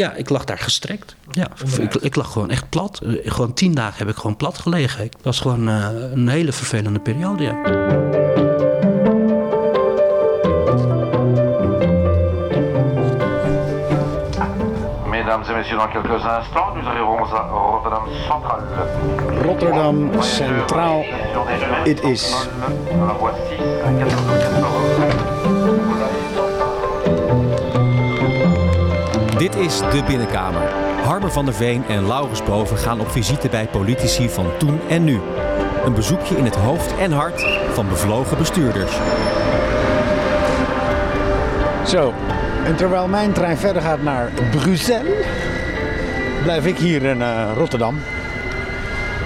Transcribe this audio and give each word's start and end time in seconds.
Ja, 0.00 0.12
ik 0.12 0.28
lag 0.28 0.44
daar 0.44 0.58
gestrekt. 0.58 1.16
Ja, 1.30 1.48
ik, 1.78 1.94
ik 1.94 2.16
lag 2.16 2.32
gewoon 2.32 2.50
echt 2.50 2.68
plat. 2.68 3.00
Eh, 3.02 3.32
Gewoon 3.32 3.54
tien 3.54 3.74
dagen 3.74 3.98
heb 3.98 4.08
ik 4.08 4.16
gewoon 4.16 4.36
plat 4.36 4.58
gelegen. 4.58 5.02
Het 5.02 5.16
was 5.22 5.40
gewoon 5.40 5.68
eh, 5.68 5.88
een 6.12 6.28
hele 6.28 6.52
vervelende 6.52 6.98
periode, 7.00 7.42
ja. 7.42 7.54
Mesdames 15.10 15.48
et 15.48 15.54
messieurs, 15.54 15.78
dans 15.78 15.88
quelques 15.88 16.22
instants, 16.24 16.74
nous 16.76 16.86
arriverons 16.86 17.24
à 17.32 17.48
Rotterdam 17.50 18.04
Central. 18.26 18.60
Rotterdam 19.44 20.22
Centraal. 20.22 21.04
It 21.84 22.02
is. 22.04 22.48
Dit 29.44 29.56
is 29.56 29.78
De 29.78 30.02
Binnenkamer. 30.06 30.62
Harmer 31.02 31.32
van 31.32 31.44
der 31.44 31.54
Veen 31.54 31.84
en 31.88 32.06
Laurens 32.06 32.42
Boven 32.42 32.76
gaan 32.76 33.00
op 33.00 33.10
visite 33.10 33.48
bij 33.48 33.66
politici 33.66 34.28
van 34.28 34.46
toen 34.58 34.80
en 34.88 35.04
nu. 35.04 35.20
Een 35.84 35.94
bezoekje 35.94 36.36
in 36.36 36.44
het 36.44 36.54
hoofd 36.54 36.96
en 36.98 37.12
hart 37.12 37.46
van 37.72 37.88
bevlogen 37.88 38.38
bestuurders. 38.38 38.92
Zo, 41.86 42.12
en 42.64 42.76
terwijl 42.76 43.08
mijn 43.08 43.32
trein 43.32 43.56
verder 43.56 43.82
gaat 43.82 44.02
naar 44.02 44.32
Bruxelles, 44.50 45.26
blijf 46.42 46.66
ik 46.66 46.78
hier 46.78 47.02
in 47.02 47.22
eh, 47.22 47.50
Rotterdam. 47.56 47.98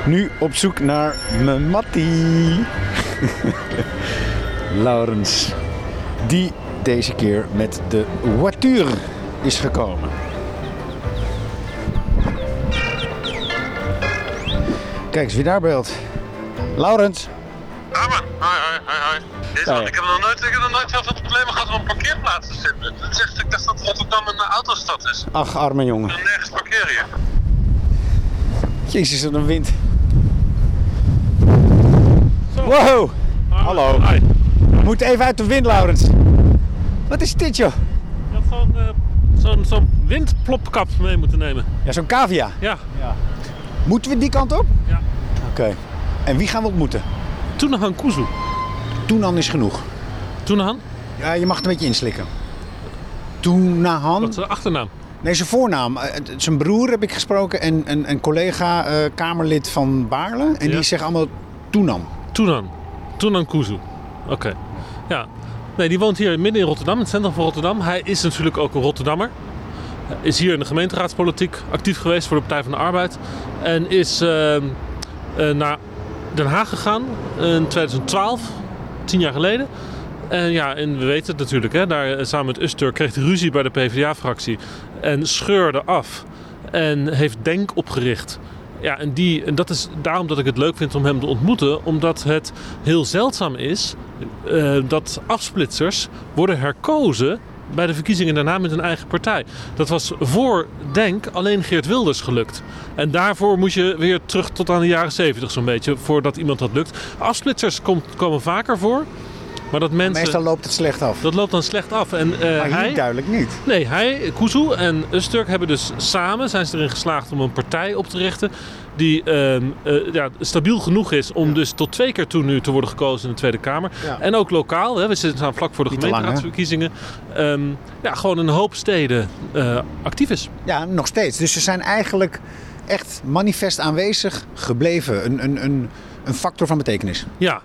Nu 0.06 0.30
op 0.38 0.55
zoek 0.55 0.80
naar 0.80 1.16
mijn 1.44 1.70
Mattie. 1.70 2.64
Laurens. 4.84 5.52
Die 6.27 6.52
deze 6.82 7.14
keer 7.14 7.46
met 7.52 7.80
de 7.88 8.05
voiture 8.38 8.94
is 9.48 9.58
gekomen. 9.58 10.10
Kijk 15.10 15.24
eens 15.24 15.34
wie 15.34 15.44
daar 15.44 15.60
beeld. 15.60 15.90
Laurens. 16.77 17.28
Armen, 17.92 18.22
hoi, 18.38 18.58
hoi, 18.66 18.80
hoi, 18.84 18.98
hoi. 19.08 19.20
Deze 19.55 19.66
man, 19.66 19.74
Hoi. 19.74 19.86
ik, 19.88 19.94
heb 19.94 20.05
nog 20.05 20.20
nooit, 20.20 20.38
ik 20.38 20.52
heb 20.52 20.60
nog 20.60 20.70
nooit 20.70 20.90
zoveel 20.90 21.12
problemen 21.12 21.52
gehad 21.52 21.68
om 21.68 21.74
een 21.74 21.86
parkeerplaats 21.86 22.48
te 22.48 22.55
vinden. 22.55 22.94
Dat 23.00 23.16
zegt, 23.16 23.38
ik 23.38 23.50
dacht 23.50 23.64
dat 23.64 23.80
Rotterdam 23.80 24.28
een 24.28 24.38
autostad 24.38 25.08
is. 25.10 25.24
Ach, 25.32 25.56
arme 25.56 25.84
jongen. 25.84 26.08
Ik 26.08 26.14
kan 26.14 26.24
nergens 26.24 26.48
parkeren 26.48 26.88
hier. 26.88 27.06
Jezus, 28.86 29.24
wat 29.24 29.34
een 29.34 29.46
wind. 29.46 29.72
Wow. 32.55 33.10
Hallo. 33.48 34.00
Hi. 34.00 34.20
We 34.70 34.83
moeten 34.84 35.06
even 35.06 35.24
uit 35.24 35.36
de 35.36 35.46
wind, 35.46 35.66
Laurens. 35.66 36.06
Wat 37.08 37.20
is 37.20 37.34
dit, 37.34 37.56
joh? 37.56 37.72
Je 38.30 38.38
gewoon 38.48 38.77
eh, 38.77 38.88
zo'n 39.39 39.64
zo'n 39.64 39.89
windplopkap 40.06 40.89
mee 41.00 41.17
moeten 41.17 41.39
nemen. 41.39 41.64
Ja, 41.84 41.92
zo'n 41.92 42.06
cavia. 42.06 42.50
Ja, 42.61 42.78
Moeten 43.86 44.11
we 44.11 44.19
die 44.19 44.30
kant 44.30 44.53
op? 44.58 44.64
Ja. 44.86 45.00
Oké. 45.50 45.75
En 46.25 46.36
wie 46.36 46.48
gaan 46.48 46.62
we 46.62 46.69
ontmoeten? 46.69 47.03
Tunahan 47.56 47.95
Kuzu. 47.95 48.22
Toenan 49.06 49.36
is 49.36 49.48
genoeg. 49.48 49.80
Tunahan? 50.42 50.78
Ja, 51.19 51.33
je 51.33 51.47
mag 51.47 51.56
het 51.56 51.64
een 51.67 51.70
beetje 51.72 51.86
inslikken. 51.86 52.25
Toenahan? 53.41 54.20
Wat 54.20 54.28
is 54.30 54.34
de 54.34 54.47
achternaam? 54.47 54.89
Nee, 55.20 55.34
zijn 55.34 55.48
voornaam. 55.48 55.97
Eh, 55.97 56.20
Zijn 56.36 56.56
broer 56.56 56.91
heb 56.91 57.02
ik 57.02 57.12
gesproken 57.12 57.61
en 57.61 57.83
een, 57.86 58.11
een 58.11 58.20
collega, 58.20 58.84
eh, 58.86 58.95
Kamerlid 59.14 59.69
van 59.69 60.08
Baarle. 60.08 60.45
En 60.58 60.67
Ja. 60.69 60.75
die 60.75 60.83
zeggen 60.83 61.08
allemaal 61.08 61.27
Toenan. 61.70 62.05
Tunan. 62.33 62.70
Tunan 63.17 63.47
Kuzu. 63.47 63.78
Oké. 64.28 64.55
Ja. 65.08 65.27
Nee, 65.78 65.88
die 65.88 65.98
woont 65.98 66.18
hier 66.18 66.40
midden 66.40 66.60
in 66.60 66.66
Rotterdam, 66.66 66.94
in 66.94 67.00
het 67.00 67.08
centrum 67.08 67.32
van 67.32 67.44
Rotterdam. 67.44 67.80
Hij 67.80 68.00
is 68.04 68.22
natuurlijk 68.22 68.56
ook 68.56 68.74
een 68.74 68.82
Rotterdammer. 68.82 69.30
Is 70.20 70.38
hier 70.38 70.52
in 70.52 70.58
de 70.58 70.64
gemeenteraadspolitiek 70.64 71.56
actief 71.70 71.98
geweest 71.98 72.28
voor 72.28 72.36
de 72.36 72.42
Partij 72.42 72.62
van 72.62 72.72
de 72.72 72.78
Arbeid. 72.78 73.18
En 73.62 73.90
is 73.90 74.20
eh, 74.20 74.56
eh, 74.56 74.62
naar 75.54 75.78
Den 76.34 76.46
Haag 76.46 76.68
gegaan 76.68 77.04
in 77.36 77.66
2012, 77.66 78.40
tien 79.05 79.20
jaar 79.20 79.33
geleden. 79.33 79.67
En 80.28 80.50
ja, 80.50 80.74
en 80.74 80.98
we 80.98 81.05
weten 81.05 81.27
het 81.27 81.38
natuurlijk, 81.38 81.72
hè, 81.72 81.86
daar 81.86 82.12
eh, 82.12 82.24
samen 82.24 82.46
met 82.46 82.61
Ustur 82.61 82.92
kreeg 82.92 83.14
hij 83.14 83.24
ruzie 83.24 83.50
bij 83.50 83.62
de 83.62 83.70
PvdA-fractie. 83.70 84.58
En 85.00 85.27
scheurde 85.27 85.83
af. 85.84 86.24
En 86.70 87.14
heeft 87.14 87.38
Denk 87.42 87.70
opgericht. 87.74 88.38
Ja, 88.80 88.98
en, 88.98 89.12
die, 89.12 89.44
en 89.44 89.55
dat 89.55 89.70
is 89.70 89.89
daarom 90.02 90.27
dat 90.27 90.39
ik 90.39 90.44
het 90.44 90.58
leuk 90.58 90.77
vind 90.77 90.94
om 90.94 91.05
hem 91.05 91.20
te 91.20 91.27
ontmoeten. 91.27 91.84
Omdat 91.84 92.22
het 92.22 92.52
heel 92.83 93.05
zeldzaam 93.05 93.55
is 93.55 93.94
eh, 94.46 94.78
dat 94.89 95.20
afsplitsers 95.27 96.08
worden 96.34 96.58
herkozen 96.58 97.40
bij 97.74 97.86
de 97.86 97.94
verkiezingen 97.94 98.34
daarna 98.34 98.58
met 98.58 98.72
een 98.72 98.80
eigen 98.80 99.06
partij. 99.06 99.44
Dat 99.74 99.88
was 99.88 100.12
voor 100.20 100.67
Denk 100.92 101.27
alleen 101.27 101.62
Geert 101.62 101.86
Wilders 101.86 102.20
gelukt. 102.20 102.62
En 102.94 103.11
daarvoor 103.11 103.58
moet 103.58 103.72
je 103.72 103.94
weer 103.98 104.20
terug 104.27 104.50
tot 104.50 104.70
aan 104.70 104.80
de 104.80 104.86
jaren 104.86 105.12
70 105.12 105.50
zo'n 105.50 105.64
beetje, 105.64 105.96
voordat 105.96 106.36
iemand 106.36 106.58
dat 106.58 106.70
lukt. 106.72 106.98
Afsplitsers 107.18 107.83
komt, 107.83 108.05
komen 108.17 108.40
vaker 108.40 108.78
voor, 108.78 109.05
maar 109.70 109.81
dat 109.81 109.91
mensen... 109.91 110.23
Meestal 110.23 110.42
loopt 110.42 110.64
het 110.64 110.73
slecht 110.73 111.03
af. 111.03 111.20
Dat 111.20 111.35
loopt 111.35 111.51
dan 111.51 111.63
slecht 111.63 111.92
af. 111.92 112.13
En, 112.13 112.41
eh, 112.41 112.59
maar 112.59 112.70
hij, 112.70 112.95
duidelijk 112.95 113.29
niet. 113.29 113.59
Nee, 113.64 113.86
hij, 113.86 114.33
Kuzu 114.39 114.73
en 114.73 115.05
Usturk 115.11 115.48
hebben 115.48 115.69
dus 115.69 115.91
samen 115.97 116.48
zijn 116.48 116.67
ze 116.67 116.77
erin 116.77 116.91
geslaagd 116.91 117.33
om 117.33 117.41
een 117.41 117.53
partij 117.53 117.95
op 117.95 118.09
te 118.09 118.19
richten 118.19 118.51
die 118.98 119.23
ehm, 119.23 119.64
eh, 119.83 120.13
ja, 120.13 120.29
stabiel 120.41 120.79
genoeg 120.79 121.13
is 121.13 121.33
om 121.33 121.55
dus 121.55 121.70
tot 121.70 121.92
twee 121.92 122.13
keer 122.13 122.27
toe 122.27 122.42
nu 122.42 122.61
te 122.61 122.70
worden 122.70 122.91
gekozen 122.91 123.29
in 123.29 123.35
de 123.35 123.41
Tweede 123.41 123.59
Kamer. 123.59 123.91
Ja. 124.05 124.20
En 124.20 124.35
ook 124.35 124.51
lokaal, 124.51 124.97
hè, 124.97 125.09
we 125.09 125.14
staan 125.14 125.55
vlak 125.55 125.75
voor 125.75 125.85
de 125.85 125.91
Niet 125.91 126.05
gemeenteraadsverkiezingen. 126.05 126.91
Ehm, 127.35 127.61
ja, 128.03 128.15
gewoon 128.15 128.38
een 128.38 128.49
hoop 128.49 128.75
steden 128.75 129.29
eh, 129.53 129.79
actief 130.03 130.31
is. 130.31 130.49
Ja, 130.65 130.85
nog 130.85 131.06
steeds. 131.06 131.37
Dus 131.37 131.53
ze 131.53 131.61
zijn 131.61 131.81
eigenlijk 131.81 132.41
echt 132.87 133.23
manifest 133.25 133.81
aanwezig 133.81 134.44
gebleven. 134.55 135.25
Een, 135.25 135.44
een, 135.44 135.65
een, 135.65 135.88
een 136.25 136.35
factor 136.35 136.67
van 136.67 136.79
betekenis. 136.79 137.26
Ja, 137.38 137.62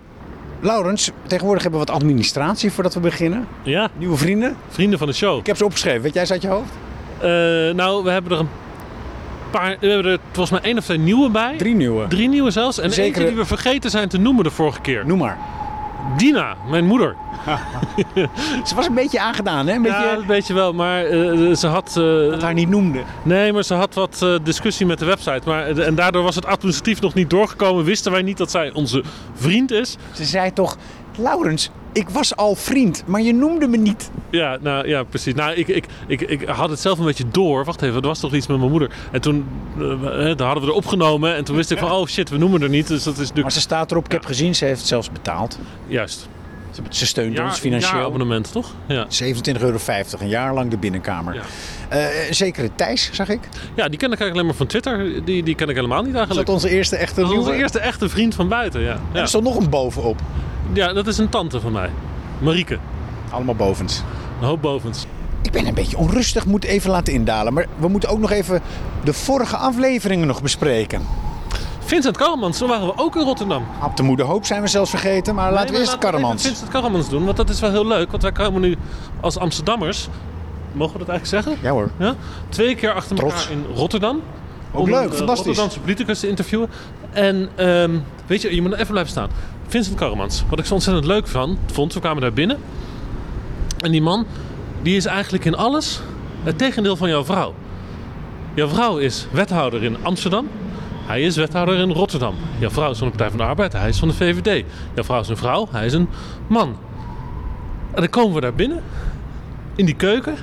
Laurens, 0.64 1.10
tegenwoordig 1.26 1.62
hebben 1.62 1.80
we 1.80 1.86
wat 1.86 1.94
administratie 1.96 2.72
voordat 2.72 2.94
we 2.94 3.00
beginnen. 3.00 3.46
ja, 3.62 3.88
Nieuwe 3.98 4.16
vrienden. 4.16 4.56
vrienden 4.68 4.98
van 4.98 5.08
de 5.08 5.14
show. 5.14 5.38
Ik 5.38 5.46
heb 5.46 5.56
ze 5.56 5.64
opgeschreven. 5.64 6.02
Weet 6.02 6.14
jij 6.14 6.26
ze 6.26 6.32
uit 6.32 6.42
je 6.42 6.48
hoofd? 6.48 6.70
Eh, 7.18 7.28
nou, 7.76 8.04
we 8.04 8.10
hebben 8.10 8.32
er 8.32 8.38
een 8.38 8.48
paar, 9.50 9.76
we 9.80 9.86
hebben 9.88 10.12
er 10.12 10.18
volgens 10.32 10.50
mij 10.60 10.60
één 10.70 10.78
of 10.78 10.84
twee 10.84 10.98
nieuwe 10.98 11.30
bij. 11.30 11.56
Drie 11.56 11.74
nieuwe. 11.74 12.06
Drie 12.08 12.28
nieuwe 12.28 12.50
zelfs. 12.50 12.78
En 12.78 12.90
Zekere- 12.90 13.06
eentje 13.06 13.24
die 13.26 13.36
we 13.36 13.44
vergeten 13.44 13.90
zijn 13.90 14.08
te 14.08 14.18
noemen 14.18 14.44
de 14.44 14.50
vorige 14.50 14.80
keer. 14.80 15.06
Noem 15.06 15.18
maar. 15.18 15.38
Dina, 16.16 16.56
mijn 16.70 16.86
moeder. 16.86 17.16
Ze 18.66 18.74
was 18.74 18.86
een 18.86 18.94
beetje 18.94 19.20
aangedaan, 19.20 19.66
hè? 19.66 19.74
Een 19.74 19.82
beetje 19.82 19.98
Ja, 20.04 20.14
dat 20.14 20.24
weet 20.24 20.46
je 20.46 20.54
wel, 20.54 20.72
maar 20.72 21.04
eh, 21.04 21.54
ze 21.54 21.66
had... 21.66 21.88
eh, 21.88 22.30
dat 22.30 22.42
haar 22.42 22.54
niet 22.54 22.68
noemde. 22.68 23.02
nee, 23.22 23.52
maar 23.52 23.62
ze 23.62 23.74
had 23.74 23.94
wat 23.94 24.20
eh, 24.22 24.34
discussie 24.42 24.86
met 24.86 24.98
de 24.98 25.04
website. 25.04 25.40
Maar, 25.44 25.66
en 25.78 25.94
daardoor 25.94 26.22
was 26.22 26.34
het 26.34 26.46
administratief 26.46 27.00
nog 27.00 27.14
niet 27.14 27.30
doorgekomen. 27.30 27.84
Wisten 27.84 28.12
wij 28.12 28.22
niet 28.22 28.36
dat 28.38 28.50
zij 28.50 28.72
onze 28.72 29.02
vriend 29.34 29.70
is. 29.70 29.96
Ze 30.12 30.24
zei 30.24 30.52
toch, 30.52 30.76
Laurens, 31.16 31.70
ik 31.94 32.08
was 32.08 32.36
al 32.36 32.54
vriend, 32.54 33.02
maar 33.06 33.20
je 33.20 33.34
noemde 33.34 33.66
me 33.66 33.76
niet. 33.76 34.10
Ja, 34.30 34.58
nou 34.60 34.88
ja, 34.88 35.02
precies. 35.02 35.34
Nou, 35.34 35.54
ik, 35.54 35.68
ik, 35.68 35.86
ik, 36.06 36.20
ik 36.20 36.42
had 36.48 36.70
het 36.70 36.80
zelf 36.80 36.98
een 36.98 37.04
beetje 37.04 37.28
door. 37.30 37.64
Wacht 37.64 37.82
even, 37.82 38.00
er 38.00 38.06
was 38.06 38.20
toch 38.20 38.32
iets 38.34 38.46
met 38.46 38.58
mijn 38.58 38.70
moeder. 38.70 38.90
En 39.12 39.20
toen 39.20 39.46
eh, 39.78 40.36
dan 40.36 40.46
hadden 40.46 40.64
we 40.64 40.70
er 40.70 40.76
opgenomen. 40.76 41.34
En 41.34 41.44
toen 41.44 41.56
wist 41.56 41.70
ik 41.70 41.78
van, 41.78 41.90
oh 41.90 42.06
shit, 42.06 42.30
we 42.30 42.36
noemen 42.38 42.62
er 42.62 42.68
niet. 42.68 42.88
Dus 42.88 43.02
dat 43.02 43.12
is 43.12 43.18
Maar 43.18 43.26
natuurlijk... 43.26 43.54
ze 43.54 43.60
staat 43.60 43.90
erop, 43.90 44.04
ik 44.04 44.12
heb 44.12 44.24
gezien, 44.24 44.54
ze 44.54 44.64
heeft 44.64 44.86
zelfs 44.86 45.10
betaald. 45.12 45.58
Juist. 45.86 46.28
Ze- 46.88 47.06
steunt 47.06 47.36
Ja, 47.36 47.44
ons 47.44 47.58
financieel. 47.58 48.04
abonnement, 48.04 48.52
toch? 48.52 48.74
Ja. 48.86 49.06
27,50 49.08 49.62
euro, 49.62 49.78
een 50.18 50.28
jaar 50.28 50.54
lang 50.54 50.70
de 50.70 50.76
binnenkamer. 50.76 51.34
Ja. 51.34 51.40
Eh, 51.88 52.06
zekere 52.30 52.70
Thijs, 52.74 53.08
zag 53.12 53.28
ik. 53.28 53.40
ja, 53.74 53.88
die 53.88 53.98
ken 53.98 54.12
ik 54.12 54.20
eigenlijk 54.20 54.30
alleen 54.32 54.46
maar 54.46 54.54
van 54.54 54.66
Twitter. 54.66 55.24
Die, 55.24 55.42
die 55.42 55.54
ken 55.54 55.68
ik 55.68 55.74
helemaal 55.74 56.02
niet 56.02 56.14
eigenlijk. 56.14 56.46
dat 56.46 56.54
onze 56.54 56.68
eerste 56.70 56.96
echte 56.96 57.14
Dat 57.20 57.24
is 57.24 57.30
nieuwe? 57.30 57.46
onze 57.48 57.58
eerste 57.60 57.78
echte 57.78 58.08
vriend 58.08 58.34
van 58.34 58.48
buiten, 58.48 58.80
ja. 58.80 58.92
En 58.92 59.00
Ja, 59.12 59.20
er 59.20 59.28
stond 59.28 59.44
nog 59.44 59.56
een 59.56 59.70
bovenop. 59.70 60.20
ja 60.72 60.92
dat 60.92 61.06
is 61.06 61.18
een 61.18 61.28
tante 61.28 61.60
van 61.60 61.72
mij. 61.72 61.90
Marieke. 62.38 62.78
Allemaal 63.30 63.54
bovens. 63.54 64.02
Een 64.40 64.46
hoop 64.46 64.62
bovens. 64.62 65.06
Ik 65.42 65.52
ben 65.52 65.66
een 65.66 65.74
beetje 65.74 65.96
onrustig, 65.96 66.46
moet 66.46 66.64
even 66.64 66.90
laten 66.90 67.12
indalen. 67.12 67.52
Maar 67.52 67.66
we 67.78 67.88
moeten 67.88 68.08
ook 68.08 68.18
nog 68.18 68.30
even 68.30 68.60
de 69.04 69.12
vorige 69.12 69.56
afleveringen 69.56 70.26
nog 70.26 70.42
bespreken. 70.42 71.00
Vincent 71.94 72.16
Karremans, 72.16 72.58
zo 72.58 72.66
waren 72.66 72.86
we 72.86 72.92
ook 72.96 73.16
in 73.16 73.22
Rotterdam. 73.22 73.64
Op 73.84 73.96
de 73.96 74.02
Moeder 74.02 74.26
Hoop 74.26 74.44
zijn 74.44 74.62
we 74.62 74.68
zelfs 74.68 74.90
vergeten, 74.90 75.34
maar 75.34 75.52
laten 75.52 75.74
we 75.74 75.80
eerst 75.80 76.02
maar 76.02 76.12
laten 76.12 76.26
even 76.26 76.38
Vincent 76.38 76.70
Karremans 76.70 77.08
doen, 77.08 77.24
want 77.24 77.36
dat 77.36 77.48
is 77.48 77.60
wel 77.60 77.70
heel 77.70 77.86
leuk. 77.86 78.10
Want 78.10 78.22
wij 78.22 78.32
komen 78.32 78.60
nu 78.60 78.76
als 79.20 79.38
Amsterdammers, 79.38 80.08
mogen 80.72 80.92
we 80.92 80.98
dat 80.98 81.08
eigenlijk 81.08 81.44
zeggen? 81.44 81.62
Ja 81.62 81.70
hoor. 81.70 81.90
Ja? 81.98 82.14
Twee 82.48 82.74
keer 82.74 82.92
achter 82.92 83.16
Trots. 83.16 83.34
elkaar 83.34 83.52
in 83.52 83.64
Rotterdam. 83.74 84.20
Ook 84.72 84.82
om 84.82 84.90
leuk, 84.90 85.14
fantastisch. 85.14 85.46
Rotterdamse 85.46 85.80
politicus 85.80 86.20
te 86.20 86.28
interviewen. 86.28 86.70
En 87.12 87.48
ehm, 87.54 87.90
weet 88.26 88.42
je, 88.42 88.54
je 88.54 88.62
moet 88.62 88.72
even 88.72 88.86
blijven 88.86 89.10
staan. 89.10 89.28
Vincent 89.66 89.96
Karremans, 89.96 90.44
wat 90.48 90.58
ik 90.58 90.64
zo 90.64 90.74
ontzettend 90.74 91.06
leuk 91.06 91.26
van, 91.26 91.58
vond, 91.72 91.94
we 91.94 92.00
kwamen 92.00 92.22
daar 92.22 92.32
binnen. 92.32 92.58
En 93.80 93.90
die 93.90 94.02
man, 94.02 94.26
die 94.82 94.96
is 94.96 95.06
eigenlijk 95.06 95.44
in 95.44 95.56
alles 95.56 96.00
het 96.42 96.58
tegendeel 96.58 96.96
van 96.96 97.08
jouw 97.08 97.24
vrouw. 97.24 97.54
Jouw 98.54 98.68
vrouw 98.68 98.96
is 98.96 99.26
wethouder 99.30 99.82
in 99.82 99.96
Amsterdam. 100.02 100.48
Hij 101.06 101.22
is 101.22 101.36
wethouder 101.36 101.74
in 101.78 101.90
Rotterdam. 101.90 102.34
Jouw 102.58 102.70
vrouw 102.70 102.90
is 102.90 102.98
van 102.98 103.06
de 103.06 103.12
Partij 103.16 103.28
van 103.36 103.38
de 103.38 103.44
Arbeid. 103.44 103.72
Hij 103.72 103.88
is 103.88 103.98
van 103.98 104.08
de 104.08 104.14
VVD. 104.14 104.64
Jouw 104.94 105.04
vrouw 105.04 105.20
is 105.20 105.28
een 105.28 105.36
vrouw. 105.36 105.68
Hij 105.70 105.86
is 105.86 105.92
een 105.92 106.08
man. 106.46 106.76
En 107.90 108.00
dan 108.00 108.08
komen 108.10 108.34
we 108.34 108.40
daar 108.40 108.54
binnen. 108.54 108.82
In 109.76 109.84
die 109.84 109.94
keuken. 109.96 110.34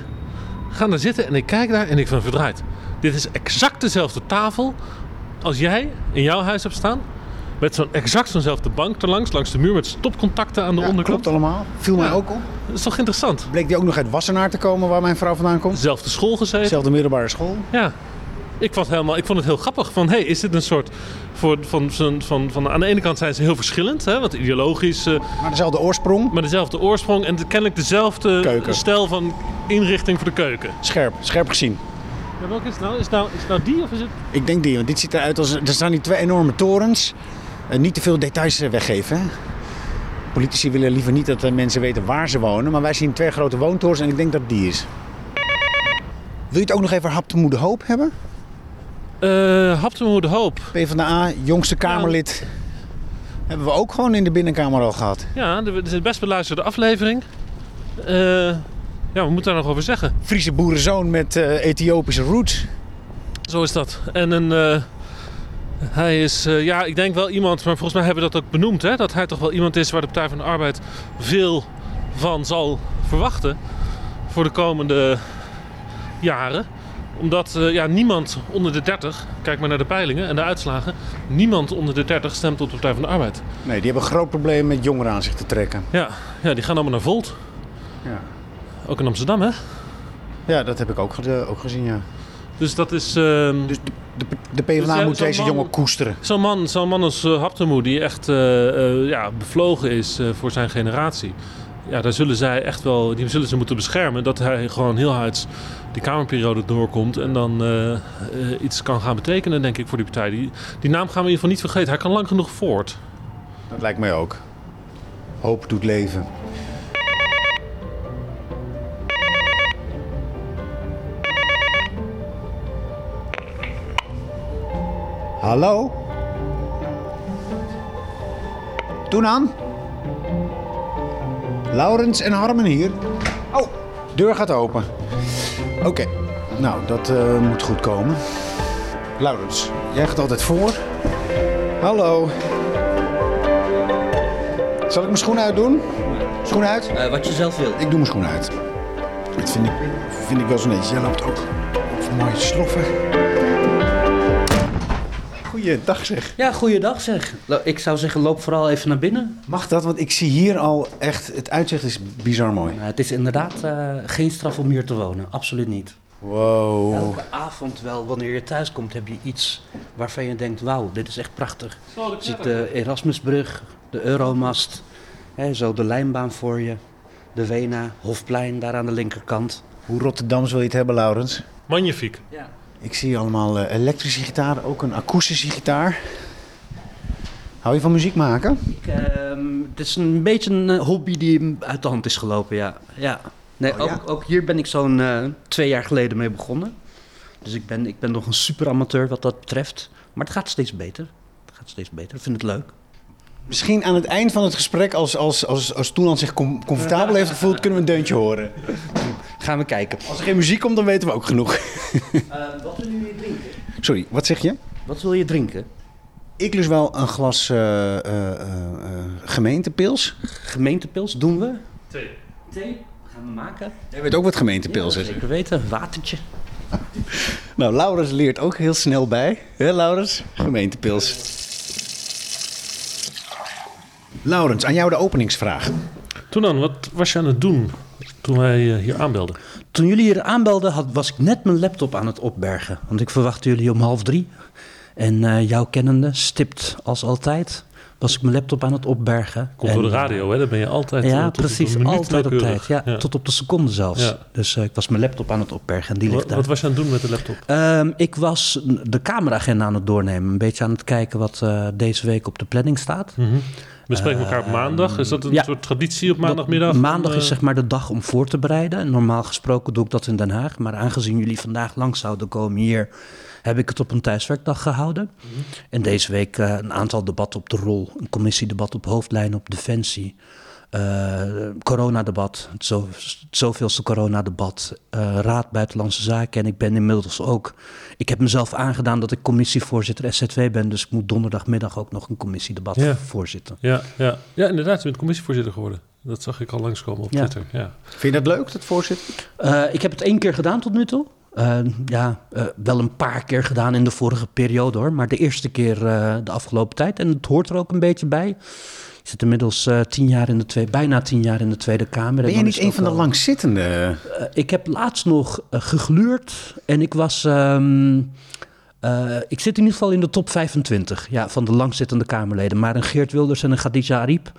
ga 0.70 0.86
daar 0.86 0.98
zitten 0.98 1.26
en 1.26 1.34
ik 1.34 1.46
kijk 1.46 1.70
daar 1.70 1.88
en 1.88 1.98
ik 1.98 2.08
van 2.08 2.22
verdraaid. 2.22 2.62
Dit 3.00 3.14
is 3.14 3.30
exact 3.30 3.80
dezelfde 3.80 4.20
tafel 4.26 4.74
als 5.42 5.58
jij 5.58 5.90
in 6.12 6.22
jouw 6.22 6.40
huis 6.42 6.62
hebt 6.62 6.74
staan. 6.74 7.00
Met 7.58 7.74
zo'n 7.74 7.88
exact 7.90 8.28
zo'nzelfde 8.28 8.68
bank 8.68 9.02
erlangs, 9.02 9.32
langs 9.32 9.50
de 9.50 9.58
muur 9.58 9.74
met 9.74 9.86
stopcontacten 9.86 10.64
aan 10.64 10.74
de 10.74 10.80
Ja, 10.80 10.88
onderkant. 10.88 11.20
klopt 11.22 11.26
allemaal. 11.36 11.64
Viel 11.78 11.96
mij 11.96 12.06
Ja. 12.06 12.12
ook 12.12 12.30
op. 12.30 12.38
Dat 12.66 12.76
is 12.76 12.82
toch 12.82 12.98
interessant? 12.98 13.46
Bleek 13.50 13.68
die 13.68 13.76
ook 13.76 13.82
nog 13.82 13.96
uit 13.96 14.10
Wassenaar 14.10 14.50
te 14.50 14.58
komen, 14.58 14.88
waar 14.88 15.00
mijn 15.02 15.16
vrouw 15.16 15.34
vandaan 15.34 15.58
komt. 15.58 15.74
Dezelfde 15.74 16.08
school 16.10 16.36
gezeten. 16.36 16.60
Dezelfde 16.62 16.90
middelbare 16.90 17.28
school. 17.28 17.56
Ja. 17.70 17.92
Ik 18.62 18.74
vond, 18.74 18.88
helemaal, 18.88 19.16
ik 19.16 19.24
vond 19.26 19.38
het 19.38 19.46
heel 19.46 19.56
grappig. 19.56 19.92
Van, 19.92 20.08
hey, 20.08 20.22
is 20.22 20.40
dit 20.40 20.54
een 20.54 20.62
soort... 20.62 20.90
Voor, 21.32 21.58
van, 21.60 21.90
van, 21.90 22.22
van, 22.22 22.50
van, 22.52 22.68
aan 22.70 22.80
de 22.80 22.86
ene 22.86 23.00
kant 23.00 23.18
zijn 23.18 23.34
ze 23.34 23.42
heel 23.42 23.56
verschillend. 23.56 24.04
Hè, 24.04 24.20
want 24.20 24.32
ideologisch... 24.32 25.06
eh, 25.06 25.18
Maar 25.40 25.50
dezelfde 25.50 25.78
oorsprong. 25.78 26.32
maar 26.32 26.42
dezelfde 26.42 26.80
oorsprong. 26.80 27.24
En 27.24 27.36
kennelijk 27.46 27.76
dezelfde 27.76 28.40
Keuken. 28.40 28.74
stijl 28.74 29.06
van 29.06 29.34
inrichting 29.68 30.18
voor 30.18 30.26
de 30.26 30.32
keuken. 30.34 30.70
Scherp, 30.80 31.14
scherp 31.20 31.48
gezien. 31.48 31.78
Ja, 32.40 32.48
welke 32.48 32.68
is 32.68 32.72
het 32.74 32.82
nou? 32.82 32.94
Is 32.94 33.00
het 33.00 33.10
nou, 33.10 33.28
is 33.34 33.38
het 33.38 33.48
nou 33.48 33.62
die 33.62 33.82
of 33.82 33.90
is 33.92 34.00
het... 34.00 34.08
Ik 34.30 34.46
denk 34.46 34.62
die, 34.62 34.74
want 34.74 34.86
dit 34.86 34.98
ziet 34.98 35.14
eruit 35.14 35.38
als... 35.38 35.54
Er 35.54 35.68
staan 35.68 35.90
die 35.90 36.00
twee 36.00 36.18
enorme 36.18 36.54
torens. 36.54 37.14
Eh, 37.68 37.78
niet 37.78 37.94
te 37.94 38.00
veel 38.00 38.18
details 38.18 38.60
eh, 38.60 38.70
weggeven. 38.70 39.18
hè. 39.20 39.24
Politici 40.32 40.70
willen 40.70 40.90
liever 40.90 41.12
niet 41.12 41.26
dat 41.26 41.50
mensen 41.50 41.80
weten 41.80 42.04
waar 42.04 42.28
ze 42.28 42.38
wonen. 42.38 42.72
Maar 42.72 42.82
wij 42.82 42.92
zien 42.94 43.12
twee 43.12 43.30
grote 43.30 43.58
woontorens 43.58 44.00
en 44.00 44.08
ik 44.08 44.16
denk 44.16 44.32
dat 44.32 44.42
die 44.48 44.68
is. 44.68 44.86
Wil 46.48 46.60
je 46.60 46.66
het 46.66 46.72
ook 46.72 46.80
nog 46.80 46.90
even 46.92 47.10
hap 47.10 47.28
de 47.28 47.36
moede 47.36 47.56
hoop 47.56 47.82
hebben? 47.86 48.12
Uh, 49.22 50.20
de 50.20 50.28
Hoop. 50.28 50.60
PvdA, 50.72 51.32
jongste 51.42 51.76
Kamerlid. 51.76 52.46
Hebben 53.46 53.66
we 53.66 53.72
ook 53.72 53.92
gewoon 53.92 54.14
in 54.14 54.24
de 54.24 54.30
binnenkamer 54.30 54.80
al 54.80 54.92
gehad. 54.92 55.26
Ja, 55.34 55.62
dit 55.62 55.86
is 55.86 55.92
een 55.92 56.02
best 56.02 56.20
beluisterde 56.20 56.62
aflevering. 56.62 57.22
Eh, 58.06 58.14
ja, 59.12 59.24
we 59.24 59.30
moeten 59.30 59.52
daar 59.52 59.62
nog 59.62 59.70
over 59.70 59.82
zeggen. 59.82 60.14
Friese 60.22 60.52
boerenzoon 60.52 61.10
met 61.10 61.36
eh, 61.36 61.64
Ethiopische 61.64 62.22
roots. 62.22 62.66
Zo 63.42 63.62
is 63.62 63.72
dat. 63.72 64.00
En 64.12 64.30
een, 64.30 64.82
hij 65.82 66.22
is, 66.22 66.44
ja, 66.44 66.84
ik 66.84 66.96
denk 66.96 67.14
wel 67.14 67.30
iemand, 67.30 67.64
maar 67.64 67.76
volgens 67.76 67.94
mij 67.94 68.04
hebben 68.04 68.24
we 68.24 68.30
dat 68.30 68.42
ook 68.42 68.50
benoemd, 68.50 68.82
hè, 68.82 68.96
dat 68.96 69.12
hij 69.12 69.26
toch 69.26 69.38
wel 69.38 69.52
iemand 69.52 69.76
is 69.76 69.90
waar 69.90 70.00
de 70.00 70.06
Partij 70.06 70.28
van 70.28 70.38
de 70.38 70.44
Arbeid 70.44 70.80
veel 71.18 71.64
van 72.14 72.44
zal 72.44 72.78
verwachten 73.08 73.58
voor 74.26 74.44
de 74.44 74.50
komende 74.50 75.18
jaren. 76.20 76.66
Omdat 77.16 77.54
eh, 77.56 77.72
ja, 77.72 77.86
niemand 77.86 78.38
onder 78.50 78.72
de 78.72 78.82
30, 78.82 79.26
kijk 79.42 79.60
maar 79.60 79.68
naar 79.68 79.78
de 79.78 79.84
peilingen 79.84 80.28
en 80.28 80.34
de 80.36 80.42
uitslagen, 80.42 80.94
niemand 81.26 81.72
onder 81.72 81.94
de 81.94 82.04
30 82.04 82.34
stemt 82.34 82.60
op 82.60 82.66
de 82.66 82.72
Partij 82.72 82.92
van 82.92 83.02
de 83.02 83.08
Arbeid. 83.08 83.42
Nee, 83.62 83.80
die 83.80 83.84
hebben 83.92 84.02
een 84.02 84.14
groot 84.16 84.30
probleem 84.30 84.66
met 84.66 84.84
jongeren 84.84 85.12
aan 85.12 85.22
zich 85.22 85.34
te 85.34 85.46
trekken. 85.46 85.84
Ja, 85.90 86.08
ja 86.40 86.54
die 86.54 86.62
gaan 86.62 86.74
allemaal 86.74 86.92
naar 86.92 87.00
Volt. 87.00 87.34
Ja, 88.02 88.20
Ook 88.86 89.00
in 89.00 89.06
Amsterdam, 89.06 89.40
hè? 89.40 89.48
ja 90.44 90.62
dat 90.62 90.78
heb 90.78 90.90
ik 90.90 90.98
ook, 90.98 91.14
ook 91.48 91.58
gezien, 91.58 91.84
ja. 91.84 92.00
Dus 92.58 92.74
dat 92.74 92.92
is. 92.92 93.16
ehm, 93.16 93.56
Dus 93.66 93.76
de, 93.84 93.90
de, 94.16 94.36
de 94.50 94.62
PvdA 94.62 94.94
Dus, 94.96 95.04
moet 95.04 95.18
deze 95.18 95.40
man- 95.42 95.50
jongen 95.50 95.70
koesteren. 95.70 96.16
Zo'n 96.20 96.40
man, 96.40 96.68
zo'n 96.68 96.88
man 96.88 97.02
als 97.02 97.24
uh, 97.24 97.40
Haptemoe, 97.40 97.82
die 97.82 98.00
echt 98.00 98.28
eh, 98.28 99.08
ja, 99.08 99.30
bevlogen 99.38 99.90
is 99.90 100.20
voor 100.32 100.50
zijn 100.50 100.70
generatie. 100.70 101.34
Ja, 101.88 102.00
daar 102.00 102.12
zullen 102.12 102.36
zij 102.36 102.62
echt 102.62 102.82
wel, 102.82 103.14
die 103.14 103.28
zullen 103.28 103.48
ze 103.48 103.56
moeten 103.56 103.76
beschermen. 103.76 104.24
Dat 104.24 104.38
hij 104.38 104.68
gewoon 104.68 104.96
heel 104.96 105.12
hard 105.12 105.46
die 105.92 106.02
Kamerperiode 106.02 106.64
doorkomt. 106.64 107.16
En 107.16 107.32
dan 107.32 107.62
eh, 107.62 107.92
eh, 107.92 108.00
iets 108.60 108.82
kan 108.82 109.00
gaan 109.00 109.16
betekenen, 109.16 109.62
denk 109.62 109.78
ik, 109.78 109.88
voor 109.88 109.96
die 109.96 110.06
partij. 110.06 110.30
Die, 110.30 110.50
die 110.80 110.90
naam 110.90 111.08
gaan 111.08 111.24
we 111.24 111.30
in 111.30 111.34
ieder 111.34 111.34
geval 111.34 111.50
niet 111.50 111.60
vergeten. 111.60 111.88
Hij 111.88 111.98
kan 111.98 112.10
lang 112.10 112.28
genoeg 112.28 112.50
voort. 112.50 112.98
Dat 113.68 113.80
lijkt 113.80 113.98
mij 113.98 114.12
ook. 114.12 114.36
Hoop 115.40 115.68
doet 115.68 115.84
leven. 115.84 116.26
Hallo? 125.40 125.92
Toen 129.08 129.26
aan. 129.26 129.50
Laurens 131.72 132.20
en 132.20 132.32
Harmen 132.32 132.64
hier. 132.64 132.90
Oh, 133.52 133.66
deur 134.14 134.34
gaat 134.34 134.50
open. 134.50 134.84
Oké, 135.84 136.04
nou 136.58 136.86
dat 136.86 137.08
eh, 137.08 137.38
moet 137.38 137.62
goed 137.62 137.80
komen. 137.80 138.16
Laurens, 139.18 139.70
jij 139.92 140.06
gaat 140.06 140.18
altijd 140.18 140.42
voor. 140.42 140.70
Hallo. 141.80 142.28
Zal 144.88 145.02
ik 145.02 145.08
mijn 145.08 145.16
schoenen 145.16 145.44
uitdoen? 145.44 145.80
Schoenen 146.42 146.68
uit? 146.68 146.88
Eh, 146.88 147.10
wat 147.10 147.26
je 147.26 147.32
zelf 147.32 147.56
wil. 147.56 147.70
Ik 147.70 147.80
doe 147.80 147.92
mijn 147.92 148.06
schoenen 148.06 148.30
uit. 148.30 148.50
Dat 149.36 149.50
vind 149.50 149.66
ik, 149.66 149.72
vind 150.26 150.40
ik 150.40 150.46
wel 150.46 150.58
zo 150.58 150.68
netjes. 150.68 150.90
Jij 150.90 151.00
loopt 151.00 151.22
ook 151.22 151.38
over 151.98 152.12
mooie 152.18 152.36
sloffen. 152.36 152.82
Goeiedag 155.66 156.06
zeg. 156.06 156.32
Ja, 156.36 156.52
goeiedag 156.52 157.00
zeg. 157.00 157.34
Lo- 157.44 157.60
Ik 157.64 157.78
zou 157.78 157.96
zeggen, 157.98 158.20
loop 158.20 158.40
vooral 158.40 158.70
even 158.70 158.88
naar 158.88 158.98
binnen. 158.98 159.40
Mag 159.46 159.68
dat? 159.68 159.84
Want 159.84 159.98
ik 160.00 160.10
zie 160.10 160.30
hier 160.30 160.58
al 160.58 160.88
echt... 160.98 161.26
Het 161.34 161.50
uitzicht 161.50 161.82
is 161.82 161.98
bizar 162.22 162.52
mooi. 162.52 162.74
Nou, 162.74 162.86
het 162.86 162.98
is 162.98 163.12
inderdaad 163.12 163.62
eh, 163.64 163.94
geen 164.06 164.30
straf 164.30 164.58
om 164.58 164.70
hier 164.70 164.84
te 164.84 164.94
wonen. 164.94 165.26
Absoluut 165.30 165.68
niet. 165.68 165.94
Wow. 166.18 166.94
Elke 166.94 167.22
avond 167.30 167.80
wel, 167.80 168.06
wanneer 168.06 168.32
je 168.34 168.42
thuis 168.42 168.72
komt, 168.72 168.92
heb 168.92 169.08
je 169.08 169.16
iets 169.22 169.62
waarvan 169.94 170.24
je 170.24 170.34
denkt... 170.36 170.60
wauw, 170.60 170.90
dit 170.92 171.08
is 171.08 171.16
echt 171.16 171.30
prachtig. 171.34 171.78
Je 171.94 172.16
ziet 172.18 172.42
de 172.42 172.70
Erasmusbrug, 172.72 173.62
de 173.90 174.00
Euromast, 174.02 174.82
hè, 175.34 175.54
zo 175.54 175.72
de 175.72 175.84
lijnbaan 175.84 176.32
voor 176.32 176.60
je. 176.60 176.76
De 177.34 177.46
Wena, 177.46 177.90
Hofplein, 178.00 178.58
daar 178.58 178.74
aan 178.74 178.86
de 178.86 178.92
linkerkant. 178.92 179.62
Hoe 179.86 180.00
Rotterdams 180.00 180.50
wil 180.50 180.58
je 180.60 180.64
het 180.66 180.74
hebben, 180.74 180.94
Laurens? 180.94 181.42
Magnifiek. 181.66 182.20
Ja. 182.28 182.48
Ik 182.82 182.94
zie 182.94 183.18
allemaal 183.18 183.58
eh, 183.58 183.74
elektrische 183.74 184.20
gitaar, 184.20 184.64
ook 184.64 184.82
een 184.82 184.94
akoestische 184.94 185.50
gitaar. 185.50 186.00
Hou 187.60 187.74
je 187.74 187.80
van 187.80 187.92
muziek 187.92 188.14
maken? 188.14 188.58
Ik, 188.68 188.86
ehm, 188.86 189.46
het 189.70 189.80
is 189.80 189.96
een 189.96 190.22
beetje 190.22 190.50
een 190.50 190.70
eh, 190.70 190.78
hobby 190.78 191.16
die 191.16 191.56
uit 191.60 191.82
de 191.82 191.88
hand 191.88 192.06
is 192.06 192.16
gelopen, 192.16 192.56
ja. 192.56 192.76
ja. 192.94 193.20
Nee, 193.56 193.72
Oh, 193.72 193.78
ja? 193.78 193.94
ook, 193.94 194.10
ook 194.10 194.24
hier 194.24 194.44
ben 194.44 194.58
ik 194.58 194.66
zo'n 194.66 195.00
eh, 195.00 195.24
twee 195.48 195.68
jaar 195.68 195.84
geleden 195.84 196.18
mee 196.18 196.30
begonnen. 196.30 196.74
Dus 197.42 197.52
ik 197.52 197.66
ben, 197.66 197.86
ik 197.86 197.98
ben 197.98 198.10
nog 198.10 198.26
een 198.26 198.32
super 198.32 198.68
amateur 198.68 199.08
wat 199.08 199.22
dat 199.22 199.40
betreft. 199.40 199.90
Maar 200.12 200.24
het 200.24 200.34
gaat 200.34 200.48
steeds 200.48 200.72
beter. 200.72 201.06
Het 201.46 201.54
gaat 201.54 201.68
steeds 201.68 201.90
beter. 201.90 202.16
Ik 202.16 202.22
vind 202.22 202.42
het 202.42 202.50
leuk. 202.50 202.72
Misschien 203.46 203.84
aan 203.84 203.94
het 203.94 204.04
eind 204.04 204.32
van 204.32 204.44
het 204.44 204.54
gesprek, 204.54 204.94
als, 204.94 205.16
als, 205.16 205.46
als, 205.46 205.74
als 205.74 205.90
Toeland 205.92 206.18
zich 206.18 206.32
com- 206.32 206.64
comfortabel 206.64 207.14
heeft 207.14 207.30
gevoeld, 207.30 207.60
kunnen 207.60 207.72
we 207.72 207.78
een 207.78 207.94
deuntje 207.94 208.14
horen. 208.14 208.52
Gaan 209.38 209.58
we 209.58 209.64
kijken. 209.64 209.98
Als 210.08 210.18
er 210.18 210.24
geen 210.24 210.36
muziek 210.36 210.60
komt, 210.60 210.76
dan 210.76 210.84
weten 210.84 211.08
we 211.08 211.14
ook 211.14 211.24
genoeg. 211.24 211.58
wat 212.62 212.76
wil 212.76 212.86
je 212.88 213.14
drinken? 213.18 213.50
Sorry, 213.80 214.06
wat 214.08 214.26
zeg 214.26 214.38
je? 214.38 214.56
Wat 214.86 215.02
wil 215.02 215.12
je 215.12 215.24
drinken? 215.24 215.64
Ik 216.36 216.54
lust 216.54 216.68
wel 216.68 216.96
een 216.96 217.06
glas 217.08 217.50
eh, 217.50 217.58
eh, 217.58 218.00
eh, 218.04 218.30
eh, 218.40 219.04
gemeentepils. 219.24 220.16
Gemeentepils 220.22 221.18
doen 221.18 221.38
we. 221.38 221.52
Twee. 221.88 222.08
Thee 222.52 222.76
gaan 223.12 223.22
we 223.26 223.30
maken. 223.30 223.72
Jij 223.90 224.02
weet 224.02 224.14
ook 224.14 224.24
wat 224.24 224.36
gemeentepils 224.36 224.94
Ja, 224.94 225.00
is. 225.00 225.06
Zeker 225.06 225.28
weten. 225.28 225.62
Watertje. 225.68 226.16
Nou, 227.56 227.72
Laurens 227.74 228.10
leert 228.10 228.38
ook 228.38 228.56
heel 228.56 228.74
snel 228.74 229.08
bij. 229.08 229.38
Hè, 229.56 229.72
Laurens? 229.72 230.22
Gemeentepils. 230.34 231.14
Laurens, 234.22 234.64
aan 234.64 234.74
jou 234.74 234.90
de 234.90 234.96
openingsvraag. 234.96 235.70
Toen 236.28 236.42
dan, 236.42 236.58
wat 236.58 236.90
was 236.92 237.12
je 237.12 237.18
aan 237.18 237.26
het 237.26 237.40
doen 237.40 237.70
toen 238.20 238.38
wij 238.38 238.74
eh, 238.74 238.82
hier 238.82 239.00
aanbelden? 239.00 239.36
Toen 239.70 239.86
jullie 239.86 240.04
hier 240.04 240.22
aanbelden, 240.22 240.72
had, 240.72 240.86
was 240.92 241.08
ik 241.08 241.18
net 241.18 241.44
mijn 241.44 241.58
laptop 241.58 241.94
aan 241.94 242.06
het 242.06 242.18
opbergen. 242.18 242.78
Want 242.88 243.00
ik 243.00 243.10
verwachtte 243.10 243.48
jullie 243.48 243.72
om 243.72 243.80
half 243.80 244.02
drie. 244.02 244.28
En 244.94 245.24
eh 245.24 245.48
jou 245.48 245.66
kennende, 245.70 246.08
stipt 246.12 246.76
als 246.82 247.04
altijd, 247.04 247.64
was 247.98 248.14
ik 248.14 248.22
mijn 248.22 248.34
laptop 248.34 248.64
aan 248.64 248.72
het 248.72 248.86
opbergen. 248.86 249.50
Komt 249.56 249.70
En, 249.70 249.80
door 249.80 249.90
de 249.90 249.96
radio, 249.96 250.30
hè? 250.30 250.38
Daar 250.38 250.48
ben 250.48 250.58
je 250.58 250.66
altijd 250.66 251.04
eh, 251.04 251.10
Ja, 251.10 251.30
tot 251.30 251.44
op 251.44 251.44
precies. 251.44 251.84
Altijd 251.84 252.26
op 252.26 252.38
tijd. 252.38 252.66
Ja, 252.66 252.96
Tot 252.96 253.14
op 253.14 253.24
de 253.24 253.32
seconde 253.32 253.70
zelfs. 253.70 254.02
Ja. 254.02 254.18
Dus 254.32 254.56
eh, 254.56 254.64
ik 254.64 254.70
was 254.74 254.88
mijn 254.88 255.02
laptop 255.02 255.30
aan 255.30 255.40
het 255.40 255.52
opbergen 255.52 255.94
en 255.94 256.00
die 256.00 256.08
ligt 256.08 256.20
Wat, 256.20 256.28
daar. 256.28 256.38
wat 256.38 256.46
was 256.46 256.60
je 256.60 256.66
aan 256.66 256.72
het 256.72 256.82
doen 256.82 256.90
met 256.90 257.00
de 257.00 257.10
laptop? 257.10 257.36
Ehm, 257.46 257.90
ik 257.96 258.14
was 258.14 258.60
de 258.82 259.02
cameraagenda 259.02 259.64
aan 259.64 259.74
het 259.74 259.86
doornemen. 259.86 260.30
Een 260.32 260.38
beetje 260.38 260.64
aan 260.64 260.70
het 260.70 260.84
kijken 260.84 261.18
wat 261.18 261.40
eh, 261.42 261.66
deze 261.74 262.06
week 262.06 262.26
op 262.26 262.38
de 262.38 262.44
planning 262.44 262.78
staat. 262.78 263.12
Mhm. 263.16 263.36
We 263.86 263.96
spreken 263.96 264.20
elkaar 264.20 264.40
op 264.40 264.46
maandag. 264.46 264.98
Is 264.98 265.08
dat 265.08 265.24
een 265.24 265.32
ja. 265.32 265.42
soort 265.42 265.62
traditie 265.62 266.12
op 266.12 266.16
maandagmiddag? 266.16 266.74
Maandag 266.74 267.14
is 267.14 267.22
eh, 267.22 267.28
zeg 267.28 267.40
maar 267.40 267.54
de 267.54 267.66
dag 267.66 267.90
om 267.90 268.02
voor 268.02 268.26
te 268.26 268.38
bereiden. 268.38 268.78
En 268.78 268.90
normaal 268.90 269.22
gesproken 269.22 269.74
doe 269.74 269.84
ik 269.84 269.90
dat 269.90 270.06
in 270.06 270.16
Den 270.16 270.30
Haag. 270.30 270.58
Maar 270.58 270.74
aangezien 270.74 271.18
jullie 271.18 271.40
vandaag 271.40 271.76
langs 271.76 272.00
zouden 272.00 272.28
komen 272.28 272.60
hier... 272.60 272.88
heb 273.42 273.58
ik 273.58 273.68
het 273.68 273.80
op 273.80 273.90
een 273.90 274.00
thuiswerkdag 274.00 274.62
gehouden. 274.62 275.10
Mhm. 275.16 275.26
En 275.70 275.82
deze 275.82 276.12
week 276.12 276.38
eh, 276.38 276.48
een 276.50 276.72
aantal 276.72 277.04
debatten 277.04 277.40
op 277.40 277.48
de 277.48 277.56
rol. 277.56 277.92
Een 277.96 278.10
commissiedebat 278.10 278.74
op 278.74 278.84
hoofdlijnen 278.84 279.38
op 279.38 279.50
Defensie. 279.50 280.16
Eh, 280.72 281.22
coronadebat, 281.62 282.48
het 282.52 282.64
zo, 282.64 282.88
zoveelste 283.30 283.82
coronadebat, 283.82 284.72
eh 284.90 285.18
Raad 285.20 285.50
Buitenlandse 285.50 286.02
Zaken. 286.02 286.40
En 286.42 286.46
ik 286.46 286.58
ben 286.58 286.74
inmiddels 286.76 287.20
ook, 287.20 287.54
ik 287.96 288.08
heb 288.08 288.18
mezelf 288.18 288.54
aangedaan 288.54 289.00
dat 289.00 289.12
ik 289.12 289.22
commissievoorzitter 289.22 290.12
SZW 290.12 290.40
ben. 290.52 290.68
Dus 290.68 290.84
ik 290.84 290.90
moet 290.90 291.08
donderdagmiddag 291.08 291.78
ook 291.78 291.92
nog 291.92 292.08
een 292.08 292.16
commissiedebat 292.16 292.76
Ja. 292.76 292.96
voorzitten. 292.96 293.56
Ja, 293.60 293.80
ja. 293.96 294.16
ja, 294.34 294.48
inderdaad. 294.48 294.76
Je 294.76 294.82
bent 294.84 294.96
commissievoorzitter 294.96 295.52
geworden. 295.52 295.80
Dat 296.02 296.22
zag 296.22 296.40
ik 296.40 296.52
al 296.52 296.58
langskomen 296.60 297.02
op 297.04 297.12
Ja. 297.12 297.18
Twitter. 297.26 297.58
Ja. 297.60 297.70
Vind 297.82 298.14
je 298.14 298.20
dat 298.22 298.36
leuk, 298.36 298.52
dat 298.52 298.64
voorzitten? 298.64 299.14
Eh, 299.36 299.62
ik 299.72 299.82
heb 299.82 299.90
het 299.90 300.02
één 300.02 300.18
keer 300.18 300.34
gedaan 300.34 300.60
tot 300.60 300.72
nu 300.72 300.84
toe. 300.84 301.06
Eh, 301.34 301.58
ja, 301.84 302.20
eh, 302.30 302.44
wel 302.56 302.78
een 302.78 302.96
paar 302.96 303.24
keer 303.24 303.44
gedaan 303.44 303.74
in 303.74 303.84
de 303.84 303.90
vorige 303.90 304.26
periode 304.26 304.78
hoor. 304.78 304.92
Maar 304.92 305.08
de 305.08 305.16
eerste 305.16 305.48
keer 305.48 305.86
eh, 305.86 306.16
de 306.24 306.30
afgelopen 306.30 306.76
tijd. 306.76 306.98
En 306.98 307.08
het 307.08 307.26
hoort 307.26 307.50
er 307.50 307.56
ook 307.56 307.72
een 307.72 307.78
beetje 307.80 308.06
bij. 308.06 308.36
Ik 309.02 309.08
zit 309.08 309.22
inmiddels 309.22 309.66
eh, 309.66 309.80
tien 309.80 310.08
jaar 310.08 310.28
in 310.28 310.38
de 310.38 310.46
tweede, 310.46 310.70
bijna 310.70 311.00
tien 311.00 311.22
jaar 311.22 311.40
in 311.40 311.50
de 311.50 311.56
Tweede 311.56 311.84
Kamer. 311.86 312.18
En 312.18 312.24
Ben 312.24 312.32
jij 312.32 312.42
is 312.42 312.56
niet 312.56 312.64
een 312.64 312.72
van 312.72 312.84
de 312.84 312.90
langzittende? 312.90 313.60
Eh, 314.18 314.24
ik 314.32 314.50
heb 314.50 314.66
laatst 314.66 315.04
nog 315.06 315.40
eh, 315.50 315.60
gegluurd 315.60 316.54
en 316.66 316.82
ik 316.82 316.94
was. 316.94 317.24
ehm, 317.24 318.00
eh, 318.80 319.16
ik 319.28 319.40
zit 319.40 319.58
in 319.58 319.62
ieder 319.64 319.72
geval 319.72 319.90
in 319.90 320.00
de 320.00 320.10
top 320.10 320.30
25 320.30 321.06
ja, 321.10 321.28
van 321.28 321.44
de 321.44 321.52
langzittende 321.52 322.04
Kamerleden. 322.04 322.58
Maar 322.58 322.76
een 322.76 322.82
Geert 322.82 323.12
Wilders 323.12 323.42
en 323.42 323.50
een 323.50 323.56
Khadija 323.58 324.00
Ariep. 324.00 324.32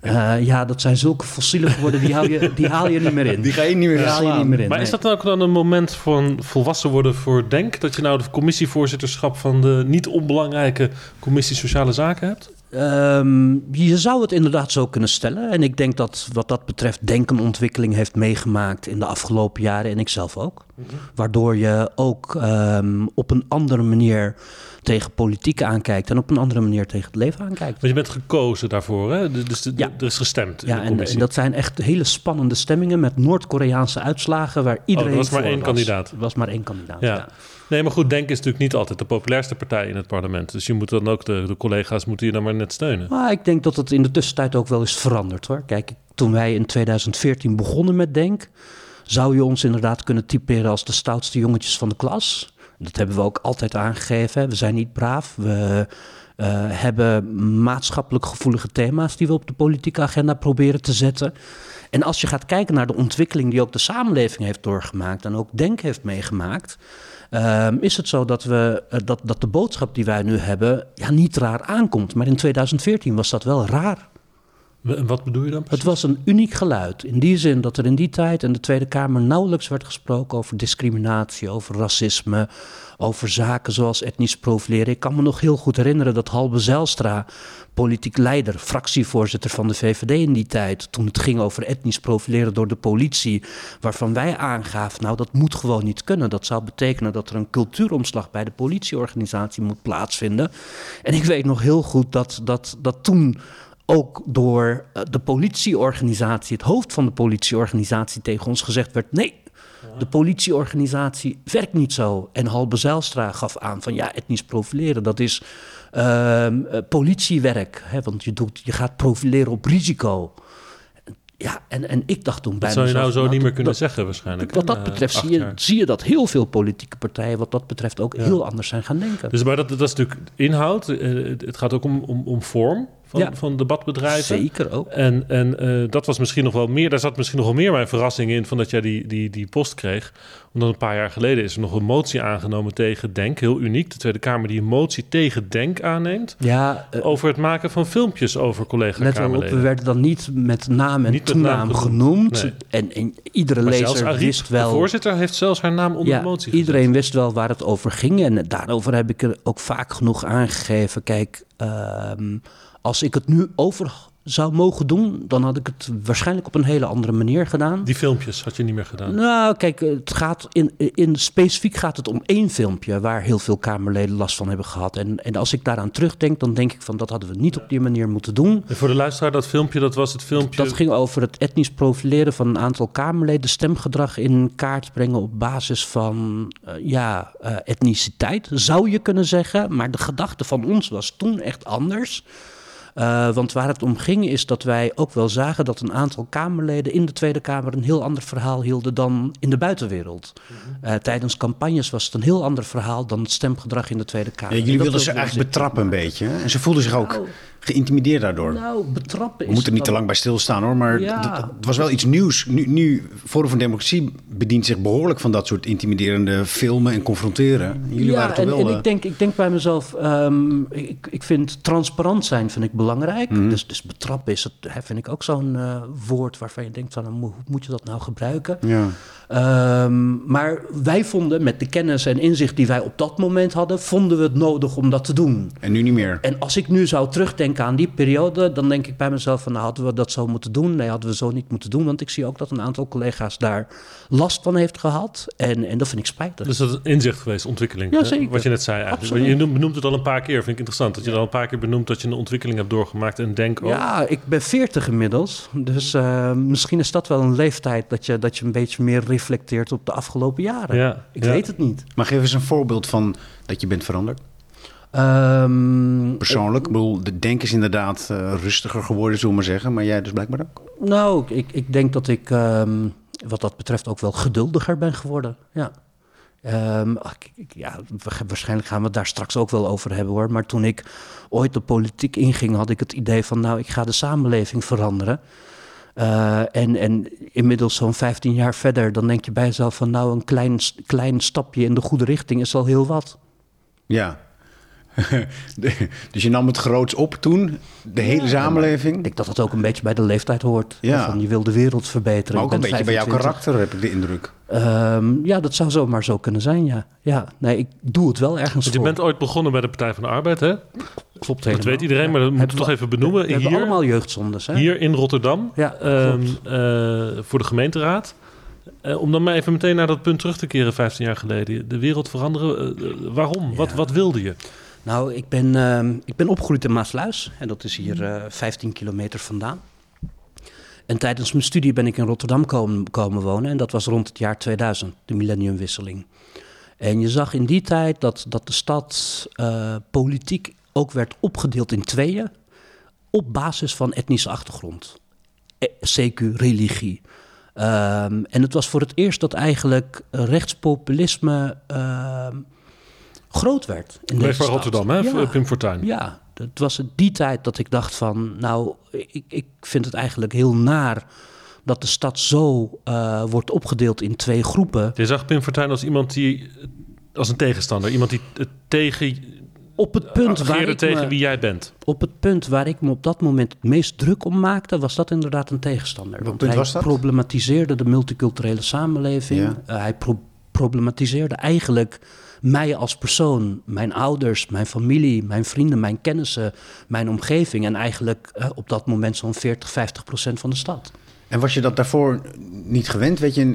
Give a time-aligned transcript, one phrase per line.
[0.00, 3.26] eh, ja, dat zijn zulke fossielen geworden, die haal je, die haal je niet meer
[3.26, 3.40] in.
[3.46, 4.68] Die ga je niet meer haal je niet meer in.
[4.68, 4.86] Maar nee.
[4.86, 7.80] is dat dan ook dan een moment van volwassen worden voor Denk?
[7.80, 12.50] Dat je nou de commissievoorzitterschap van de niet onbelangrijke commissie Sociale Zaken hebt?
[12.70, 15.50] Ehm, je zou het inderdaad zo kunnen stellen.
[15.50, 19.62] En ik denk dat wat dat betreft Denk een ontwikkeling heeft meegemaakt in de afgelopen
[19.62, 19.90] jaren.
[19.90, 20.66] En ik zelf ook.
[21.14, 24.34] Waardoor je ook ehm, op een andere manier
[24.82, 26.10] tegen politiek aankijkt.
[26.10, 27.72] En op een andere manier tegen het leven aankijkt.
[27.80, 29.30] Want je bent gekozen daarvoor, hè?
[29.30, 29.90] Dus de- de- Ja.
[29.98, 33.16] er is gestemd in Ja, de en, en dat zijn echt hele spannende stemmingen met
[33.16, 36.10] Noord-Koreaanse uitslagen waar iedereen Oh, er was maar één kandidaat.
[36.10, 37.14] Er was maar één kandidaat, Ja.
[37.14, 37.28] ja.
[37.68, 40.52] Nee, maar goed, Denk is natuurlijk niet altijd de populairste partij in het parlement.
[40.52, 43.06] Dus je moet dan ook, de, de collega's moeten je dan maar net steunen.
[43.10, 45.62] Maar ik denk dat het in de tussentijd ook wel is veranderd hoor.
[45.66, 48.48] Kijk, toen wij in 2014 begonnen met Denk,
[49.04, 52.54] zou je ons inderdaad kunnen typeren als de stoutste jongetjes van de klas.
[52.82, 54.48] Dat hebben we ook altijd aangegeven.
[54.48, 55.34] We zijn niet braaf.
[55.36, 55.86] We
[56.36, 61.34] eh, hebben maatschappelijk gevoelige thema's die we op de politieke agenda proberen te zetten.
[61.90, 65.34] En als je gaat kijken naar de ontwikkeling die ook de samenleving heeft doorgemaakt en
[65.34, 66.78] ook Denk heeft meegemaakt,
[67.30, 70.86] ehm, is het zo dat, we, eh, dat, dat de boodschap die wij nu hebben
[70.94, 72.14] ja, niet raar aankomt.
[72.14, 74.08] Maar in 2014 was dat wel raar.
[74.84, 77.04] En wat bedoel je dan Het was een uniek geluid.
[77.04, 80.38] In die zin dat er in die tijd in de Tweede Kamer nauwelijks werd gesproken
[80.38, 82.48] over discriminatie, over racisme,
[82.96, 84.92] over zaken zoals etnisch profileren.
[84.92, 87.26] Ik kan me nog heel goed herinneren dat Halbe Zijlstra,
[87.74, 92.54] politiek leider, fractievoorzitter van de VVD in die tijd, toen het ging over etnisch profileren
[92.54, 93.42] door de politie,
[93.80, 96.30] waarvan wij aangaven, nou dat moet gewoon niet kunnen.
[96.30, 100.50] Dat zou betekenen dat er een cultuuromslag bij de politieorganisatie moet plaatsvinden.
[101.02, 103.36] En ik weet nog heel goed dat, dat, dat toen
[103.96, 109.38] ook door eh, de politieorganisatie, het hoofd van de politieorganisatie, tegen ons gezegd werd: nee.
[109.98, 112.30] De politieorganisatie werkt niet zo.
[112.32, 115.42] En Halbe Zijlstra gaf aan van ja, etnisch profileren, dat is
[115.90, 117.82] ehm, eh, politiewerk.
[117.84, 120.34] Hè, want je, doet, je gaat profileren op risico.
[121.36, 123.64] Ja, en, en ik dacht toen bij Dat zou je nou zo niet meer kunnen
[123.64, 124.54] dat- zeggen waarschijnlijk.
[124.54, 127.66] Wat dat betreft acht zie je, zie je dat heel veel politieke partijen wat dat
[127.66, 128.22] betreft ook Ja.
[128.22, 129.30] heel anders zijn gaan denken.
[129.30, 130.88] Dus maar dat, dat is natuurlijk inhoud.
[130.88, 133.30] Eh, het- Het gaat ook om, om, om vorm van, Ja.
[133.32, 134.22] van debatbedrijven.
[134.38, 134.88] Zeker ook.
[134.88, 137.72] En, en eh, dat was misschien nog wel meer, daar zat misschien nog wel meer
[137.72, 140.12] mijn verrassing in van dat jij die, die, die post kreeg.
[140.52, 143.38] Omdat een paar jaar geleden is er nog een motie aangenomen tegen Denk.
[143.38, 143.90] Heel uniek.
[143.90, 146.36] De Tweede Kamer die een motie tegen Denk aanneemt.
[146.38, 149.62] Ja, eh, Over het maken van filmpjes over op, we collega-Kamerleden.
[149.62, 152.52] werden dan niet met naam en Niet met naam toenaam genoemd, nee.
[152.68, 154.70] En, en iedere Maar lezer Ariep, wist de wel...
[154.70, 157.90] voorzitter, heeft zelfs haar naam onder ja, de motie iedereen wist wel waar het over
[157.90, 158.24] ging.
[158.24, 161.02] En daarover heb ik er ook vaak genoeg aangegeven.
[161.02, 162.36] Kijk, ehm,
[162.80, 165.24] als ik het nu over zou mogen doen...
[165.26, 167.84] dan had ik het waarschijnlijk op een hele andere manier gedaan.
[167.84, 169.14] Die filmpjes had je niet meer gedaan.
[169.14, 173.56] Nou, kijk, het gaat in, in specifiek gaat het om één filmpje waar heel veel
[173.56, 174.96] Kamerleden last van hebben gehad.
[174.96, 177.68] En, en als ik daaraan terugdenk, dan denk ik van dat hadden we niet op
[177.68, 178.64] die manier moeten doen.
[178.66, 180.64] En voor de luisteraar, dat filmpje, dat was het filmpje...
[180.64, 185.38] Dat ging over het etnisch profileren van een aantal Kamerleden, stemgedrag in kaart brengen op
[185.38, 189.76] basis van eh, ja, eh, etniciteit, zou je kunnen zeggen.
[189.76, 192.24] Maar de gedachte van ons was toen echt anders.
[192.94, 196.26] Eh, want waar het om ging is dat wij ook wel zagen dat een aantal
[196.30, 200.32] Kamerleden in de Tweede Kamer een heel ander verhaal hielden dan in de buitenwereld.
[200.80, 204.30] Eh, tijdens campagnes was het een heel ander verhaal dan het stemgedrag in de Tweede
[204.30, 204.56] Kamer.
[204.56, 206.26] Ja, jullie wilden ze eigenlijk betrappen een beetje.
[206.26, 206.42] hè?
[206.42, 207.26] En ze voelden zich ook Nou,
[207.60, 208.52] geïntimideerd daardoor.
[208.52, 211.50] Nou, betrappen We moeten er niet te lang bij stilstaan hoor, maar Ja.
[211.56, 212.44] het was wel iets nieuws.
[212.44, 217.84] Nu, nu, Forum van Democratie bedient zich behoorlijk van dat soort intimiderende filmen en confronteren.
[217.88, 218.60] Jullie waren toch en, wel...
[218.60, 222.64] en eh, ik, denk, ik denk bij mezelf, ehm, ik, ik vind transparant zijn vind
[222.64, 223.30] ik belangrijk.
[223.30, 223.48] Mhm.
[223.48, 224.52] dus, dus betrappen is het,
[224.84, 227.84] vind ik ook zo'n eh, woord waarvan je denkt, van, hoe hoe moet je dat
[227.84, 228.58] nou gebruiken?
[228.60, 228.88] ja.
[229.30, 233.80] Ehm, maar wij vonden, met de kennis en inzicht die wij op dat moment hadden,
[233.80, 235.50] vonden we het nodig om dat te doen.
[235.60, 236.18] En nu niet meer.
[236.20, 239.52] En als ik nu zou terugdenken aan die periode, dan denk ik bij mezelf van,
[239.52, 240.76] nou, hadden we dat zo moeten doen?
[240.76, 243.38] Nee, hadden we zo niet moeten doen, want ik zie ook dat een aantal collega's
[243.38, 243.66] daar
[244.08, 245.26] last van heeft gehad.
[245.36, 246.46] En, en dat vind ik spijtig.
[246.46, 247.92] Dus dat is een inzicht geweest, ontwikkeling.
[247.92, 248.04] Ja, hè?
[248.04, 248.28] zeker.
[248.28, 249.10] Wat je net zei eigenlijk.
[249.12, 249.28] Absoluut.
[249.30, 250.94] Je noemt- benoemt het al een paar keer, vind ik interessant.
[250.94, 253.18] Dat je al een paar keer benoemt dat je een ontwikkeling hebt doorgemaakt.
[253.18, 253.68] En denk ook.
[253.68, 255.48] Ja, ik ben 40 inmiddels.
[255.52, 259.02] Dus eh, misschien is dat wel een leeftijd dat je, dat je een beetje meer
[259.20, 260.76] reflecteert op de afgelopen jaren.
[260.76, 261.30] Ja, ik ja.
[261.30, 261.84] weet het niet.
[261.94, 263.14] Maar geef eens een voorbeeld van
[263.46, 264.20] dat je bent veranderd.
[264.90, 269.72] Ehm, Persoonlijk, ik bedoel, de denk is inderdaad eh, rustiger geworden, zullen we maar zeggen.
[269.72, 270.62] Maar jij dus blijkbaar ook.
[270.88, 272.88] Nou, ik, ik denk dat ik ehm,
[273.28, 275.36] wat dat betreft ook wel geduldiger ben geworden.
[275.52, 275.70] Ja.
[276.42, 279.94] Ehm, ach, ik- ik- ja, wa- waarschijnlijk gaan we het daar straks ook wel over
[279.94, 280.30] hebben hoor.
[280.32, 280.84] Maar toen ik
[281.28, 285.20] ooit de politiek inging, had ik het idee van, nou, ik ga de samenleving veranderen.
[286.00, 290.12] Eh, en, en inmiddels zo'n 15 jaar verder, dan denk je bij jezelf van, nou,
[290.12, 293.18] een klein, klein stapje in de goede richting is al heel wat.
[293.86, 294.18] Ja.
[295.56, 297.58] De- dus je nam het groots op toen,
[297.92, 298.96] de hele samenleving.
[298.96, 300.78] Ik denk dat dat ook een beetje bij de leeftijd hoort.
[300.80, 301.06] Ja.
[301.10, 302.34] Van, je wil de wereld verbeteren.
[302.34, 303.42] maar ook een beetje bij jouw 25.
[303.42, 304.32] karakter, heb ik de indruk.
[304.46, 306.86] Ehm, ja, dat zou zomaar zo kunnen zijn, ja.
[307.02, 307.24] ja.
[307.38, 308.82] Nee, ik doe het wel ergens Want je voor.
[308.82, 310.54] bent ooit begonnen bij de Partij van de Arbeid, hè?
[311.18, 311.72] Klopt Dat helemaal.
[311.72, 313.26] weet iedereen, maar dat moeten we toch even benoemen.
[313.26, 314.54] We hebben Hier, allemaal jeugdzondes, hè?
[314.56, 318.14] hier in Rotterdam, Ja, ehm, eh, voor de gemeenteraad.
[318.80, 321.68] Eh, om dan maar even meteen naar dat punt terug te keren, 15 jaar geleden.
[321.68, 323.54] De wereld veranderen, eh, waarom?
[323.54, 324.34] Wat, wat wilde je?
[324.82, 327.32] Nou, ik ben, ehm, ik ben opgegroeid in Maasluis.
[327.38, 329.60] En dat is hier eh 15 kilometer vandaan.
[330.86, 333.50] En tijdens mijn studie ben ik in Rotterdam komen, komen wonen.
[333.50, 336.06] En dat was rond het jaar 2000, de millenniumwisseling.
[336.76, 341.72] En je zag in die tijd dat, dat de stad eh, politiek ook werd opgedeeld
[341.72, 342.30] in tweeën.
[343.10, 344.96] Op basis van etnische achtergrond.
[345.58, 347.00] Eh, CQ, religie.
[347.54, 352.36] Ehm, en het was voor het eerst dat eigenlijk rechtspopulisme ehm,
[353.30, 354.00] groot werd.
[354.04, 354.62] In Leef deze van stad.
[354.64, 354.98] Rotterdam, hè?
[355.20, 355.26] Ja.
[355.26, 355.86] Pim Fortuyn.
[355.86, 359.94] Ja, het was het die tijd dat ik dacht van, nou, ik, ik vind het
[359.94, 361.06] eigenlijk heel naar
[361.64, 364.92] dat de stad zo eh, wordt opgedeeld in twee groepen.
[364.94, 366.50] Je zag Pim Fortuyn als iemand die,
[367.14, 367.90] als een tegenstander.
[367.90, 369.16] Iemand die het tegen,
[369.74, 371.72] Op het punt waar ik tegen me, wie jij bent.
[371.84, 374.94] op het punt waar ik me op dat moment het meest druk om maakte, was
[374.94, 376.24] dat inderdaad een tegenstander.
[376.24, 376.82] Want punt hij was dat?
[376.82, 379.40] problematiseerde de multiculturele samenleving.
[379.40, 379.62] Ja.
[379.66, 380.20] Eh, hij pro-
[380.50, 382.00] problematiseerde eigenlijk
[382.40, 386.52] mij als persoon, mijn ouders, mijn familie, mijn vrienden, mijn kennissen,
[386.86, 390.92] mijn omgeving en eigenlijk eh, op dat moment zo'n 40, 50 procent van de stad.
[391.28, 392.20] En was je dat daarvoor
[392.64, 393.18] niet gewend?
[393.18, 393.54] Weet je in,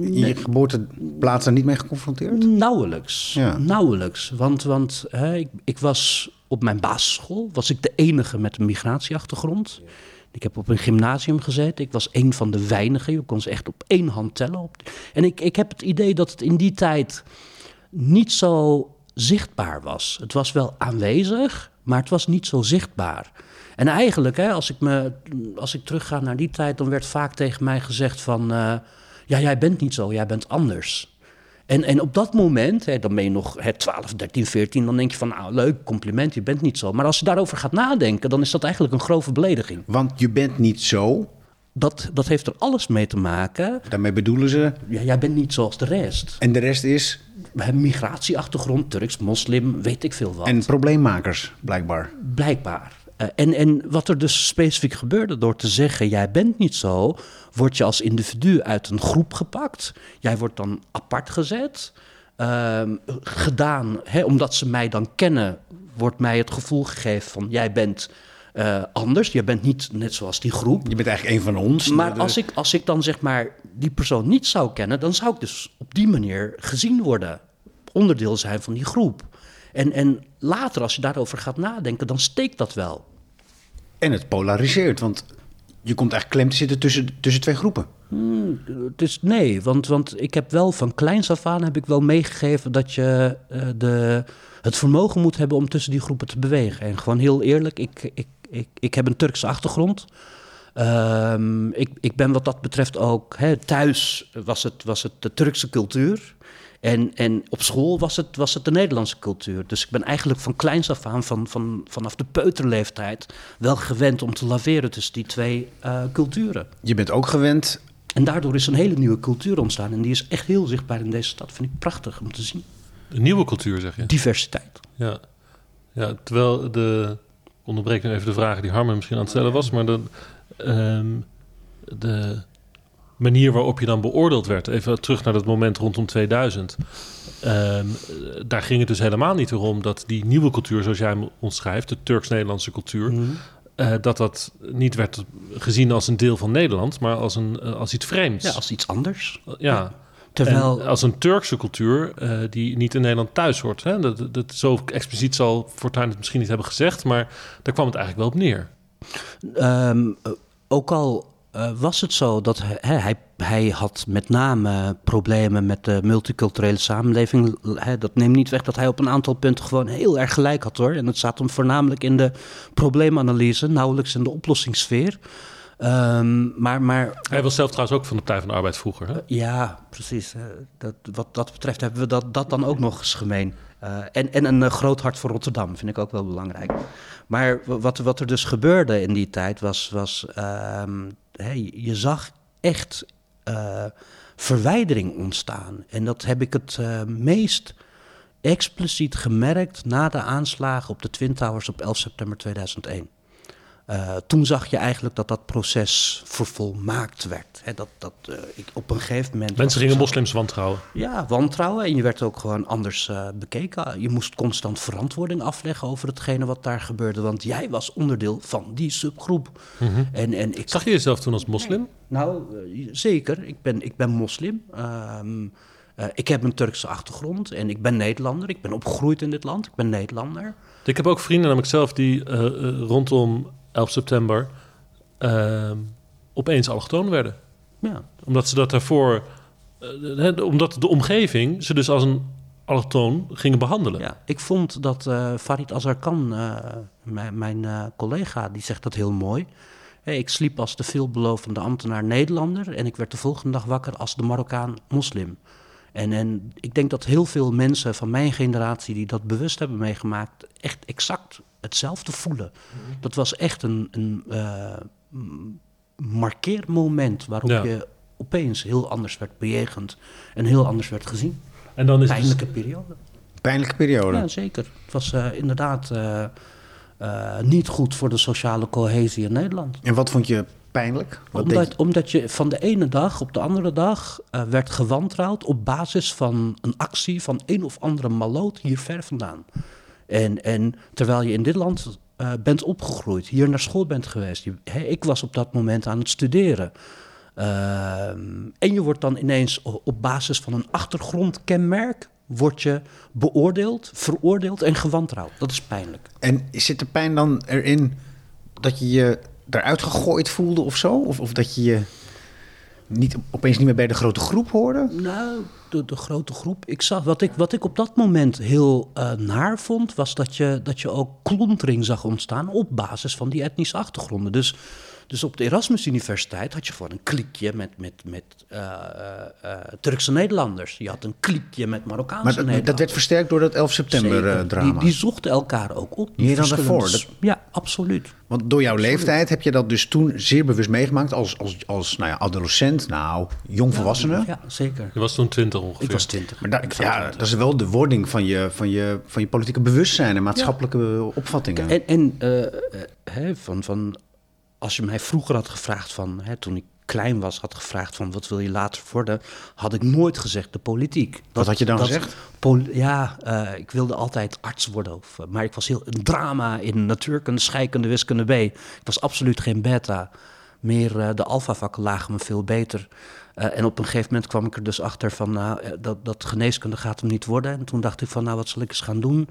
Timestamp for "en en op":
31.66-32.14, 106.80-107.62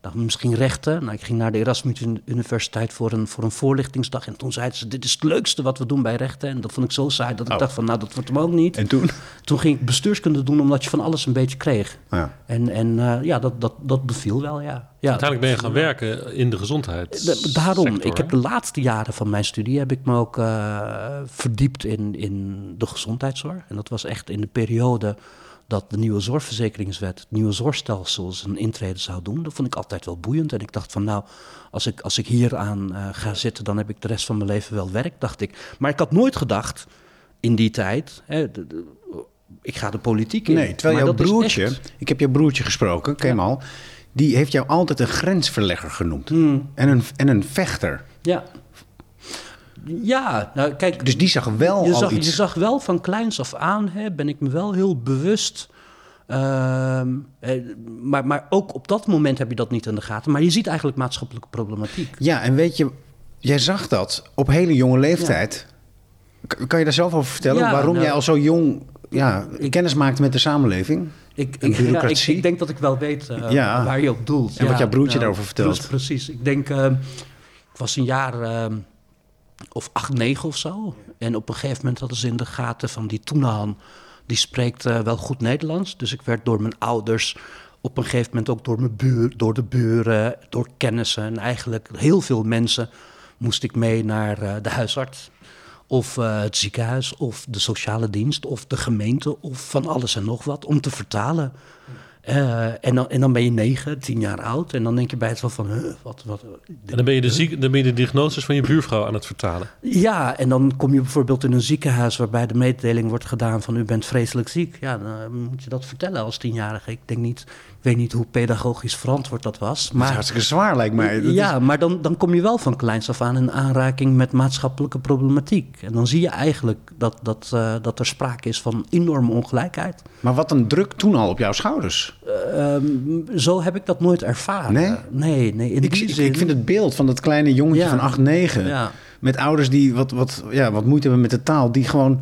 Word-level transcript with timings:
Dacht 0.00 0.14
misschien 0.14 0.54
rechten. 0.54 1.00
Nou, 1.04 1.12
ik 1.14 1.22
ging 1.22 1.38
naar 1.38 1.52
de 1.52 1.58
Erasmus 1.58 2.02
Universiteit 2.24 2.92
voor 2.92 3.12
een, 3.12 3.26
voor 3.26 3.44
een 3.44 3.50
voorlichtingsdag. 3.50 4.26
En 4.26 4.36
toen 4.36 4.52
zeiden 4.52 4.78
ze, 4.78 4.88
dit 4.88 5.04
is 5.04 5.12
het 5.12 5.22
leukste 5.22 5.62
wat 5.62 5.78
we 5.78 5.86
doen 5.86 6.02
bij 6.02 6.16
rechten. 6.16 6.48
En 6.48 6.60
dat 6.60 6.72
vond 6.72 6.86
ik 6.86 6.92
zo 6.92 7.08
saai 7.08 7.34
dat 7.34 7.46
ik 7.46 7.52
Oh. 7.52 7.58
dacht 7.58 7.72
van, 7.72 7.84
nou, 7.84 7.98
dat 7.98 8.14
wordt 8.14 8.28
hem 8.28 8.38
ook 8.38 8.50
niet. 8.52 8.76
En 8.76 8.86
toen? 8.86 9.10
Toen 9.44 9.58
ging 9.58 9.78
ik 9.78 9.84
bestuurskunde 9.84 10.42
doen, 10.42 10.60
omdat 10.60 10.84
je 10.84 10.90
van 10.90 11.00
alles 11.00 11.26
een 11.26 11.32
beetje 11.32 11.56
kreeg. 11.56 11.98
Ja. 12.10 12.36
En, 12.46 12.68
en 12.68 12.98
eh, 12.98 13.22
ja, 13.24 13.38
dat, 13.38 13.60
dat, 13.60 13.72
dat 13.80 14.06
beviel 14.06 14.40
wel, 14.40 14.60
ja. 14.60 14.88
ja 15.00 15.10
Uiteindelijk 15.10 15.40
ben 15.40 15.50
je 15.50 15.58
gaan 15.58 15.72
werken 15.72 16.34
in 16.34 16.50
de 16.50 16.58
gezondheid. 16.58 17.26
Da- 17.26 17.62
Daarom, 17.62 17.96
ik 18.00 18.16
heb 18.16 18.28
de 18.30 18.36
laatste 18.36 18.80
jaren 18.80 19.12
van 19.14 19.30
mijn 19.30 19.44
studie 19.44 19.78
heb 19.78 19.92
ik 19.92 20.00
me 20.04 20.14
ook 20.16 20.38
eh, 20.38 21.18
verdiept 21.26 21.84
in, 21.84 22.14
in 22.14 22.64
de 22.78 22.86
gezondheidszorg. 22.86 23.62
En 23.68 23.76
dat 23.76 23.88
was 23.88 24.04
echt 24.04 24.30
in 24.30 24.40
de 24.40 24.46
periode 24.46 25.16
dat 25.70 25.90
de 25.90 25.96
nieuwe 25.98 26.20
zorgverzekeringswet, 26.20 27.18
het 27.18 27.30
nieuwe 27.30 27.52
zorgstelsel 27.52 28.32
zijn 28.32 28.56
intrede 28.56 28.98
zou 28.98 29.22
doen. 29.22 29.42
Dat 29.42 29.52
vond 29.52 29.68
ik 29.68 29.74
altijd 29.74 30.04
wel 30.04 30.18
boeiend. 30.18 30.52
En 30.52 30.58
ik 30.60 30.72
dacht 30.72 30.92
van 30.92 31.04
nou, 31.04 31.24
als 31.70 31.86
ik, 31.86 32.00
als 32.00 32.18
ik 32.18 32.26
hier 32.26 32.56
aan 32.56 32.94
eh, 32.94 33.08
ga 33.12 33.34
zitten, 33.34 33.64
dan 33.64 33.76
heb 33.76 33.90
ik 33.90 34.00
de 34.02 34.08
rest 34.08 34.26
van 34.26 34.36
mijn 34.36 34.48
leven 34.50 34.74
wel 34.74 34.90
werk, 34.90 35.14
dacht 35.18 35.40
ik. 35.40 35.74
Maar 35.78 35.90
ik 35.90 35.98
had 35.98 36.12
nooit 36.12 36.36
gedacht 36.36 36.86
in 37.40 37.54
die 37.54 37.70
tijd, 37.70 38.22
hè, 38.26 38.50
de- 38.50 38.66
de- 38.66 38.84
ik 39.62 39.76
ga 39.76 39.90
de 39.90 39.98
politiek 39.98 40.48
in. 40.48 40.54
Nee, 40.54 40.74
terwijl 40.74 41.04
jouw 41.04 41.14
broertje, 41.14 41.70
ik 41.98 42.08
heb 42.08 42.20
jouw 42.20 42.30
broertje 42.30 42.62
gesproken, 42.64 43.16
Kemal, 43.16 43.62
die 44.12 44.36
heeft 44.36 44.52
jou 44.52 44.68
altijd 44.68 45.00
een 45.00 45.06
grensverlegger 45.08 45.90
genoemd. 45.90 46.28
Hmm. 46.28 46.70
En, 46.74 46.88
een, 46.88 47.02
en 47.16 47.28
een 47.28 47.44
vechter. 47.44 48.04
Ja. 48.22 48.44
Ja, 49.84 50.50
nou 50.54 50.74
kijk. 50.74 51.04
Dus 51.04 51.18
die 51.18 51.28
zag 51.28 51.44
wel 51.44 51.84
je 51.84 51.92
al 51.92 51.98
zag, 51.98 52.10
iets. 52.10 52.26
Je 52.26 52.32
zag 52.32 52.54
wel 52.54 52.78
van 52.78 53.00
kleins 53.00 53.40
af 53.40 53.54
aan, 53.54 53.88
hè, 53.88 54.10
ben 54.12 54.28
ik 54.28 54.40
me 54.40 54.48
wel 54.50 54.72
heel 54.72 54.96
bewust. 54.96 55.68
ehm, 56.26 57.08
eh, 57.40 57.60
maar, 58.02 58.26
maar 58.26 58.46
ook 58.50 58.74
op 58.74 58.88
dat 58.88 59.06
moment 59.06 59.38
heb 59.38 59.48
je 59.48 59.56
dat 59.56 59.70
niet 59.70 59.86
in 59.86 59.94
de 59.94 60.00
gaten. 60.00 60.32
Maar 60.32 60.42
je 60.42 60.50
ziet 60.50 60.66
eigenlijk 60.66 60.96
maatschappelijke 60.96 61.48
problematiek. 61.50 62.14
Ja, 62.18 62.42
en 62.42 62.54
weet 62.54 62.76
je, 62.76 62.90
jij 63.38 63.58
zag 63.58 63.88
dat 63.88 64.22
op 64.34 64.46
hele 64.46 64.74
jonge 64.74 64.98
leeftijd. 64.98 65.66
Kan 66.66 66.78
je 66.78 66.84
daar 66.84 66.94
zelf 66.94 67.14
over 67.14 67.30
vertellen? 67.32 67.62
Ja, 67.62 67.72
waarom 67.72 67.92
nou- 67.92 68.04
jij 68.04 68.14
al 68.14 68.22
zo 68.22 68.38
jong 68.38 68.82
ja, 69.10 69.46
kennis 69.70 69.94
maakte 69.94 70.22
met 70.22 70.32
de 70.32 70.38
samenleving? 70.38 71.08
Ik, 71.34 71.56
ik, 71.56 71.62
ja, 71.62 71.68
ik, 71.68 71.76
bureaucratie? 71.76 72.36
ik 72.36 72.42
denk 72.42 72.58
dat 72.58 72.68
ik 72.68 72.78
wel 72.78 72.98
weet 72.98 73.28
eh, 73.28 73.84
waar 73.84 74.00
je 74.00 74.10
op 74.10 74.26
doelt. 74.26 74.56
En 74.56 74.66
wat 74.66 74.78
jouw 74.78 74.88
broertje 74.88 75.18
nou, 75.18 75.20
daarover 75.20 75.44
vertelt. 75.44 75.78
pre- 75.78 75.88
Precies. 75.88 76.28
Ik 76.28 76.44
denk, 76.44 76.68
eh, 76.68 76.84
ik 77.72 77.76
was 77.76 77.96
een 77.96 78.04
jaar 78.04 78.40
eh, 78.42 78.66
of 79.72 79.90
acht, 79.92 80.12
negen 80.12 80.48
of 80.48 80.56
zo. 80.56 80.94
En 81.18 81.36
op 81.36 81.48
een 81.48 81.54
gegeven 81.54 81.78
moment 81.78 81.98
hadden 81.98 82.18
ze 82.18 82.26
in 82.26 82.36
de 82.36 82.46
gaten 82.46 82.88
van 82.88 83.06
die 83.06 83.20
Toenaan, 83.20 83.78
die 84.26 84.36
spreekt 84.36 84.86
eh, 84.86 85.00
wel 85.00 85.16
goed 85.16 85.40
Nederlands. 85.40 85.96
Dus 85.96 86.12
ik 86.12 86.22
werd 86.22 86.44
door 86.44 86.60
mijn 86.62 86.78
ouders, 86.78 87.36
op 87.80 87.96
een 87.96 88.04
gegeven 88.04 88.28
moment 88.28 88.48
ook 88.48 88.64
door, 88.64 88.80
mijn 88.80 88.96
buur, 88.96 89.36
door 89.36 89.54
de 89.54 89.62
buren, 89.62 90.36
door 90.48 90.68
kennissen 90.76 91.22
en 91.22 91.38
eigenlijk 91.38 91.88
heel 91.96 92.20
veel 92.20 92.42
mensen 92.42 92.90
moest 93.36 93.62
ik 93.62 93.74
mee 93.74 94.04
naar 94.04 94.42
eh, 94.42 94.54
de 94.62 94.68
huisarts. 94.68 95.30
Of 95.86 96.18
eh, 96.18 96.40
het 96.40 96.56
ziekenhuis, 96.56 97.16
of 97.16 97.46
de 97.48 97.58
sociale 97.58 98.10
dienst, 98.10 98.46
of 98.46 98.66
de 98.66 98.76
gemeente, 98.76 99.40
of 99.40 99.68
van 99.70 99.86
alles 99.86 100.16
en 100.16 100.24
nog 100.24 100.44
wat, 100.44 100.64
om 100.64 100.80
te 100.80 100.90
vertalen. 100.90 101.52
Eh, 102.20 102.84
en, 102.84 102.94
dan, 102.94 103.08
en 103.08 103.20
dan 103.20 103.32
ben 103.32 103.44
je 103.44 103.50
negen, 103.50 103.98
tien 103.98 104.20
jaar 104.20 104.42
oud. 104.42 104.72
En 104.72 104.82
dan 104.82 104.96
denk 104.96 105.10
je 105.10 105.16
bij 105.16 105.28
het 105.28 105.40
wel 105.40 105.50
van, 105.50 105.66
huh, 105.66 105.92
wat, 106.02 106.22
wat... 106.26 106.42
En 106.86 106.96
dan 106.96 107.04
ben 107.04 107.14
je 107.14 107.20
de, 107.20 107.30
ziek, 107.30 107.60
dan 107.60 107.70
ben 107.70 107.80
je 107.80 107.86
de 107.86 107.92
diagnoses 107.92 108.44
van 108.44 108.54
je 108.54 108.62
buurvrouw 108.62 109.06
aan 109.06 109.14
het 109.14 109.26
vertalen. 109.26 109.68
Ja, 109.80 110.36
en 110.36 110.48
dan 110.48 110.72
kom 110.76 110.92
je 110.94 111.00
bijvoorbeeld 111.00 111.44
in 111.44 111.52
een 111.52 111.60
ziekenhuis 111.60 112.16
waarbij 112.16 112.46
de 112.46 112.54
mededeling 112.54 113.08
wordt 113.08 113.24
gedaan 113.24 113.62
van 113.62 113.76
u 113.76 113.84
bent 113.84 114.06
vreselijk 114.06 114.48
ziek. 114.48 114.78
Ja, 114.80 114.98
dan 114.98 115.32
moet 115.32 115.62
je 115.62 115.70
dat 115.70 115.86
vertellen 115.86 116.22
als 116.22 116.36
tienjarige. 116.36 116.90
Ik 116.90 117.00
denk 117.04 117.20
niet, 117.20 117.44
weet 117.82 117.96
niet 117.96 118.12
hoe 118.12 118.26
pedagogisch 118.30 118.96
verantwoord 118.96 119.42
dat 119.42 119.58
was. 119.58 119.90
Maar, 119.90 120.00
dat 120.00 120.08
is 120.08 120.14
hartstikke 120.14 120.42
zwaar 120.42 120.76
lijkt 120.76 120.94
mij. 120.94 121.20
Dat 121.20 121.34
ja, 121.34 121.56
is... 121.56 121.62
maar 121.62 121.78
dan, 121.78 121.98
dan 122.02 122.16
kom 122.16 122.34
je 122.34 122.42
wel 122.42 122.58
van 122.58 122.76
kleins 122.76 123.08
af 123.08 123.20
aan 123.20 123.36
in 123.36 123.52
aanraking 123.52 124.16
met 124.16 124.32
maatschappelijke 124.32 124.98
problematiek. 124.98 125.76
En 125.82 125.92
dan 125.92 126.06
zie 126.06 126.20
je 126.20 126.28
eigenlijk 126.28 126.90
dat, 126.98 127.18
dat, 127.22 127.50
uh, 127.54 127.74
dat 127.82 127.98
er 127.98 128.06
sprake 128.06 128.48
is 128.48 128.60
van 128.60 128.86
enorme 128.90 129.32
ongelijkheid. 129.32 130.02
Maar 130.20 130.34
wat 130.34 130.50
een 130.50 130.68
druk 130.68 130.92
toen 130.92 131.14
al 131.14 131.28
op 131.28 131.38
jouw 131.38 131.52
schouders. 131.52 132.18
Uh, 132.56 132.76
zo 133.36 133.62
heb 133.62 133.76
ik 133.76 133.86
dat 133.86 134.00
nooit 134.00 134.22
ervaren. 134.22 134.72
Nee? 134.72 134.94
Nee, 135.10 135.54
nee. 135.54 135.72
In 135.72 135.82
ik, 135.82 135.92
die 135.92 136.02
ik, 136.02 136.14
zin... 136.14 136.26
ik 136.26 136.36
vind 136.36 136.50
het 136.50 136.64
beeld 136.64 136.94
van 136.94 137.06
dat 137.06 137.20
kleine 137.20 137.54
jongetje 137.54 137.82
Ja. 137.82 137.88
van 137.88 138.00
8, 138.00 138.18
9... 138.18 138.66
Ja. 138.66 138.90
met 139.18 139.36
ouders 139.36 139.70
die 139.70 139.94
wat, 139.94 140.10
wat, 140.10 140.44
ja, 140.50 140.72
wat 140.72 140.84
moeite 140.84 141.08
hebben 141.08 141.20
met 141.20 141.30
de 141.30 141.42
taal... 141.42 141.72
die 141.72 141.84
gewoon 141.84 142.20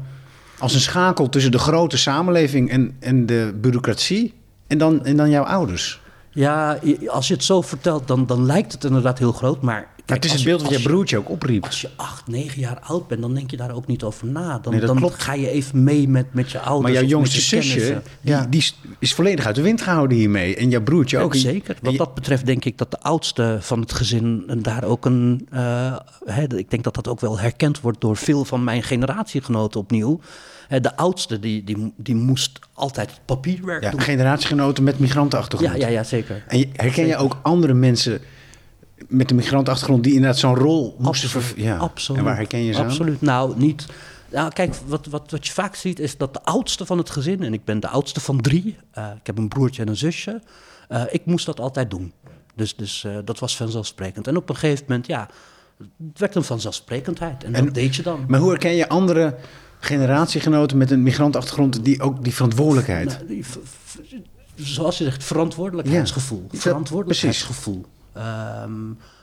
als 0.59 0.75
een 0.75 0.81
schakel 0.81 1.29
tussen 1.29 1.53
de 1.53 1.59
grote 1.59 1.99
samenleving 1.99 2.71
en, 2.71 2.97
en 3.01 3.27
de 3.27 3.55
bureaucratie... 3.61 4.35
En 4.68 4.78
dan, 4.78 5.04
en 5.04 5.16
dan 5.16 5.31
jouw 5.31 5.44
ouders. 5.44 6.00
Ja, 6.33 6.78
als 7.09 7.28
je 7.28 7.35
het 7.35 7.44
zo 7.44 7.61
vertelt, 7.62 8.09
dan, 8.09 8.26
dan 8.26 8.46
lijkt 8.46 8.72
het 8.72 8.85
inderdaad 8.85 9.18
heel 9.18 9.33
groot. 9.33 9.62
Maar, 9.62 9.81
kijk, 9.81 10.07
Maar 10.07 10.16
het 10.16 10.24
is 10.24 10.33
het 10.33 10.44
beeld 10.44 10.61
je- 10.61 10.66
wat 10.68 10.76
je- 10.83 10.88
broertje 10.88 11.18
ook 11.18 11.31
opriep. 11.31 11.64
Als 11.64 11.81
je 11.81 11.88
acht, 11.96 12.26
negen 12.26 12.61
jaar 12.61 12.78
oud 12.83 13.09
bent, 13.09 13.20
dan 13.20 13.35
denk 13.35 13.50
je 13.50 13.57
daar 13.57 13.74
ook 13.74 13.87
niet 13.87 14.02
over 14.02 14.26
na. 14.26 14.59
Dan, 14.59 14.72
Nee, 14.72 14.81
dan 14.87 14.96
klopt. 14.96 15.22
ga 15.22 15.33
je 15.35 15.50
even 15.50 15.83
mee 15.85 16.09
met, 16.09 16.35
met 16.35 16.50
je 16.50 16.59
ouders. 16.61 16.92
Maar 16.92 17.02
jouw 17.02 17.11
jongste 17.11 17.40
zusje, 17.40 18.02
die, 18.48 18.64
is, 18.98 19.14
volledig 19.14 19.46
uit 19.46 19.54
de 19.54 19.62
wind 19.62 19.83
gehouden 19.83 20.16
hiermee. 20.18 20.57
En 20.57 20.70
jouw 20.70 20.83
broertje 20.83 21.18
ook. 21.18 21.35
Zeker. 21.35 21.76
Wat 21.83 21.92
je- 21.92 21.98
dat 21.98 22.14
betreft 22.14 22.46
denk 22.46 22.64
ik 22.64 22.78
dat 22.78 22.90
de 22.90 23.00
oudste 23.00 23.57
van 23.61 23.81
het 23.81 23.92
gezin 23.92 24.44
en 24.46 24.62
daar 24.62 24.85
ook 24.85 25.04
een... 25.04 25.46
eh, 25.50 25.96
hè, 26.24 26.42
ik 26.57 26.70
denk 26.70 26.85
dat 26.85 26.94
dat 26.94 27.09
ook 27.09 27.20
wel 27.20 27.38
herkend 27.38 27.81
wordt 27.81 28.00
door 28.00 28.16
veel 28.16 28.44
van 28.44 28.64
mijn 28.64 28.83
generatiegenoten 28.83 29.81
opnieuw. 29.81 30.20
De 30.68 30.96
oudste 30.96 31.38
die, 31.38 31.64
die, 31.64 31.92
die 31.96 32.14
moest 32.14 32.59
altijd 32.72 33.20
papierwerk 33.24 33.83
ja, 33.83 33.90
doen. 33.90 34.00
generatiegenoten 34.00 34.85
met 34.85 34.98
migrantenachtergrond. 34.98 35.72
Ja, 35.72 35.78
ja, 35.78 35.88
ja, 35.88 36.02
zeker. 36.04 36.44
En 36.48 36.59
je- 36.59 36.68
herken 36.72 37.07
je 37.07 37.16
ook 37.16 37.37
andere 37.42 37.74
mensen 37.74 38.20
met 39.09 39.31
een 39.31 39.37
migrantenachtergrond... 39.37 40.04
die 40.04 40.12
inderdaad 40.14 40.38
zo'n 40.38 40.54
rol 40.54 40.96
moesten 40.98 41.28
vervullen? 41.28 41.64
Ja. 41.64 41.76
Absoluut. 41.76 42.20
En 42.20 42.26
waar 42.26 42.37
herken 42.37 42.64
je 42.64 42.72
ze 42.72 42.81
aan? 42.81 42.87
Absoluut. 42.87 43.20
Nou, 43.20 43.59
niet. 43.59 43.87
Nou, 44.31 44.52
kijk, 44.52 44.74
wat, 44.87 45.07
wat, 45.07 45.31
wat 45.31 45.46
je 45.46 45.52
vaak 45.52 45.74
ziet 45.74 45.98
is 45.98 46.16
dat 46.16 46.35
de 46.35 46.42
oudste 46.42 46.87
van 46.87 46.98
het 46.98 47.11
gezin, 47.11 47.42
en 47.42 47.52
ik 47.52 47.64
ben 47.64 47.81
de 47.81 47.88
oudste 47.88 48.20
van 48.20 48.40
drie, 48.40 48.76
eh, 48.90 49.07
ik 49.20 49.26
heb 49.26 49.38
een 49.38 49.48
broertje 49.48 49.83
en 49.83 49.88
een 49.88 49.96
zusje, 49.96 50.42
eh, 50.88 51.02
ik 51.11 51.26
moest 51.26 51.46
dat 51.46 51.61
altijd 51.61 51.90
doen. 51.90 52.12
Dus, 52.54 52.76
dus 52.76 53.04
eh, 53.04 53.16
dat 53.24 53.38
was 53.38 53.57
vanzelfsprekend. 53.57 54.26
En 54.26 54.37
op 54.37 54.48
een 54.48 54.57
gegeven 54.57 54.85
moment, 54.88 55.07
ja, 55.07 55.28
het 55.78 56.18
werd 56.18 56.35
een 56.35 56.44
vanzelfsprekendheid. 56.44 57.44
En, 57.44 57.54
En- 57.54 57.64
dat 57.64 57.74
deed 57.74 57.96
je 57.96 58.02
dan. 58.02 58.24
Maar 58.28 58.40
hoe 58.40 58.50
herken 58.50 58.74
je 58.74 58.88
andere 58.88 59.35
generatiegenoten 59.81 60.77
met 60.77 60.91
een 60.91 61.03
migrantenachtergrond... 61.03 61.85
die 61.85 62.03
ook 62.03 62.25
die 62.25 62.35
verantwoordelijkheid... 62.35 63.09
Nou, 63.09 63.27
die 63.27 63.45
zoals 64.55 64.99
je 64.99 65.05
zegt, 65.05 65.25
verantwoordelijkheidsgevoel. 65.25 66.47
Ja, 66.51 66.59
verantwoordelijkheidsgevoel. 66.59 67.85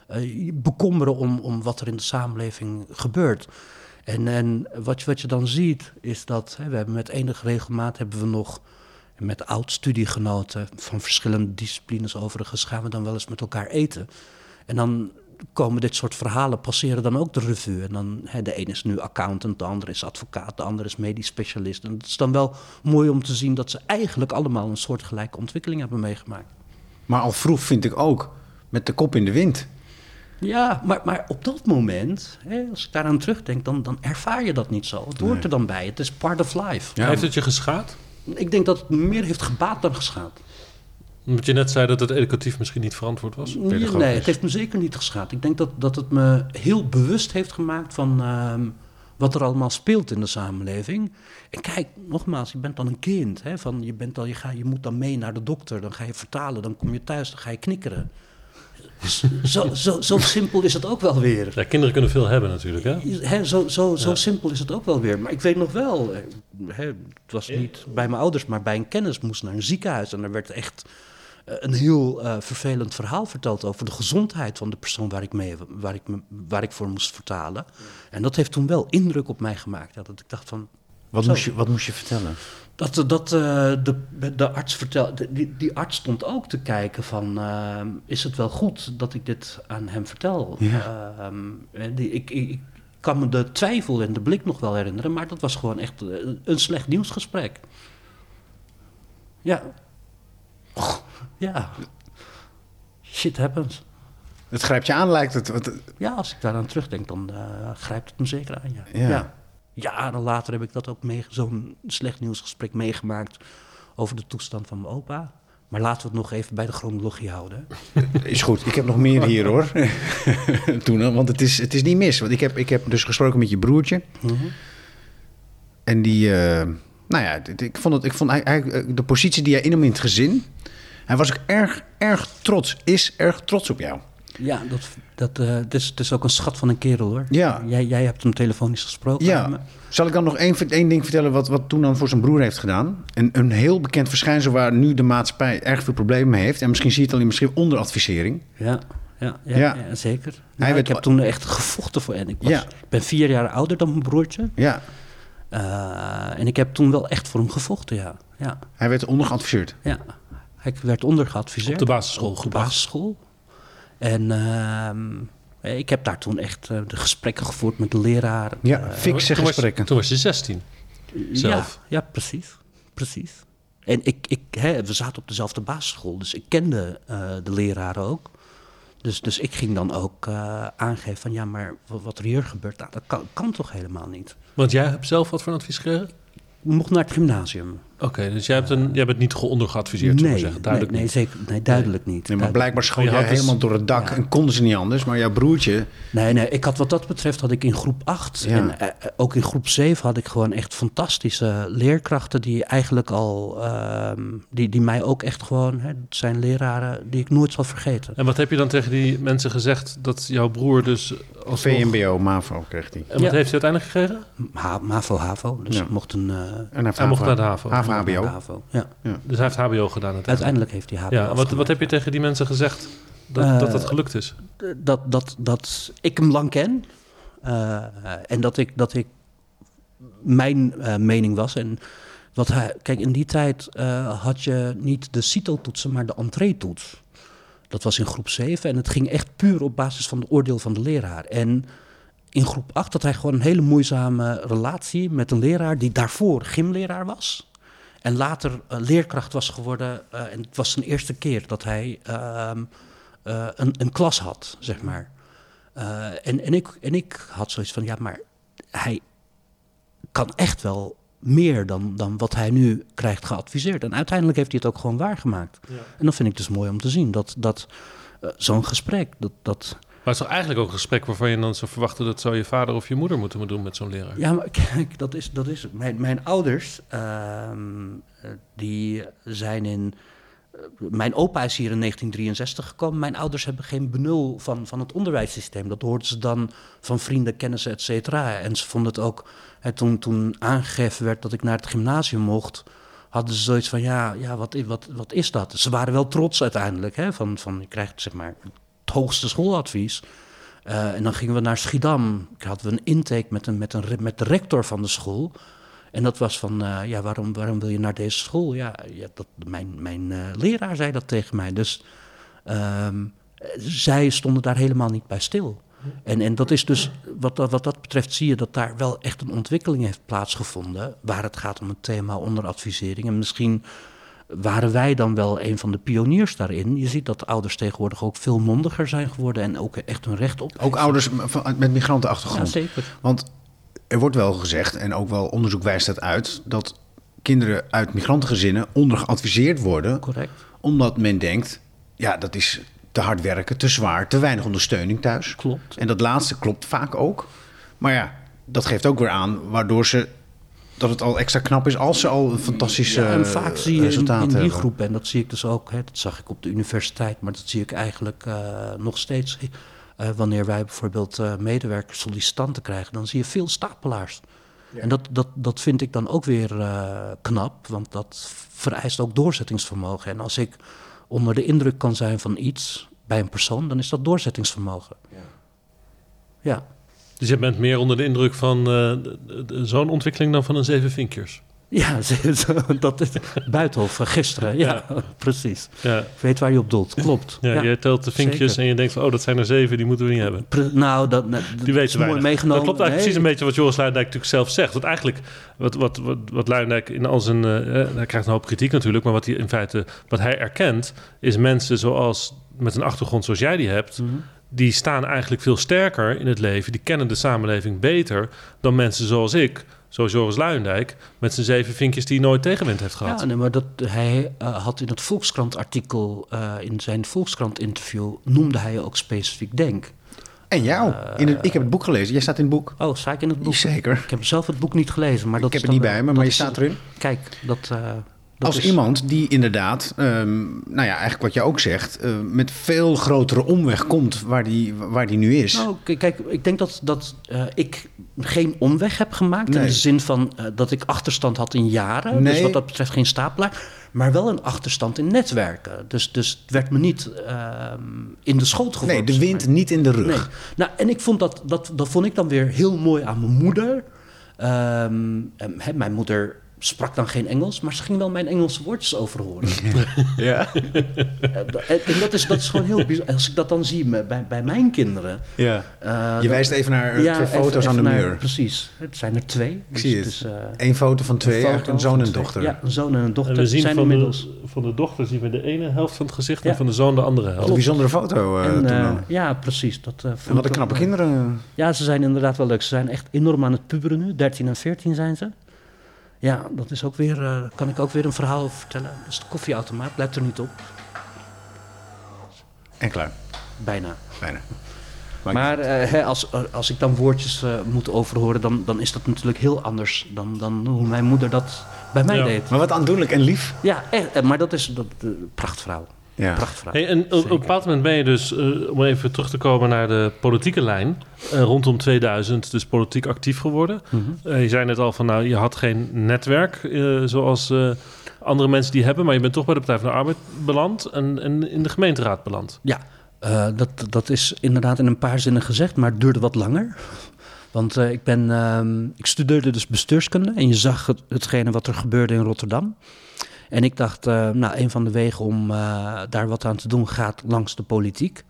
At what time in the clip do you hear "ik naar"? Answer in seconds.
291.33-291.57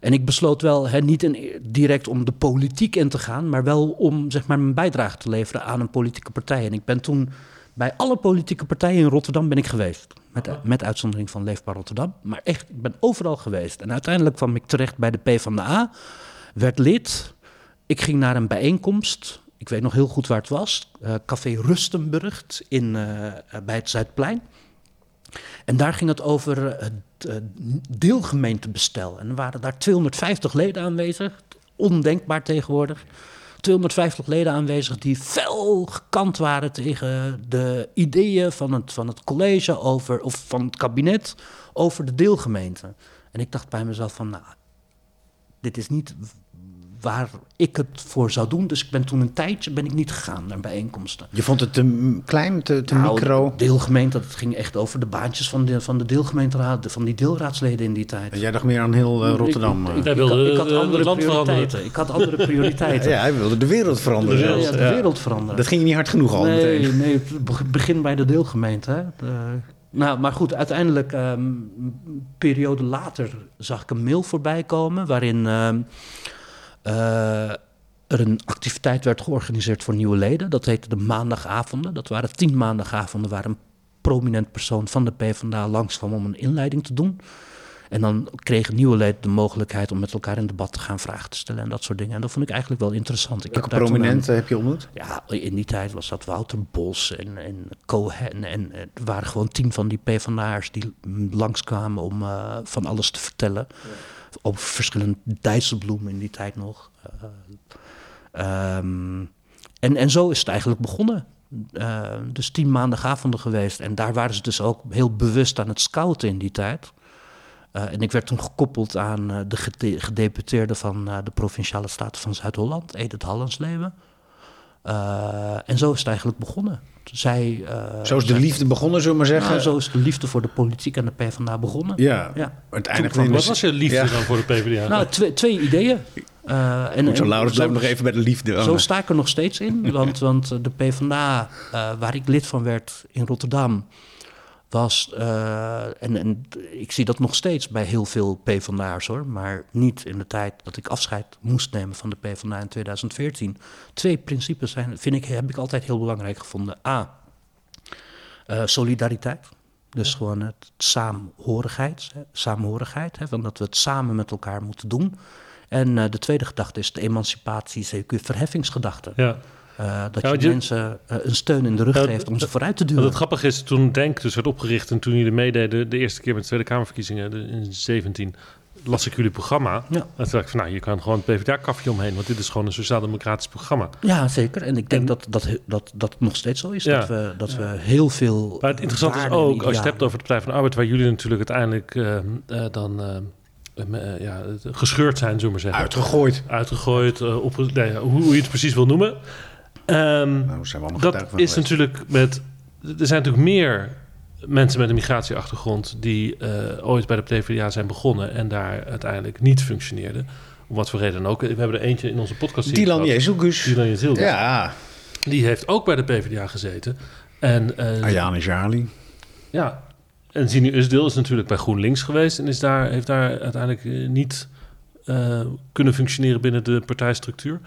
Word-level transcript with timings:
En 0.00 0.12
ik 0.12 0.24
besloot 0.24 0.62
wel 0.62 0.88
hè, 0.88 1.00
niet 1.00 1.22
in, 1.22 1.60
direct 1.62 2.08
om 2.08 2.24
de 2.24 2.32
politiek 2.32 2.96
in 2.96 3.08
te 3.08 3.18
gaan, 3.18 3.48
maar 3.48 3.64
wel 3.64 3.90
om 3.90 4.30
zeg 4.30 4.46
maar, 4.46 4.58
mijn 4.58 4.74
bijdrage 4.74 5.16
te 5.16 5.28
leveren 5.28 5.64
aan 5.64 5.80
een 5.80 5.90
politieke 5.90 6.30
partij. 6.30 6.66
En 6.66 6.72
ik 6.72 6.84
ben 6.84 7.00
toen 7.00 7.28
bij 7.74 7.94
alle 7.96 8.16
politieke 8.16 8.64
partijen 8.64 9.02
in 9.02 9.08
Rotterdam 9.08 9.48
ben 9.48 9.58
ik 9.58 9.66
geweest. 9.66 10.06
Met, 10.32 10.48
met 10.64 10.84
uitzondering 10.84 11.30
van 11.30 11.44
Leefbaar 11.44 11.74
Rotterdam. 11.74 12.14
Maar 12.22 12.40
echt, 12.44 12.68
ik 12.68 12.82
ben 12.82 12.94
overal 13.00 13.36
geweest. 13.36 13.80
En 13.80 13.92
uiteindelijk 13.92 14.36
kwam 14.36 14.56
ik 14.56 14.66
terecht 14.66 14.96
bij 14.96 15.10
de 15.10 15.18
PvdA, 15.18 15.90
werd 16.54 16.78
lid. 16.78 17.34
Ik 17.86 18.00
ging 18.00 18.18
naar 18.18 18.36
een 18.36 18.46
bijeenkomst. 18.46 19.41
Ik 19.62 19.68
weet 19.68 19.82
nog 19.82 19.92
heel 19.92 20.06
goed 20.06 20.26
waar 20.26 20.38
het 20.38 20.48
was. 20.48 20.90
eh, 21.00 21.14
Café 21.26 21.60
Rustenburg 21.60 22.44
in, 22.68 22.96
eh, 22.96 23.60
bij 23.64 23.74
het 23.74 23.90
Zuidplein. 23.90 24.42
En 25.64 25.76
daar 25.76 25.94
ging 25.94 26.10
het 26.10 26.22
over 26.22 26.66
eh, 26.68 26.88
het 27.18 27.42
deelgemeentebestel. 27.90 29.20
En 29.20 29.28
er 29.28 29.34
waren 29.34 29.60
daar 29.60 29.78
250 29.78 30.52
leden 30.52 30.82
aanwezig. 30.82 31.42
Ondenkbaar 31.76 32.42
tegenwoordig. 32.42 33.04
250 33.60 34.26
leden 34.26 34.52
aanwezig 34.52 34.98
die 34.98 35.16
fel 35.16 35.84
gekant 35.84 36.36
waren 36.36 36.72
tegen 36.72 37.44
de 37.48 37.88
ideeën 37.94 38.52
van 38.52 38.72
het, 38.72 38.92
van 38.92 39.08
het 39.08 39.24
college 39.24 39.78
over, 39.80 40.20
of 40.20 40.44
van 40.46 40.64
het 40.64 40.76
kabinet 40.76 41.34
over 41.72 42.04
de 42.04 42.14
deelgemeente. 42.14 42.94
En 43.30 43.40
ik 43.40 43.52
dacht 43.52 43.68
bij 43.68 43.84
mezelf 43.84 44.14
van, 44.14 44.30
nou, 44.30 44.44
dit 45.60 45.76
is 45.76 45.88
niet 45.88 46.14
waar 47.02 47.28
ik 47.56 47.76
het 47.76 47.86
voor 47.94 48.30
zou 48.30 48.48
doen. 48.48 48.66
Dus 48.66 48.84
ik 48.84 48.90
ben 48.90 49.04
toen 49.04 49.20
een 49.20 49.32
tijdje 49.32 49.70
ben 49.70 49.84
ik 49.84 49.94
niet 49.94 50.12
gegaan 50.12 50.44
naar 50.48 50.60
bijeenkomsten. 50.60 51.26
Je 51.30 51.42
vond 51.42 51.60
het 51.60 51.72
te 51.72 52.20
klein, 52.24 52.62
te, 52.62 52.84
te 52.84 52.94
Nou, 52.94 53.14
micro. 53.14 53.52
Deelgemeente, 53.56 54.18
dat 54.20 54.34
ging 54.34 54.54
echt 54.54 54.76
over 54.76 55.00
de 55.00 55.06
baantjes 55.06 55.48
van 55.48 55.64
de, 55.64 55.80
van 55.80 55.98
de 55.98 56.04
deelgemeenteraad, 56.04 56.86
van 56.92 57.04
die 57.04 57.14
deelraadsleden 57.14 57.86
in 57.86 57.92
die 57.92 58.04
tijd. 58.04 58.40
Jij 58.40 58.50
dacht 58.50 58.64
meer 58.64 58.80
aan 58.80 58.92
heel 58.92 59.26
eh, 59.26 59.34
Rotterdam. 59.36 59.86
Ik, 59.86 59.90
eh. 60.04 60.10
ik, 60.10 60.16
wilde 60.16 60.34
had- 60.36 60.46
ik 60.52 60.56
had 60.56 60.68
de- 60.68 60.72
de 60.74 60.80
andere 60.80 61.04
land 61.04 61.18
prioriteiten. 61.18 61.84
Ik 61.84 61.94
had 61.94 62.10
andere 62.10 62.36
prioriteiten. 62.36 63.10
ja, 63.12 63.20
hij 63.20 63.34
wilde 63.34 63.56
de 63.58 63.66
wereld 63.66 64.00
veranderen 64.00 64.38
Ja, 64.40 64.46
zelfs. 64.46 64.64
ja, 64.64 64.70
de 64.70 64.78
Ja. 64.82 64.90
wereld 64.94 65.18
veranderen. 65.18 65.56
Dat 65.56 65.66
ging 65.66 65.80
je 65.80 65.86
niet 65.86 65.94
hard 65.96 66.08
genoeg 66.08 66.34
al 66.34 66.44
nee, 66.44 66.78
meteen. 66.80 66.96
nee, 66.96 67.20
begin 67.70 68.02
bij 68.02 68.14
de 68.14 68.24
deelgemeente. 68.24 68.90
Hè. 68.90 69.02
De- 69.16 69.58
nou, 69.90 70.18
maar 70.18 70.32
goed, 70.32 70.54
uiteindelijk, 70.54 71.12
ehm, 71.12 71.40
een 71.40 72.26
periode 72.38 72.82
later, 72.82 73.30
zag 73.58 73.82
ik 73.82 73.90
een 73.90 74.04
mail 74.04 74.22
voorbij 74.22 74.62
komen 74.62 75.06
waarin 75.06 75.46
ehm, 75.46 75.76
eh, 75.76 75.80
er 76.82 78.20
een 78.20 78.40
activiteit 78.44 79.04
werd 79.04 79.20
georganiseerd 79.20 79.84
voor 79.84 79.94
nieuwe 79.94 80.16
leden. 80.16 80.50
Dat 80.50 80.64
heette 80.64 80.88
de 80.88 80.96
maandagavonden. 80.96 81.94
Dat 81.94 82.08
waren 82.08 82.32
tien 82.36 82.56
maandagavonden 82.56 83.30
waar 83.30 83.44
een 83.44 83.58
prominent 84.00 84.52
persoon 84.52 84.88
van 84.88 85.04
de 85.04 85.12
PvdA 85.12 85.68
langskwam 85.68 86.12
om 86.12 86.24
een 86.24 86.38
inleiding 86.38 86.84
te 86.84 86.94
doen. 86.94 87.20
En 87.88 88.00
dan 88.00 88.28
kregen 88.34 88.74
nieuwe 88.74 88.96
leden 88.96 89.20
de 89.20 89.28
mogelijkheid 89.28 89.92
om 89.92 89.98
met 89.98 90.12
elkaar 90.12 90.36
in 90.38 90.46
debat 90.46 90.72
te 90.72 90.78
gaan 90.78 90.98
vragen 90.98 91.30
te 91.30 91.36
stellen 91.38 91.62
en 91.62 91.68
dat 91.68 91.82
soort 91.82 91.98
dingen. 91.98 92.14
En 92.14 92.20
dat 92.20 92.30
vond 92.30 92.44
ik 92.44 92.50
eigenlijk 92.50 92.80
wel 92.80 92.90
interessant. 92.92 93.44
Ik 93.44 93.52
Welke 93.52 93.68
heb 93.68 93.80
een- 93.80 93.86
prominenten 93.86 94.34
heb 94.34 94.48
je 94.48 94.56
ontmoet? 94.56 94.88
ja, 94.94 95.22
in 95.28 95.54
die 95.54 95.64
tijd 95.64 95.92
was 95.92 96.08
dat 96.08 96.24
Wouter 96.24 96.58
Bos 96.70 97.16
en, 97.16 97.38
en 97.38 97.68
Cohen. 97.86 98.44
En 98.44 98.72
er 98.74 98.88
waren 99.04 99.28
gewoon 99.28 99.48
tien 99.48 99.72
van 99.72 99.88
die 99.88 99.98
PvdA'ers 100.04 100.70
die 100.70 100.94
langskwamen 101.30 102.02
om 102.02 102.22
eh, 102.22 102.56
van 102.64 102.86
alles 102.86 103.10
te 103.10 103.20
vertellen. 103.20 103.66
Over 104.42 104.60
verschillende 104.60 105.16
Dijsselbloem 105.24 106.08
in 106.08 106.18
die 106.18 106.30
tijd 106.30 106.56
nog. 106.56 106.90
Eh, 107.02 108.76
ehm, 108.76 109.24
en, 109.80 109.96
en 109.96 110.10
zo 110.10 110.30
is 110.30 110.38
het 110.38 110.48
eigenlijk 110.48 110.80
begonnen. 110.80 111.26
Eh, 111.72 112.02
dus 112.32 112.50
tien 112.50 112.70
maandagavonden 112.70 113.40
geweest. 113.40 113.80
En 113.80 113.94
daar 113.94 114.12
waren 114.12 114.34
ze 114.34 114.42
dus 114.42 114.60
ook 114.60 114.80
heel 114.90 115.16
bewust 115.16 115.58
aan 115.60 115.68
het 115.68 115.80
scouten 115.80 116.28
in 116.28 116.38
die 116.38 116.50
tijd. 116.50 116.92
Eh, 117.70 117.92
en 117.92 118.00
ik 118.00 118.12
werd 118.12 118.26
toen 118.26 118.42
gekoppeld 118.42 118.96
aan 118.96 119.44
de 119.48 119.56
gede- 119.56 120.00
gedeputeerde 120.00 120.74
van 120.74 121.04
de 121.04 121.30
Provinciale 121.34 121.88
Staten 121.88 122.20
van 122.20 122.34
Zuid-Holland, 122.34 122.94
Edith 122.94 123.22
Hallensleven. 123.22 123.94
Eh, 124.82 125.68
en 125.68 125.78
zo 125.78 125.92
is 125.92 125.98
het 125.98 126.08
eigenlijk 126.08 126.38
begonnen. 126.38 126.80
Zij, 127.04 127.62
eh, 127.68 127.74
Zo 128.04 128.16
is 128.16 128.24
de 128.24 128.32
zij- 128.32 128.40
liefde 128.40 128.64
begonnen, 128.64 129.00
zullen 129.00 129.16
we 129.16 129.22
maar 129.22 129.30
zeggen. 129.32 129.50
Nou, 129.50 129.62
zo 129.62 129.76
is 129.76 129.90
de 129.90 129.98
liefde 129.98 130.26
voor 130.26 130.42
de 130.42 130.48
politiek 130.48 130.96
en 130.96 131.04
de 131.04 131.10
PvdA 131.10 131.58
begonnen. 131.58 132.02
Ja, 132.02 132.32
Ja. 132.34 132.52
Toen 132.70 133.24
in 133.24 133.30
Wat 133.32 133.44
was 133.44 133.60
je 133.60 133.72
liefde 133.72 133.96
Ja. 133.96 134.02
dan 134.06 134.22
voor 134.22 134.36
de 134.36 134.42
PvdA? 134.42 134.88
Nou, 134.88 135.06
twee, 135.06 135.32
twee 135.32 135.60
ideeën. 135.60 135.98
Eh, 136.44 136.96
en, 136.96 137.06
Goed, 137.06 137.16
zo 137.16 137.26
Laurens, 137.26 137.54
blijf 137.56 137.70
nog 137.70 137.82
even 137.82 138.02
bij 138.04 138.12
de 138.12 138.18
liefde. 138.18 138.62
Zo 138.62 138.76
sta 138.76 138.98
ik 138.98 139.08
er 139.08 139.14
nog 139.14 139.28
steeds 139.28 139.60
in. 139.60 139.90
Want, 139.92 140.18
want 140.18 140.48
de 140.48 140.70
PvdA, 140.76 141.48
eh, 141.72 141.90
waar 141.98 142.14
ik 142.14 142.22
lid 142.28 142.46
van 142.46 142.62
werd 142.62 143.04
in 143.10 143.26
Rotterdam, 143.26 143.84
was. 144.72 145.12
eh, 145.12 146.02
en, 146.02 146.16
en 146.16 146.44
ik 146.70 146.92
zie 146.92 147.04
dat 147.04 147.18
nog 147.18 147.34
steeds 147.34 147.68
bij 147.68 147.84
heel 147.84 148.04
veel 148.04 148.40
PvdA'ers 148.44 149.06
hoor. 149.06 149.26
Maar 149.26 149.64
niet 149.70 150.04
in 150.04 150.18
de 150.18 150.26
tijd 150.26 150.54
dat 150.64 150.76
ik 150.76 150.86
afscheid 150.88 151.26
moest 151.40 151.72
nemen 151.72 151.94
van 151.94 152.10
de 152.10 152.16
PvdA 152.16 152.60
in 152.60 152.68
2014. 152.68 153.56
Twee 153.94 154.18
principes 154.18 154.70
zijn, 154.70 154.98
vind 154.98 155.14
ik, 155.14 155.24
heb 155.24 155.48
ik 155.50 155.56
altijd 155.56 155.84
heel 155.84 155.98
belangrijk 155.98 156.38
gevonden. 156.38 156.78
A. 156.86 157.14
eh, 158.46 158.62
solidariteit. 158.64 159.48
Dus 159.90 160.14
gewoon 160.14 160.40
het 160.40 160.72
saamhorigheid, 160.76 162.10
hè, 162.14 162.20
saamhorigheid 162.32 163.18
hè, 163.18 163.28
van 163.28 163.42
dat 163.42 163.58
we 163.58 163.64
het 163.64 163.76
samen 163.76 164.14
met 164.14 164.30
elkaar 164.30 164.62
moeten 164.62 164.88
doen. 164.88 165.18
En 165.68 165.98
eh, 165.98 166.10
de 166.10 166.18
tweede 166.18 166.44
gedachte 166.44 166.80
is 166.80 166.92
de 166.92 167.00
emancipatie, 167.00 167.84
zeker 167.84 168.20
verheffingsgedachte. 168.20 169.12
Ja. 169.16 169.36
Eh, 169.82 170.04
dat 170.12 170.22
Ja, 170.22 170.34
je, 170.38 170.48
mensen 170.48 170.98
eh, 171.06 171.16
een 171.22 171.34
steun 171.34 171.66
in 171.66 171.76
de 171.76 171.84
rug 171.84 171.94
Ja, 171.94 172.02
geeft 172.04 172.28
om 172.28 172.38
ze 172.38 172.48
vooruit 172.48 172.76
te 172.76 172.84
duwen. 172.84 173.04
het 173.04 173.14
grappige 173.14 173.46
is, 173.46 173.62
toen 173.62 173.92
Denk 173.92 174.20
dus 174.20 174.34
werd 174.34 174.46
opgericht 174.46 174.90
en 174.90 174.98
toen 174.98 175.14
jullie 175.16 175.32
meededen 175.32 175.88
de 175.88 175.98
eerste 175.98 176.20
keer 176.20 176.32
met 176.32 176.42
de 176.42 176.48
Tweede 176.48 176.66
Kamerverkiezingen 176.66 177.30
de- 177.30 177.46
in 177.50 177.66
17, 177.72 178.34
las 178.84 179.06
ik 179.06 179.16
jullie 179.16 179.30
programma. 179.30 179.84
Ja. 179.90 179.96
En 179.98 180.04
toen 180.16 180.16
dacht 180.16 180.34
ik 180.34 180.48
van, 180.48 180.60
nou, 180.60 180.72
je 180.72 180.80
kan 180.80 181.02
gewoon 181.02 181.22
het 181.24 181.36
PvdA-kafje 181.36 181.90
omheen, 181.90 182.14
want 182.14 182.26
dit 182.26 182.38
is 182.38 182.48
gewoon 182.48 182.66
een 182.66 182.72
sociaal-democratisch 182.72 183.48
programma. 183.48 183.88
Ja, 184.00 184.28
zeker. 184.28 184.62
En 184.62 184.76
ik 184.76 184.88
denk 184.88 185.02
En- 185.02 185.06
dat, 185.08 185.26
dat, 185.28 185.48
dat, 185.66 185.92
dat 185.94 186.12
het 186.12 186.20
nog 186.20 186.36
steeds 186.36 186.60
zo 186.60 186.70
is. 186.70 186.84
Ja. 186.84 186.98
Dat, 186.98 187.08
we, 187.08 187.32
dat 187.36 187.54
we 187.54 187.74
heel 187.78 188.08
veel. 188.08 188.58
Maar 188.60 188.70
het 188.70 188.80
interessante 188.80 189.18
is 189.18 189.28
ook, 189.30 189.62
als 189.62 189.70
je 189.70 189.76
het 189.76 189.84
hebt 189.84 190.02
over 190.02 190.18
de 190.18 190.24
Partij 190.24 190.40
van 190.40 190.48
de 190.50 190.54
Arbeid, 190.56 190.74
waar 190.74 190.84
jullie 190.84 191.10
natuurlijk 191.10 191.50
uiteindelijk 191.50 191.94
eh, 191.94 192.16
eh, 192.16 192.72
dan 192.72 193.00
ja, 194.20 194.42
gescheurd 194.72 195.18
zijn, 195.18 195.30
zullen 195.30 195.44
we 195.46 195.50
maar 195.50 195.60
zeggen. 195.60 195.80
Uitgegooid. 195.80 196.42
Uitgegooid, 196.46 197.20
opge- 197.22 197.70
nee, 197.74 197.96
hoe, 197.96 198.22
hoe 198.22 198.34
je 198.34 198.40
het 198.40 198.48
precies 198.48 198.74
wil 198.74 198.86
noemen. 198.86 199.14
Nou, 199.86 200.66
zijn 200.66 200.82
we 200.82 200.88
allemaal 200.88 201.00
dat 201.00 201.12
van 201.12 201.22
is 201.22 201.28
geweest. 201.30 201.56
natuurlijk 201.56 202.02
met. 202.06 202.40
Er 202.98 203.06
zijn 203.06 203.22
natuurlijk 203.22 203.44
meer 203.44 203.88
mensen 204.46 204.80
met 204.80 204.88
een 204.88 204.94
migratieachtergrond 204.94 205.96
die 206.00 206.36
eh, 206.36 206.88
ooit 206.88 207.06
bij 207.06 207.16
de 207.16 207.22
PvdA 207.22 207.70
zijn 207.70 207.86
begonnen 207.86 208.34
en 208.34 208.48
daar 208.48 208.84
uiteindelijk 208.84 209.40
niet 209.40 209.62
functioneerden. 209.62 210.26
Om 210.66 210.76
wat 210.76 210.90
voor 210.90 211.00
reden 211.00 211.22
dan 211.22 211.32
ook. 211.32 211.40
We 211.40 211.46
hebben 211.46 211.80
er 211.80 211.80
eentje 211.80 212.10
in 212.10 212.18
onze 212.18 212.34
podcast. 212.34 212.74
Dylan. 212.74 213.04
Jezus. 213.04 213.64
Dylan 213.64 213.88
Jezielgus. 213.88 214.24
Ja, 214.24 214.72
Die 215.24 215.44
heeft 215.44 215.68
ook 215.68 215.84
bij 215.84 215.96
de 215.96 216.04
PvdA 216.04 216.46
gezeten. 216.46 216.96
En, 217.38 217.70
uh, 217.78 218.02
Ayane 218.02 218.38
Jali. 218.38 218.88
Ja, 219.50 219.82
en 220.32 220.48
Zini 220.48 220.76
Usdeel 220.76 221.06
is 221.06 221.14
natuurlijk 221.14 221.48
bij 221.48 221.56
GroenLinks 221.56 222.02
geweest... 222.02 222.38
en 222.38 222.48
is 222.48 222.58
daar, 222.58 222.90
heeft 222.90 223.06
daar 223.06 223.40
uiteindelijk 223.40 223.84
uh, 223.84 224.08
niet 224.08 224.48
uh, 225.04 225.40
kunnen 225.72 225.94
functioneren 225.94 226.40
binnen 226.40 226.64
de 226.64 226.82
partijstructuur. 226.86 227.60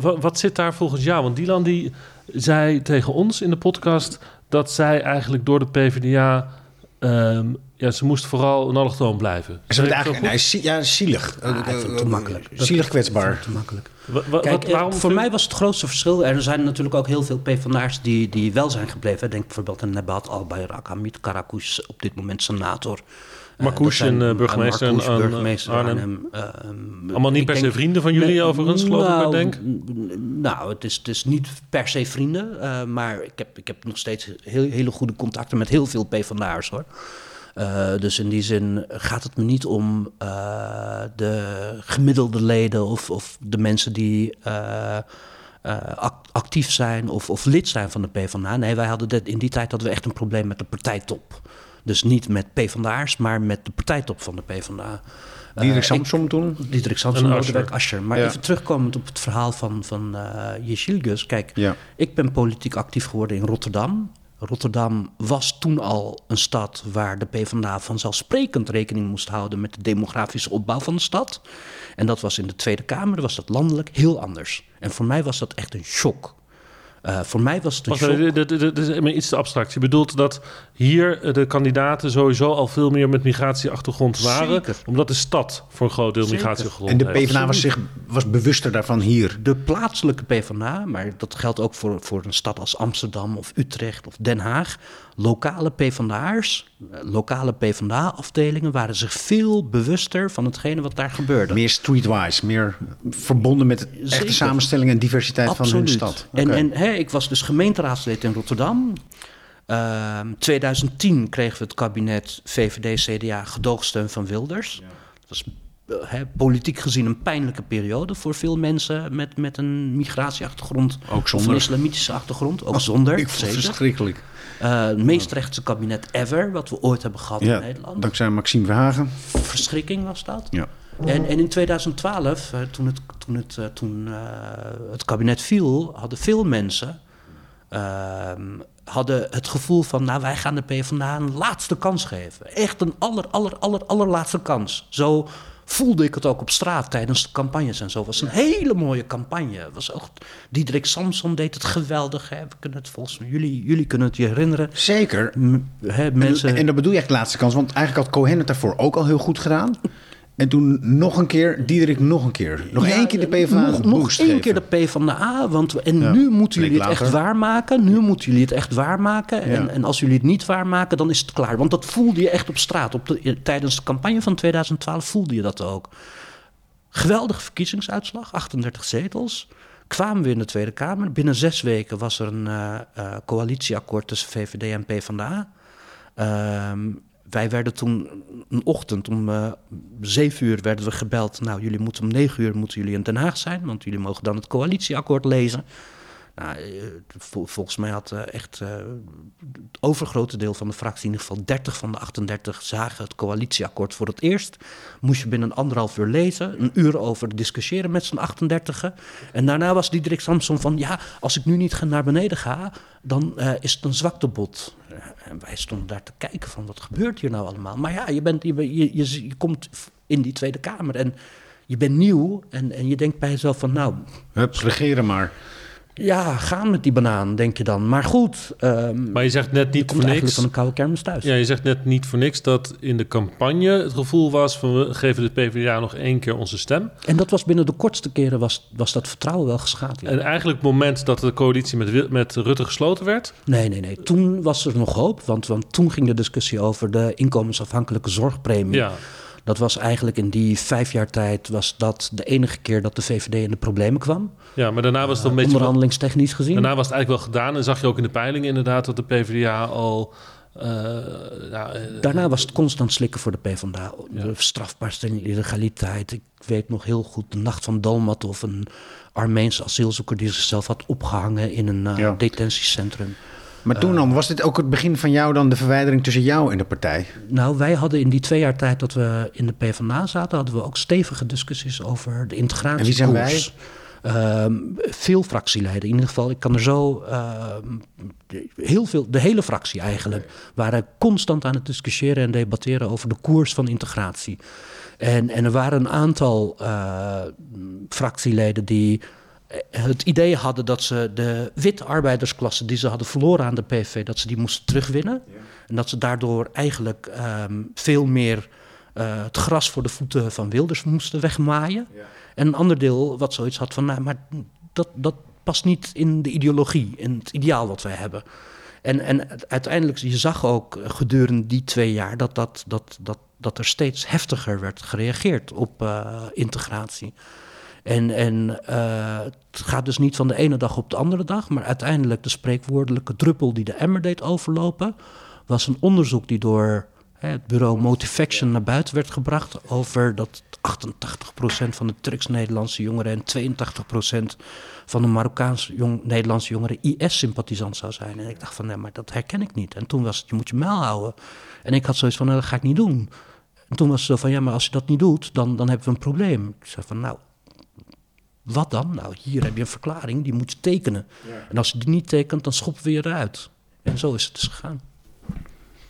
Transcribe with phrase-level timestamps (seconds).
[0.00, 1.22] Wat zit daar volgens jou?
[1.22, 1.92] Want Dylan die
[2.26, 4.18] zei tegen ons in de podcast...
[4.48, 6.48] dat zij eigenlijk door de PvdA...
[6.98, 9.60] Um, ja, ze moest vooral een allochtoon blijven.
[9.68, 11.40] Ze het eigenlijk, nee, ja, zielig.
[11.42, 12.48] Ah, te makkelijk.
[12.52, 13.40] Zielig kwetsbaar.
[13.40, 13.90] Te makkelijk.
[14.04, 16.26] Wa, Kijk, wat, waarom voor mij was het grootste verschil...
[16.26, 19.30] er zijn natuurlijk ook heel veel PvdA'ers die, die wel zijn gebleven.
[19.30, 23.00] Denk bijvoorbeeld aan Nebat Al-Bayrak, Hamid Karakouche, op dit moment senator.
[23.58, 26.28] Marcouch en uh, burgemeester, Marcouch, en, burgemeester Arnhem.
[26.30, 27.10] Arnhem.
[27.10, 29.58] Allemaal niet per se vrienden van jullie overigens, geloof nou, ik, denk?
[30.18, 32.92] Nou, het is, het is niet per se vrienden.
[32.92, 36.70] Maar ik heb, ik heb nog steeds heel, hele goede contacten met heel veel PvdA'ers,
[36.70, 36.84] hoor.
[37.58, 43.10] Uh, dus in die zin gaat het me niet om uh, de gemiddelde leden of,
[43.10, 44.98] of de mensen die uh,
[46.32, 48.56] actief zijn of, of, lid zijn van de PvdA.
[48.56, 51.40] Nee, wij hadden dit, in die tijd hadden we echt een probleem met de partijtop.
[51.86, 55.00] Dus niet met PvdA'ers, maar met de partijtop van de PvdA.
[55.54, 56.56] Diederik Samsom toen?
[56.68, 58.02] Diederik Samsom, Lodewijk Asscher.
[58.02, 58.26] Maar ja.
[58.26, 61.26] even terugkomend op het verhaal van, van uh, Jeshilgus.
[61.26, 61.76] Kijk, ja.
[61.96, 64.10] ik ben politiek actief geworden in Rotterdam.
[64.38, 69.82] Rotterdam was toen al een stad waar de PvdA vanzelfsprekend rekening moest houden met de
[69.82, 71.40] demografische opbouw van de stad.
[71.96, 74.68] En dat was in de Tweede Kamer, was dat landelijk heel anders.
[74.78, 76.34] En voor mij was dat echt een shock.
[77.06, 78.34] Uh, voor mij was het een shock.
[78.48, 79.72] Dit is iets te abstract.
[79.72, 80.40] Je bedoelt dat
[80.72, 84.54] hier de kandidaten sowieso al veel meer met migratieachtergrond waren.
[84.54, 84.76] Zeker.
[84.86, 87.26] Omdat de stad voor een groot deel migratieachtergrond En de heeft.
[87.26, 89.38] PvdA was, zich, was bewuster daarvan hier.
[89.42, 94.06] De plaatselijke PvdA, maar dat geldt ook voor, voor een stad als Amsterdam of Utrecht
[94.06, 94.76] of Den Haag.
[95.18, 96.66] Lokale PvdA'ers,
[97.02, 101.54] lokale PvdA-afdelingen waren zich veel bewuster van hetgene wat daar gebeurde.
[101.54, 102.76] Meer streetwise, meer
[103.10, 105.70] verbonden met de echte samenstelling en diversiteit Absoluut.
[105.70, 106.26] van hun stad.
[106.32, 108.92] En, en hè, ik was dus gemeenteraadslid in Rotterdam.
[109.66, 114.82] Uh, 2010 kregen we het kabinet VVD-CDA gedoogsteun van Wilders.
[115.20, 115.44] Dat was
[116.06, 121.48] He, politiek gezien een pijnlijke periode voor veel mensen met, met een migratieachtergrond ook zonder.
[121.48, 122.64] of een islamitische achtergrond.
[122.64, 123.18] Ook zonder.
[123.18, 124.22] Ik vond het verschrikkelijk.
[124.62, 128.02] Uh, het meest rechtse kabinet ever, wat we ooit hebben gehad ja, in Nederland.
[128.02, 129.10] Dankzij Maxime Verhagen.
[129.26, 130.46] Verschrikking was dat.
[130.50, 130.66] Ja.
[131.04, 134.08] En, en in 2012, uh, toen, het, toen, het, uh, toen
[134.90, 137.00] het kabinet viel, hadden veel mensen
[137.68, 142.54] ehm, hadden het gevoel van, nou wij gaan de PvdA een laatste kans geven.
[142.54, 144.86] Echt een aller, aller, aller, allerlaatste kans.
[144.88, 145.28] Zo
[145.68, 147.98] voelde ik het ook op straat tijdens de campagnes en zo.
[147.98, 149.58] Het was een hele mooie campagne.
[149.58, 150.08] Het was ook,
[150.50, 152.28] Diederik Samson deed het geweldig.
[152.28, 152.42] Hè.
[152.42, 154.70] We kunnen het volgens jullie, jullie kunnen het je herinneren.
[154.72, 155.32] Zeker.
[155.38, 156.48] M hè, mensen...
[156.48, 158.96] en, en dat bedoel je echt laatste kans, want eigenlijk had Cohen het daarvoor ook
[158.96, 159.74] al heel goed gedaan.
[160.36, 162.66] En toen nog een keer, Diederik nog een keer.
[162.72, 164.40] Nog Ja, één keer de PvdA Nog, nog één geven.
[164.40, 165.48] keer de P van de A.
[165.48, 167.84] Want, we- en Ja, nu moeten jullie het echt waarmaken.
[167.84, 169.42] Nu moeten jullie het echt waarmaken.
[169.42, 169.68] En, Ja.
[169.68, 171.56] en als jullie het niet waarmaken, dan is het klaar.
[171.56, 172.94] Want dat voelde je echt op straat.
[172.94, 175.88] Op de, tijdens de campagne van 2012 voelde je dat ook.
[176.88, 179.48] Geweldige verkiezingsuitslag, 38 zetels.
[179.86, 181.12] Kwamen we in de Tweede Kamer.
[181.12, 185.48] Binnen zes weken was er een eh, eh, coalitieakkoord tussen VVD en PvdA.
[186.14, 186.88] Ehm
[187.30, 188.08] wij werden toen
[188.48, 189.52] een ochtend om eh,
[190.00, 191.40] zeven uur werden we gebeld.
[191.40, 194.24] Nou, jullie moeten om negen uur moeten jullie in Den Haag zijn, want jullie mogen
[194.24, 195.64] dan het coalitieakkoord lezen.
[196.36, 196.82] Nou, eh,
[197.18, 201.26] vol- volgens mij had eh, echt eh, het overgrote deel van de fractie, in ieder
[201.26, 204.56] geval 30 van de 38, zagen het coalitieakkoord voor het eerst.
[205.00, 208.92] Moest je binnen anderhalf uur lezen, een uur over discussiëren met z'n 38
[209.32, 212.72] En daarna was Diederik Samson van, ja, als ik nu niet naar beneden ga,
[213.02, 214.76] dan is het een zwaktebod.
[215.24, 217.76] En wij stonden daar te kijken van, wat gebeurt hier nou allemaal?
[217.76, 219.68] Maar ja, je, bent, je, je, je, komt
[220.06, 221.14] in die Tweede Kamer en
[221.66, 223.94] je bent nieuw en, en je denkt bij jezelf van, nou,
[224.32, 225.32] Hup, regeren maar.
[226.04, 227.88] Ja, gaan met die banaan, denk je dan.
[227.88, 230.34] Maar goed, ehm, Maar je zegt net niet voor niks.
[230.34, 231.24] van een koude kermis thuis.
[231.24, 234.74] Ja, je zegt net niet voor niks dat in de campagne het gevoel was van
[234.78, 236.90] we geven de PvdA nog één keer onze stem.
[237.06, 240.00] En dat was binnen de kortste keren was, was dat vertrouwen wel geschaad.
[240.00, 240.08] ja.
[240.08, 244.02] En eigenlijk het moment dat de coalitie met, met Rutte gesloten werd, Nee, nee, nee.
[244.02, 248.74] Toen was er nog hoop, want, want toen ging de discussie over de inkomensafhankelijke zorgpremie.
[248.76, 248.92] ja,
[249.46, 253.02] Dat was eigenlijk in die vijf jaar tijd was dat de enige keer dat de
[253.02, 254.32] VVD in de problemen kwam.
[254.54, 255.50] ja, maar daarna was het een beetje...
[255.50, 256.52] Onderhandelingstechnisch gezien.
[256.54, 258.96] Daarna was het eigenlijk wel gedaan en zag je ook in de peilingen inderdaad dat
[258.96, 260.14] de PvdA al...
[260.52, 260.68] eh,
[261.50, 263.92] ja, eh, Daarna was het constant slikken voor de PvdA.
[264.10, 266.12] De strafbaarste illegaliteit.
[266.12, 268.66] Ik weet nog heel goed de nacht van Dalmatov, een
[269.12, 272.14] Armeense asielzoeker die zichzelf had opgehangen in een eh, Ja.
[272.18, 273.14] detentiecentrum.
[273.66, 276.52] Maar toen dan, was dit ook het begin van jou dan de verwijdering tussen jou
[276.52, 277.06] en de partij?
[277.28, 280.54] Nou, wij hadden in die twee jaar tijd dat we in de PvdA zaten, hadden
[280.54, 283.48] we ook stevige discussies over de En wie zijn wij?
[284.02, 286.30] Ehm, veel fractieleden, in ieder geval.
[286.30, 287.02] Ik kan er zo.
[287.02, 287.64] ehm,
[288.56, 290.28] heel veel, de hele fractie eigenlijk.
[290.54, 294.38] waren constant aan het discussiëren en debatteren over de koers van integratie.
[294.98, 297.20] En, en er waren een aantal eh,
[297.88, 299.06] fractieleden die eh,
[299.70, 304.04] het idee hadden dat ze de witte arbeidersklasse die ze hadden verloren aan de PV,
[304.04, 305.22] dat ze die moesten terugwinnen.
[305.66, 308.48] En dat ze daardoor eigenlijk ehm, veel meer
[308.92, 311.86] eh, het gras voor de voeten van Wilders moesten wegmaaien.
[312.34, 314.16] En een ander deel wat zoiets had van, nou, maar
[314.72, 318.22] dat, dat past niet in de ideologie, in het ideaal wat wij hebben.
[318.82, 323.58] En, en uiteindelijk, je zag ook gedurende die twee jaar dat, dat, dat, dat, dat
[323.58, 327.14] er steeds heftiger werd gereageerd op eh, integratie.
[327.86, 329.18] En, en eh,
[329.50, 332.28] het gaat dus niet van de ene dag op de andere dag, maar uiteindelijk de
[332.28, 334.96] spreekwoordelijke druppel die de emmer deed overlopen,
[335.46, 340.42] was een onderzoek die door hè, het bureau Motivaction naar buiten werd gebracht over dat
[340.42, 343.54] 88% van de Turks-Nederlandse jongeren en
[344.32, 344.36] 82%
[344.86, 348.20] van de Marokkaans-Nederlandse jongeren IS-sympathisant zou zijn.
[348.20, 349.74] En ik dacht van, nee, maar dat herken ik niet.
[349.74, 351.14] En toen was het, je moet je mijl houden.
[351.62, 353.10] En ik had zoiets van, nou, dat ga ik niet doen.
[353.68, 355.68] En toen was het zo van, ja, maar als je dat niet doet, dan, dan
[355.68, 356.54] hebben we een probleem.
[356.60, 357.16] Ik zei van, nou,
[358.46, 358.94] wat dan?
[358.94, 361.06] Nou, hier heb je een verklaring, die moet je tekenen.
[361.50, 363.50] En als je die niet tekent, dan schoppen we je eruit.
[363.82, 364.80] En zo is het dus gegaan.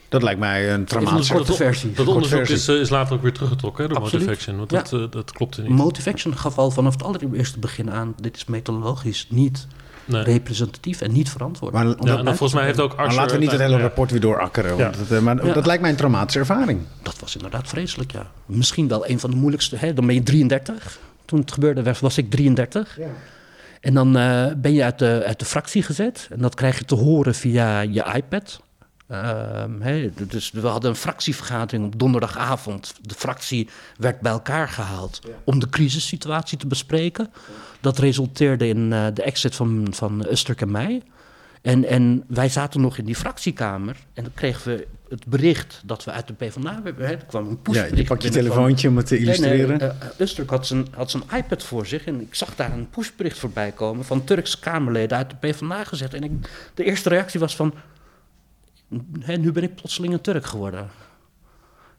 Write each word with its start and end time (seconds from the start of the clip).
Dat 0.09 0.23
lijkt 0.23 0.41
mij 0.41 0.73
een 0.75 0.85
traumatische... 0.85 1.33
korte 1.35 1.53
versie. 1.53 1.93
Dat 1.93 2.07
onderzoek 2.07 2.41
is, 2.41 2.69
eh, 2.69 2.75
is 2.81 2.89
later 2.91 3.15
ook 3.15 3.23
weer 3.23 3.33
teruggetrokken 3.33 3.83
hè, 3.83 3.89
door 3.89 3.99
Absoluut. 3.99 4.27
Motivation. 4.27 4.57
Want 4.57 4.71
Ja. 4.71 4.79
dat, 4.83 4.93
eh, 4.93 5.11
dat 5.11 5.33
klopte 5.33 5.63
niet. 5.63 5.71
Motivation 5.71 6.37
gaf 6.37 6.59
al 6.59 6.71
vanaf 6.71 6.93
het 6.93 7.03
allereerste 7.03 7.59
begin 7.59 7.91
aan, 7.91 8.15
dit 8.21 8.37
is 8.37 8.45
methodologisch 8.45 9.27
niet 9.31 9.67
Nee. 10.05 10.23
representatief 10.23 11.01
en 11.01 11.13
niet 11.13 11.31
verantwoord. 11.31 11.73
Maar- 11.73 11.87
Ja, 11.87 11.95
en 11.97 12.25
te 12.25 12.25
volgens 12.25 12.53
mij 12.53 12.65
heeft 12.65 12.81
ook 12.81 12.97
Maar 12.97 13.05
Asscher... 13.05 13.21
laten 13.23 13.37
we 13.37 13.43
niet 13.43 13.53
het 13.53 13.61
hele 13.61 13.79
rapport 13.81 14.11
weer 14.11 14.21
doorakkeren. 14.21 14.77
want 14.77 14.95
Ja. 14.95 15.01
dat, 15.03 15.11
eh, 15.11 15.25
maar 15.25 15.47
Ja. 15.47 15.53
dat 15.53 15.67
lijkt 15.67 15.81
mij 15.83 15.91
een 15.91 15.97
traumatische 15.97 16.39
ervaring. 16.39 16.81
Dat 17.03 17.19
was 17.21 17.37
inderdaad 17.37 17.69
vreselijk, 17.69 18.13
ja. 18.13 18.31
Misschien 18.47 18.89
wel 18.89 19.09
een 19.09 19.21
van 19.21 19.31
de 19.31 19.37
moeilijkste. 19.37 19.77
Hè? 19.77 19.95
Dan 19.95 20.07
ben 20.07 20.15
je 20.15 20.23
33. 20.23 20.99
Toen 21.27 21.39
het 21.39 21.53
gebeurde 21.53 21.83
was, 21.83 22.01
was 22.01 22.19
ik 22.19 22.31
33. 22.31 22.99
En 23.81 23.95
dan 23.95 24.17
eh, 24.17 24.47
ben 24.57 24.73
je 24.73 24.85
uit 24.85 24.99
de, 24.99 25.23
uit 25.27 25.39
de 25.39 25.45
fractie 25.45 25.83
gezet. 25.83 26.29
En 26.31 26.39
dat 26.39 26.55
krijg 26.55 26.79
je 26.79 26.85
te 26.85 26.95
horen 26.95 27.35
via 27.35 27.81
je 27.81 28.05
iPad. 28.15 28.61
Ehm, 29.09 30.09
dus 30.29 30.51
we 30.51 30.67
hadden 30.67 30.91
een 30.91 30.97
fractievergadering 30.97 31.85
op 31.87 31.99
donderdagavond. 31.99 32.95
De 33.03 33.15
fractie 33.15 33.69
werd 33.97 34.21
bij 34.21 34.33
elkaar 34.33 34.69
gehaald 34.69 35.21
om 35.45 35.59
de 35.59 35.69
crisissituatie 35.69 36.59
te 36.59 36.67
bespreken. 36.67 37.33
Dat 37.81 37.99
resulteerde 37.99 38.69
in 38.69 38.93
eh, 38.93 39.07
de 39.15 39.23
exit 39.23 39.55
van, 39.55 39.87
van 39.91 40.27
Usturk 40.31 40.61
en 40.61 40.71
mij. 40.71 41.03
En, 41.67 41.85
en 41.85 42.25
wij 42.27 42.49
zaten 42.49 42.81
nog 42.81 42.99
in 42.99 43.05
die 43.05 43.15
fractiekamer 43.15 43.97
en 44.15 44.23
dan 44.23 44.33
kregen 44.35 44.77
we 44.77 44.87
het 45.09 45.27
bericht 45.27 45.83
dat 45.85 46.05
we 46.05 46.11
uit 46.11 46.27
de 46.27 46.33
PvdA 46.33 46.81
hebben. 46.83 47.07
Hè, 47.07 47.13
er 47.13 47.25
kwam 47.27 47.43
een 47.43 47.51
Ja, 47.51 47.57
pushbericht 47.63 47.97
je 47.99 48.05
pakt 48.05 48.23
je 48.23 48.29
telefoontje 48.29 48.89
om 48.89 48.97
het 48.97 49.07
te 49.07 49.15
Nee, 49.15 49.25
nee, 49.25 49.35
illustreren. 49.35 49.81
eh, 50.19 50.39
eh, 50.39 50.49
had 50.49 50.67
zijn, 50.67 50.87
had 50.91 51.11
zijn 51.11 51.23
iPad 51.37 51.63
voor 51.63 51.87
zich 51.87 52.05
en 52.05 52.21
ik 52.21 52.35
zag 52.35 52.55
daar 52.57 52.73
een 52.73 52.91
pushbericht 52.91 53.39
voorbij 53.39 53.73
komen 53.73 54.05
van 54.05 54.25
Turkse 54.25 54.59
Kamerleden 54.61 55.17
uit 55.17 55.31
de 55.31 55.37
PvdA 55.37 55.85
gezet. 55.85 56.15
En 56.15 56.23
ik, 56.23 56.33
de 56.75 56.85
eerste 56.85 57.09
reactie 57.09 57.41
was 57.41 57.57
van, 57.57 57.75
hè, 59.21 59.37
nu 59.37 59.53
ben 59.53 59.63
ik 59.63 59.75
plotseling 59.75 60.13
een 60.13 60.21
Turk 60.21 60.47
geworden. 60.47 60.89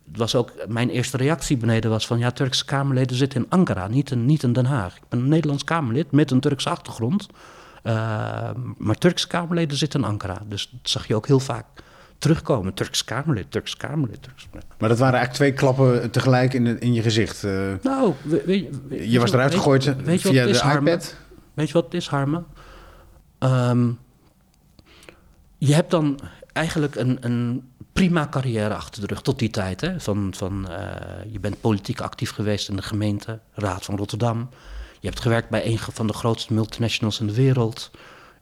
Het 0.08 0.18
was 0.18 0.36
ook, 0.36 0.54
mijn 0.68 0.90
eerste 0.90 1.18
reactie 1.18 1.58
beneden 1.58 1.90
was 1.90 2.08
van, 2.08 2.20
ja, 2.20 2.32
Turkse 2.32 2.66
Kamerleden 2.66 3.16
zitten 3.18 3.42
in 3.42 3.50
Ankara, 3.50 3.88
niet 3.88 4.12
in, 4.12 4.26
niet 4.26 4.44
in 4.44 4.54
Den 4.54 4.66
Haag. 4.66 4.96
Ik 4.96 5.04
ben 5.10 5.20
een 5.20 5.28
Nederlands 5.28 5.64
Kamerlid 5.64 6.12
met 6.12 6.32
een 6.32 6.40
Turkse 6.40 6.70
achtergrond. 6.70 7.28
Eh, 7.88 8.50
maar 8.78 8.96
Turkse 8.96 9.28
Kamerleden 9.28 9.78
zitten 9.78 10.00
in 10.00 10.06
Ankara. 10.06 10.42
Dus 10.48 10.70
dat 10.72 10.90
zag 10.90 11.08
je 11.08 11.16
ook 11.16 11.28
heel 11.28 11.40
vaak 11.40 11.66
terugkomen. 12.18 12.74
Turks 12.74 13.04
Kamerlid, 13.04 13.52
Turks 13.52 13.78
Kamerlid. 13.78 14.24
Turks... 14.24 14.48
Maar 14.78 14.90
dat 14.90 14.98
waren 15.00 15.20
eigenlijk 15.20 15.34
twee 15.34 15.54
klappen 15.54 16.12
tegelijk 16.12 16.54
in, 16.54 16.80
in 16.80 16.94
je 16.94 17.02
gezicht. 17.02 17.44
eh. 17.44 17.52
Nou, 17.82 18.14
we- 18.22 18.44
weet, 18.46 18.70
weet- 18.90 19.12
je 19.12 19.20
was 19.20 19.32
eruit 19.32 19.54
gegooid 19.56 19.84
via 20.06 20.46
de 20.46 20.50
iPad. 20.92 21.16
Weet 21.54 21.68
je 21.68 21.74
wat 21.74 21.84
het 21.86 21.94
is, 21.94 22.08
Harmen? 22.08 22.46
Ehm, 23.40 23.90
je 25.58 25.74
hebt 25.74 25.92
dan 25.92 26.20
eigenlijk 26.54 26.96
een, 26.96 27.18
een 27.22 27.70
prima 27.94 28.28
carrière 28.30 28.74
achter 28.76 29.02
de 29.02 29.08
rug 29.08 29.22
tot 29.22 29.40
die 29.40 29.50
tijd. 29.50 29.82
Hè? 29.82 30.00
Van, 30.00 30.34
van, 30.36 30.70
eh, 30.70 31.32
je 31.32 31.40
bent 31.40 31.62
politiek 31.62 32.02
actief 32.02 32.32
geweest 32.32 32.70
in 32.70 32.76
de 32.76 32.82
gemeente, 32.82 33.40
Raad 33.54 33.86
van 33.86 33.98
Rotterdam. 33.98 34.50
Je 35.00 35.08
hebt 35.08 35.20
gewerkt 35.20 35.50
bij 35.50 35.66
een 35.66 35.78
van 35.80 36.08
de 36.08 36.14
grootste 36.14 36.54
multinationals 36.54 37.20
in 37.20 37.28
de 37.28 37.34
wereld. 37.34 37.92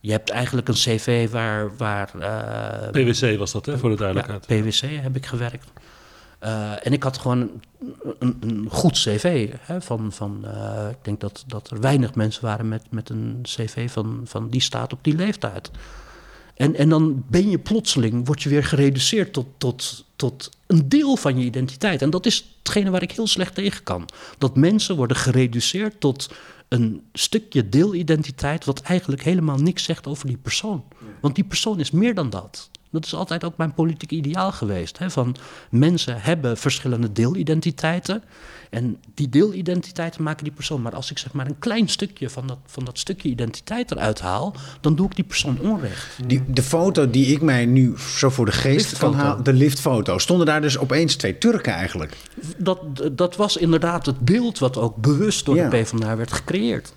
Je 0.00 0.12
hebt 0.12 0.30
eigenlijk 0.30 0.68
een 0.68 0.74
cv 0.74 1.30
waar... 1.30 1.76
waar 1.76 2.10
eh, 2.18 2.90
PwC 2.90 3.38
was 3.38 3.52
dat, 3.52 3.66
hè, 3.66 3.78
voor 3.78 3.96
de 3.96 4.04
ja, 4.04 4.12
duidelijkheid. 4.12 4.46
PwC 4.46 5.02
heb 5.02 5.16
ik 5.16 5.26
gewerkt. 5.26 5.70
Eh, 6.38 6.86
en 6.86 6.92
ik 6.92 7.02
had 7.02 7.18
gewoon 7.18 7.38
een, 7.40 7.60
een, 8.18 8.36
een 8.40 8.66
goed 8.70 8.92
cv. 8.92 9.52
Hè, 9.60 9.80
van, 9.80 10.12
van, 10.12 10.44
eh, 10.44 10.88
ik 10.90 10.98
denk 11.02 11.20
dat, 11.20 11.44
dat 11.46 11.70
er 11.70 11.80
weinig 11.80 12.14
mensen 12.14 12.44
waren 12.44 12.68
met, 12.68 12.82
met 12.90 13.08
een 13.08 13.38
cv 13.42 13.90
van, 13.90 14.20
van 14.24 14.48
die 14.48 14.60
staat 14.60 14.92
op 14.92 14.98
die 15.02 15.16
leeftijd. 15.16 15.70
En, 16.56 16.74
en 16.74 16.88
dan 16.88 17.24
ben 17.28 17.50
je 17.50 17.58
plotseling, 17.58 18.26
word 18.26 18.42
je 18.42 18.48
weer 18.48 18.64
gereduceerd 18.64 19.32
tot, 19.32 19.46
tot, 19.58 20.04
tot 20.16 20.50
een 20.66 20.88
deel 20.88 21.16
van 21.16 21.38
je 21.38 21.44
identiteit. 21.44 22.02
En 22.02 22.10
dat 22.10 22.26
is 22.26 22.56
hetgene 22.58 22.90
waar 22.90 23.02
ik 23.02 23.12
heel 23.12 23.26
slecht 23.26 23.54
tegen 23.54 23.82
kan. 23.82 24.08
Dat 24.38 24.56
mensen 24.56 24.96
worden 24.96 25.16
gereduceerd 25.16 26.00
tot 26.00 26.30
een 26.68 27.02
stukje 27.12 27.68
deelidentiteit... 27.68 28.64
wat 28.64 28.80
eigenlijk 28.80 29.22
helemaal 29.22 29.58
niks 29.58 29.84
zegt 29.84 30.06
over 30.06 30.26
die 30.26 30.36
persoon. 30.36 30.84
Want 31.20 31.34
die 31.34 31.44
persoon 31.44 31.80
is 31.80 31.90
meer 31.90 32.14
dan 32.14 32.30
dat. 32.30 32.70
Dat 32.90 33.04
is 33.04 33.14
altijd 33.14 33.44
ook 33.44 33.56
mijn 33.56 33.74
politieke 33.74 34.14
ideaal 34.14 34.52
geweest. 34.52 34.98
Hè? 34.98 35.10
Van 35.10 35.36
mensen 35.70 36.20
hebben 36.20 36.56
verschillende 36.56 37.12
deelidentiteiten. 37.12 38.22
En 38.70 38.96
die 39.14 39.28
deelidentiteiten 39.28 40.22
maken 40.22 40.44
die 40.44 40.52
persoon. 40.52 40.82
Maar 40.82 40.94
als 40.94 41.10
ik 41.10 41.18
zeg 41.18 41.32
maar 41.32 41.46
een 41.46 41.58
klein 41.58 41.88
stukje 41.88 42.30
van 42.30 42.46
dat, 42.46 42.58
van 42.66 42.84
dat 42.84 42.98
stukje 42.98 43.28
identiteit 43.28 43.90
eruit 43.90 44.20
haal, 44.20 44.54
dan 44.80 44.96
doe 44.96 45.06
ik 45.06 45.14
die 45.14 45.24
persoon 45.24 45.58
onrecht. 45.60 46.18
Die, 46.26 46.42
de 46.46 46.62
foto 46.62 47.10
die 47.10 47.26
ik 47.26 47.40
mij 47.42 47.66
nu 47.66 47.94
zo 47.98 48.30
voor 48.30 48.44
de 48.46 48.52
geest 48.52 48.98
kan 48.98 49.08
Liftfoto. 49.10 49.16
halen, 49.16 49.44
de 49.44 49.52
liftfoto, 49.52 50.18
stonden 50.18 50.46
daar 50.46 50.60
dus 50.60 50.78
opeens 50.78 51.16
twee 51.16 51.38
Turken 51.38 51.72
eigenlijk. 51.72 52.16
Dat, 52.58 52.78
dat 53.12 53.36
was 53.36 53.56
inderdaad 53.56 54.06
het 54.06 54.20
beeld 54.20 54.58
wat 54.58 54.76
ook 54.76 54.96
bewust 54.96 55.44
door 55.44 55.56
Ja. 55.56 55.68
de 55.68 55.76
PvdA 55.82 56.16
werd 56.16 56.32
gecreëerd. 56.32 56.94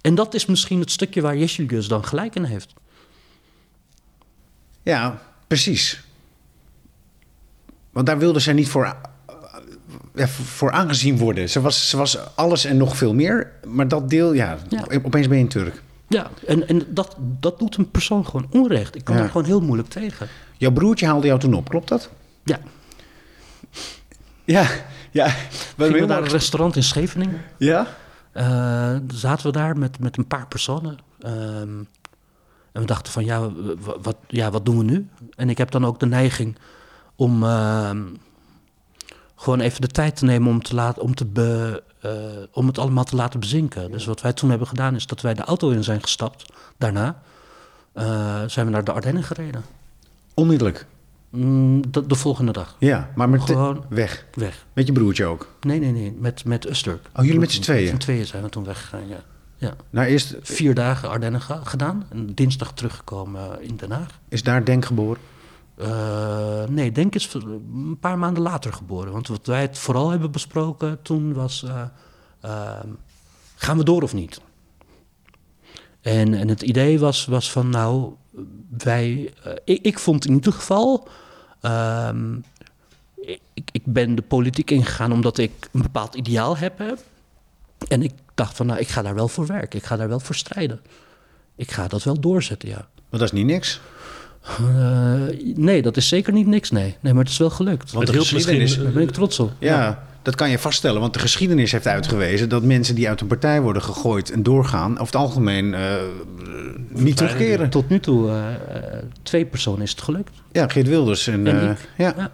En 0.00 0.14
dat 0.14 0.34
is 0.34 0.46
misschien 0.46 0.80
het 0.80 0.90
stukje 0.90 1.20
waar 1.20 1.36
Jesilius 1.36 1.88
dan 1.88 2.04
gelijk 2.04 2.34
in 2.34 2.44
heeft. 2.44 2.74
Ja, 4.88 5.18
precies. 5.46 6.02
Want 7.90 8.06
daar 8.06 8.18
wilde 8.18 8.38
zij 8.38 8.52
niet 8.52 8.68
voor, 8.68 8.94
ja, 10.14 10.28
voor- 10.28 10.70
aangezien 10.70 11.18
worden. 11.18 11.50
Ze 11.50 11.60
was, 11.60 11.88
ze 11.90 11.96
was 11.96 12.18
alles 12.36 12.64
en 12.64 12.76
nog 12.76 12.96
veel 12.96 13.14
meer. 13.14 13.50
Maar 13.66 13.88
dat 13.88 14.10
deel, 14.10 14.32
ja, 14.32 14.58
Ja. 14.68 14.84
opeens 15.04 15.28
ben 15.28 15.36
je 15.36 15.42
een 15.42 15.48
Turk. 15.50 15.82
Ja, 16.08 16.30
en, 16.46 16.68
en 16.68 16.82
dat, 16.88 17.16
dat 17.18 17.58
doet 17.58 17.76
een 17.76 17.90
persoon 17.90 18.26
gewoon 18.26 18.46
onrecht. 18.50 18.94
Ik 18.96 19.04
kan 19.04 19.14
Ja. 19.14 19.20
daar 19.20 19.30
gewoon 19.30 19.46
heel 19.46 19.60
moeilijk 19.60 19.88
tegen. 19.88 20.28
Jouw 20.56 20.72
broertje 20.72 21.06
haalde 21.06 21.26
jou 21.26 21.40
toen 21.40 21.54
op, 21.54 21.68
klopt 21.68 21.88
dat? 21.88 22.10
Ja, 22.44 22.58
Ja, 24.44 24.66
ja. 25.10 25.26
We 25.76 25.84
gingen 25.84 26.00
we 26.00 26.06
naar 26.06 26.22
een 26.22 26.28
restaurant 26.28 26.76
in 26.76 26.82
Scheveningen. 26.82 27.40
Ja? 27.58 27.86
Eh, 28.32 28.96
zaten 29.14 29.46
we 29.46 29.52
daar 29.52 29.76
met, 29.78 29.98
met 29.98 30.16
een 30.18 30.26
paar 30.26 30.46
personen. 30.46 30.98
Ehm, 31.20 31.68
en 32.78 32.84
we 32.84 32.90
dachten 32.90 33.12
van, 33.12 33.24
ja, 33.24 33.50
wat, 34.02 34.16
ja, 34.26 34.50
wat 34.50 34.64
doen 34.64 34.78
we 34.78 34.84
nu? 34.84 35.08
En 35.36 35.50
ik 35.50 35.58
heb 35.58 35.70
dan 35.70 35.86
ook 35.86 36.00
de 36.00 36.06
neiging 36.06 36.56
om 37.16 37.42
ehm, 37.44 38.02
gewoon 39.36 39.60
even 39.60 39.80
de 39.80 39.86
tijd 39.86 40.16
te 40.16 40.24
nemen 40.24 40.48
om, 40.50 40.62
te 40.62 40.74
laten, 40.74 41.02
om, 41.02 41.14
te 41.14 41.24
be, 41.24 41.82
eh, 42.00 42.10
om 42.52 42.66
het 42.66 42.78
allemaal 42.78 43.04
te 43.04 43.16
laten 43.16 43.40
bezinken. 43.40 43.90
Dus 43.90 44.04
wat 44.04 44.20
wij 44.20 44.32
toen 44.32 44.50
hebben 44.50 44.68
gedaan 44.68 44.94
is 44.94 45.06
dat 45.06 45.20
wij 45.20 45.34
de 45.34 45.42
auto 45.42 45.70
in 45.70 45.84
zijn 45.84 46.00
gestapt. 46.02 46.52
Daarna 46.76 47.22
eh, 47.92 48.42
zijn 48.46 48.66
we 48.66 48.72
naar 48.72 48.84
de 48.84 48.92
Ardennen 48.92 49.22
gereden. 49.22 49.64
Onmiddellijk. 50.34 50.86
Mm, 51.30 51.90
de, 51.90 52.06
de 52.06 52.14
volgende 52.14 52.52
dag. 52.52 52.76
Ja, 52.78 53.10
maar 53.14 53.28
met 53.28 53.42
Gewoon- 53.42 53.84
weg. 53.88 54.26
Weg. 54.34 54.66
Met 54.72 54.86
je 54.86 54.92
broertje 54.92 55.24
ook. 55.24 55.48
Nee, 55.60 55.80
nee, 55.80 55.92
nee. 55.92 56.12
Met, 56.18 56.44
met 56.44 56.68
Usturk. 56.68 57.06
Oh, 57.16 57.24
jullie 57.24 57.40
met 57.40 57.52
z'n 57.52 57.60
tweeën? 57.60 57.82
Met 57.82 57.90
z'n 57.90 57.98
tweeën 57.98 58.26
zijn 58.26 58.42
we 58.42 58.48
toen 58.48 58.64
weggegaan, 58.64 59.08
ja. 59.08 59.24
Ja. 59.60 59.74
Nou, 59.90 60.06
eerst 60.06 60.34
Vier 60.40 60.74
dagen 60.74 61.08
Ardennen 61.08 61.40
ga- 61.40 61.64
gedaan 61.64 62.06
en 62.10 62.34
dinsdag 62.34 62.72
teruggekomen 62.72 63.62
in 63.62 63.76
Den 63.76 63.90
Haag. 63.90 64.20
is 64.28 64.42
daar 64.42 64.64
Denk 64.64 64.84
geboren. 64.84 65.20
Eh, 65.76 66.64
nee, 66.68 66.92
Denk 66.92 67.14
is 67.14 67.32
een 67.34 67.96
paar 68.00 68.18
maanden 68.18 68.42
later 68.42 68.72
geboren. 68.72 69.12
Want 69.12 69.28
wat 69.28 69.46
wij 69.46 69.60
het 69.60 69.78
vooral 69.78 70.10
hebben 70.10 70.30
besproken 70.30 71.02
toen 71.02 71.32
was... 71.32 71.62
eh, 71.62 71.82
ehm, 72.40 72.88
gaan 73.54 73.76
we 73.78 73.84
door 73.84 74.02
of 74.02 74.14
niet? 74.14 74.40
En, 76.00 76.34
en 76.34 76.48
het 76.48 76.62
idee 76.62 76.98
was, 76.98 77.26
was 77.26 77.50
van, 77.52 77.68
nou, 77.70 78.12
wij... 78.78 79.32
eh, 79.42 79.52
ik, 79.64 79.82
ik 79.84 79.98
vond 79.98 80.26
in 80.26 80.32
ieder 80.34 80.52
geval... 80.52 81.08
ehm, 81.60 82.36
ik, 83.54 83.68
ik 83.72 83.82
ben 83.84 84.14
de 84.14 84.22
politiek 84.22 84.70
ingegaan 84.70 85.12
omdat 85.12 85.38
ik 85.38 85.68
een 85.72 85.82
bepaald 85.82 86.14
ideaal 86.14 86.56
heb. 86.56 86.78
hè. 86.78 86.92
En 87.88 88.02
ik 88.02 88.12
dacht 88.38 88.56
van, 88.56 88.66
nou, 88.66 88.78
ik 88.80 88.88
ga 88.88 89.02
daar 89.02 89.14
wel 89.14 89.28
voor 89.28 89.46
werken. 89.46 89.78
Ik 89.78 89.84
ga 89.84 89.96
daar 89.96 90.08
wel 90.08 90.20
voor 90.20 90.34
strijden. 90.34 90.80
Ik 91.56 91.70
ga 91.70 91.88
dat 91.88 92.02
wel 92.02 92.20
doorzetten, 92.20 92.68
ja. 92.68 92.88
Maar 93.10 93.20
dat 93.20 93.22
is 93.22 93.32
niet 93.32 93.46
niks. 93.46 93.80
Eh, 94.42 95.22
nee, 95.54 95.82
dat 95.82 95.96
is 95.96 96.08
zeker 96.08 96.32
niet 96.32 96.46
niks, 96.46 96.70
nee. 96.70 96.96
Nee, 97.00 97.12
maar 97.12 97.22
het 97.22 97.32
is 97.32 97.38
wel 97.38 97.50
gelukt. 97.50 97.92
Want 97.92 98.06
Het 98.08 98.16
de 98.16 98.22
hielp 98.22 98.26
geschiedenis... 98.34 98.60
misschien- 98.62 98.82
Daar 98.84 98.92
ben 98.92 99.02
ik 99.02 99.10
trots 99.10 99.38
op. 99.40 99.52
Ja, 99.58 100.04
dat 100.22 100.34
kan 100.34 100.50
je 100.50 100.58
vaststellen. 100.58 101.00
Want 101.00 101.12
de 101.14 101.18
geschiedenis 101.18 101.72
heeft 101.72 101.86
uitgewezen 101.86 102.48
dat 102.48 102.62
mensen 102.62 102.94
die 102.94 103.08
uit 103.08 103.20
een 103.20 103.26
partij 103.26 103.60
worden 103.60 103.82
gegooid 103.82 104.30
en 104.30 104.42
doorgaan, 104.42 104.92
over 104.92 105.04
het 105.06 105.14
algemeen 105.16 105.74
eh, 105.74 105.94
niet 106.88 107.16
terugkeren. 107.16 107.70
Tot 107.70 107.88
nu 107.88 108.00
toe, 108.00 108.30
eh, 108.30 108.44
twee 109.22 109.44
personen 109.46 109.82
is 109.82 109.90
het 109.90 110.02
gelukt. 110.02 110.30
Ja, 110.52 110.68
Geert 110.68 110.88
Wilders 110.88 111.26
en, 111.26 111.46
En 111.46 111.60
eh, 111.60 111.70
ik. 111.70 111.88
ja. 111.96 112.14
Ja. 112.16 112.30